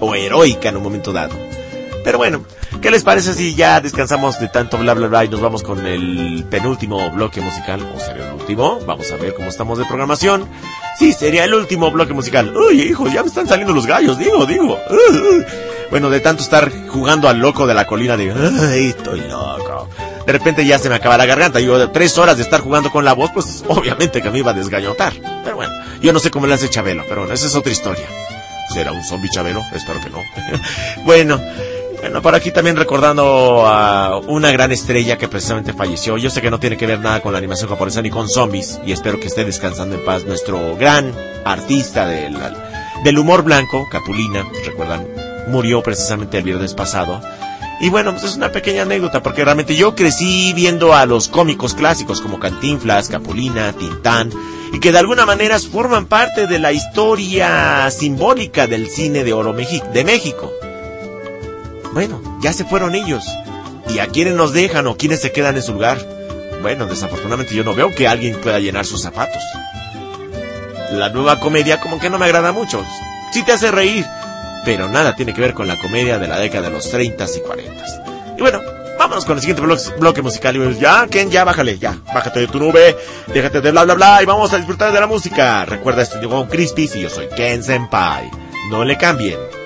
[0.00, 1.34] o heroica en un momento dado.
[2.04, 2.44] Pero bueno,
[2.80, 5.86] ¿qué les parece si ya descansamos de tanto bla bla bla y nos vamos con
[5.86, 7.82] el penúltimo bloque musical?
[7.94, 8.80] ¿O sería el último?
[8.86, 10.48] Vamos a ver cómo estamos de programación.
[10.98, 12.54] Sí, sería el último bloque musical.
[12.56, 14.78] Uy, hijo, ya me están saliendo los gallos, digo, digo.
[15.92, 18.32] Bueno, de tanto estar jugando al loco de la colina de...
[18.32, 19.90] Ay, estoy loco.
[20.26, 21.58] De repente ya se me acaba la garganta.
[21.58, 24.52] Digo, de tres horas de estar jugando con la voz, pues obviamente que me iba
[24.52, 25.12] a desgallotar.
[25.44, 25.70] Pero bueno,
[26.00, 28.06] yo no sé cómo le hace Chabelo, pero bueno, esa es otra historia.
[28.72, 29.62] ¿Será un zombie Chabelo?
[29.74, 30.18] Espero que no.
[31.04, 31.38] bueno,
[32.02, 36.18] bueno, por aquí también recordando a una gran estrella que precisamente falleció.
[36.18, 38.80] Yo sé que no tiene que ver nada con la animación japonesa ni con zombies,
[38.84, 41.14] y espero que esté descansando en paz nuestro gran
[41.44, 42.36] artista del,
[43.04, 45.06] del humor blanco, Capulina, recuerdan,
[45.46, 47.20] murió precisamente el viernes pasado.
[47.80, 51.74] Y bueno, pues es una pequeña anécdota, porque realmente yo crecí viendo a los cómicos
[51.74, 54.30] clásicos como Cantinflas, Capulina, Tintán,
[54.72, 59.52] y que de alguna manera forman parte de la historia simbólica del cine de oro
[59.52, 60.52] de México.
[61.92, 63.24] Bueno, ya se fueron ellos.
[63.88, 65.98] ¿Y a quiénes nos dejan o quiénes se quedan en su lugar?
[66.62, 69.42] Bueno, desafortunadamente yo no veo que alguien pueda llenar sus zapatos.
[70.92, 72.84] La nueva comedia como que no me agrada mucho.
[73.32, 74.06] Sí te hace reír,
[74.64, 77.40] pero nada tiene que ver con la comedia de la década de los 30 y
[77.40, 77.84] 40.
[78.38, 78.60] Y bueno,
[78.98, 79.62] vámonos con el siguiente
[79.98, 80.56] bloque, musical.
[80.56, 81.98] Y pues, ya, Ken, ya bájale, ya.
[82.14, 82.96] Bájate de tu nube,
[83.34, 85.64] déjate de bla bla bla y vamos a disfrutar de la música.
[85.64, 88.30] Recuerda, estoy con Crispy y yo soy Ken Senpai.
[88.70, 89.61] No le cambien.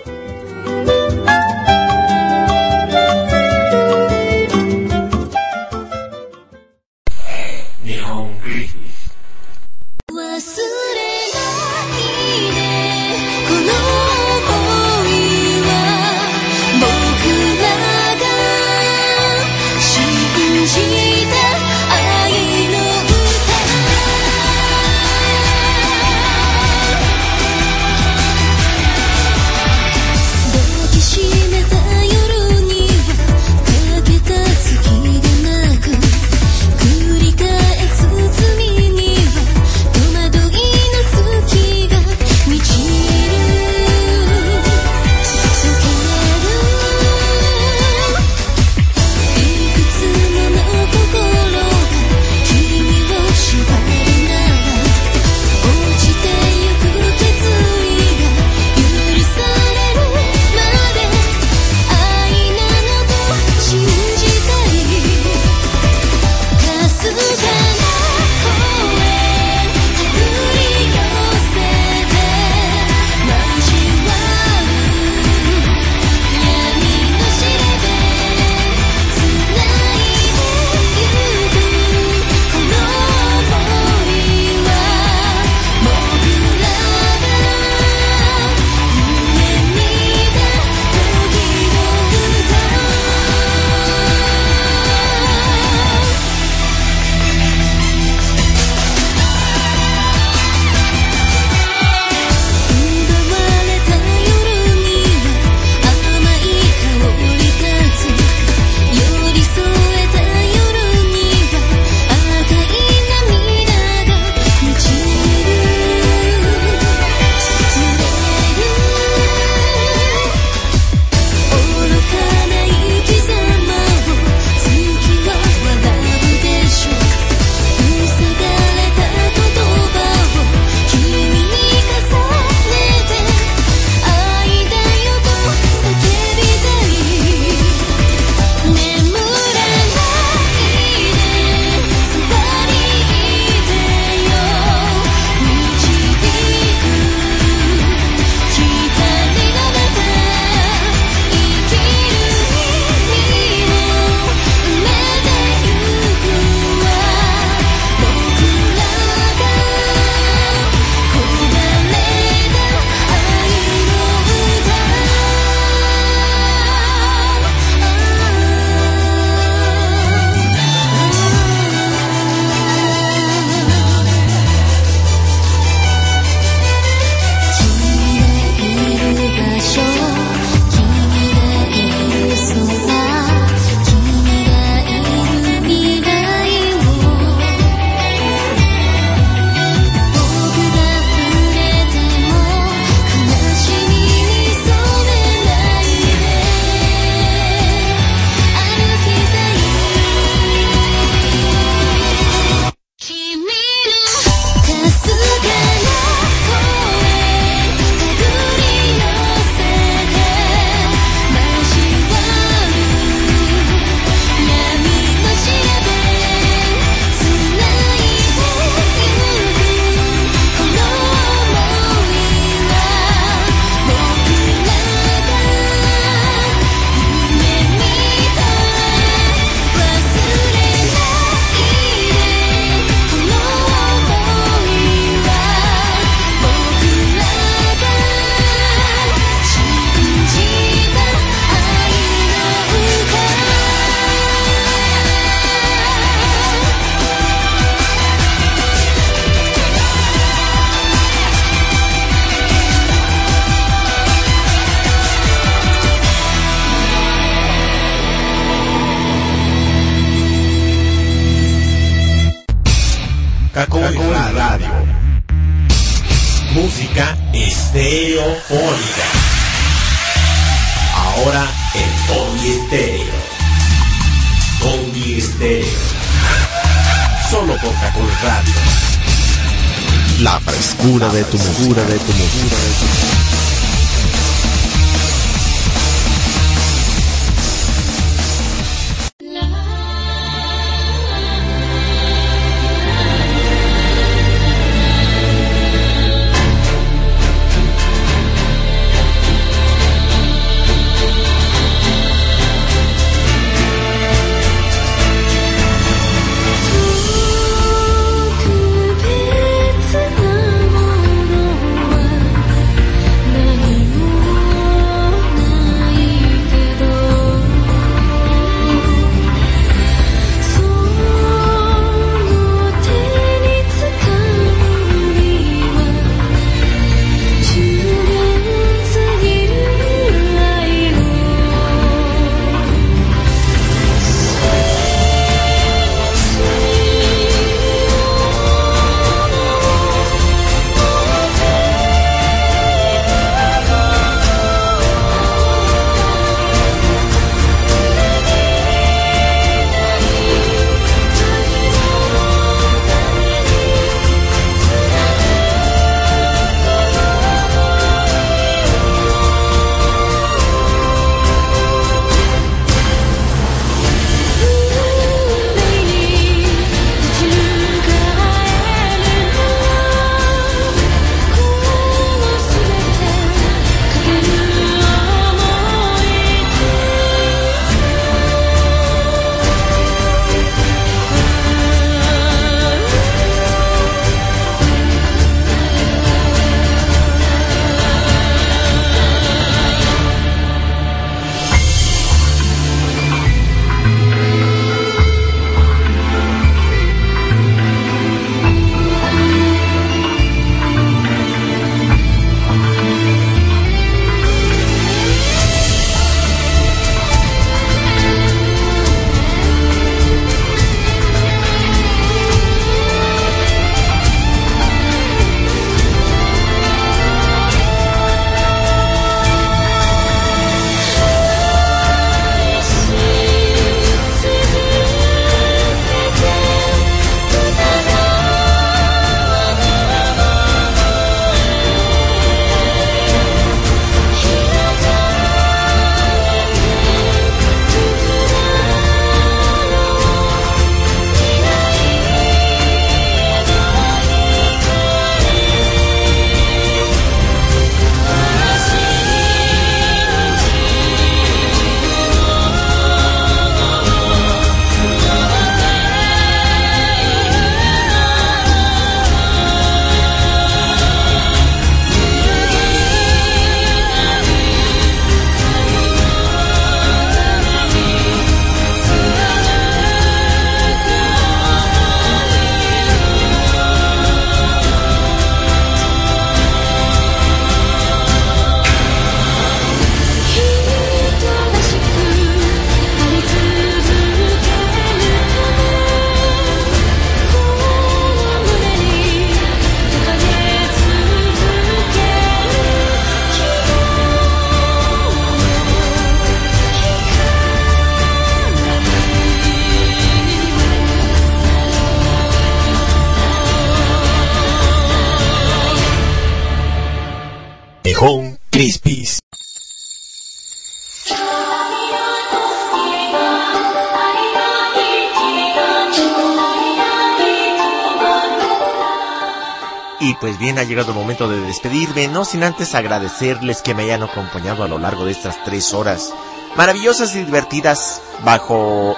[520.07, 523.83] Y pues bien, ha llegado el momento de despedirme, no sin antes agradecerles que me
[523.83, 526.12] hayan acompañado a lo largo de estas tres horas
[526.55, 528.97] maravillosas y divertidas bajo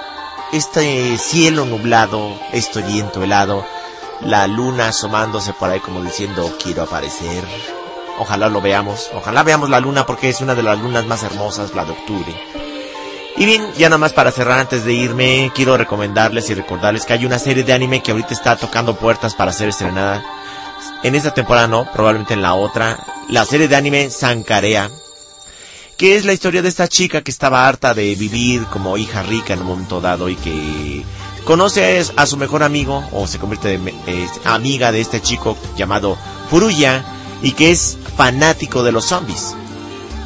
[0.51, 3.65] este cielo nublado, este viento helado,
[4.21, 7.43] la luna asomándose por ahí como diciendo quiero aparecer.
[8.19, 11.73] Ojalá lo veamos, ojalá veamos la luna porque es una de las lunas más hermosas,
[11.73, 12.39] la de octubre.
[13.35, 17.13] Y bien, ya nada más para cerrar antes de irme, quiero recomendarles y recordarles que
[17.13, 20.23] hay una serie de anime que ahorita está tocando puertas para ser estrenada.
[21.03, 22.99] En esta temporada no, probablemente en la otra.
[23.29, 24.89] La serie de anime Sankarea,
[25.97, 29.53] que es la historia de esta chica que estaba harta de vivir como hija rica
[29.53, 31.03] en un momento dado y que
[31.45, 33.91] conoce a su mejor amigo o se convierte en
[34.45, 36.17] amiga de este chico llamado
[36.49, 37.03] Furuya
[37.41, 39.55] y que es fanático de los zombies.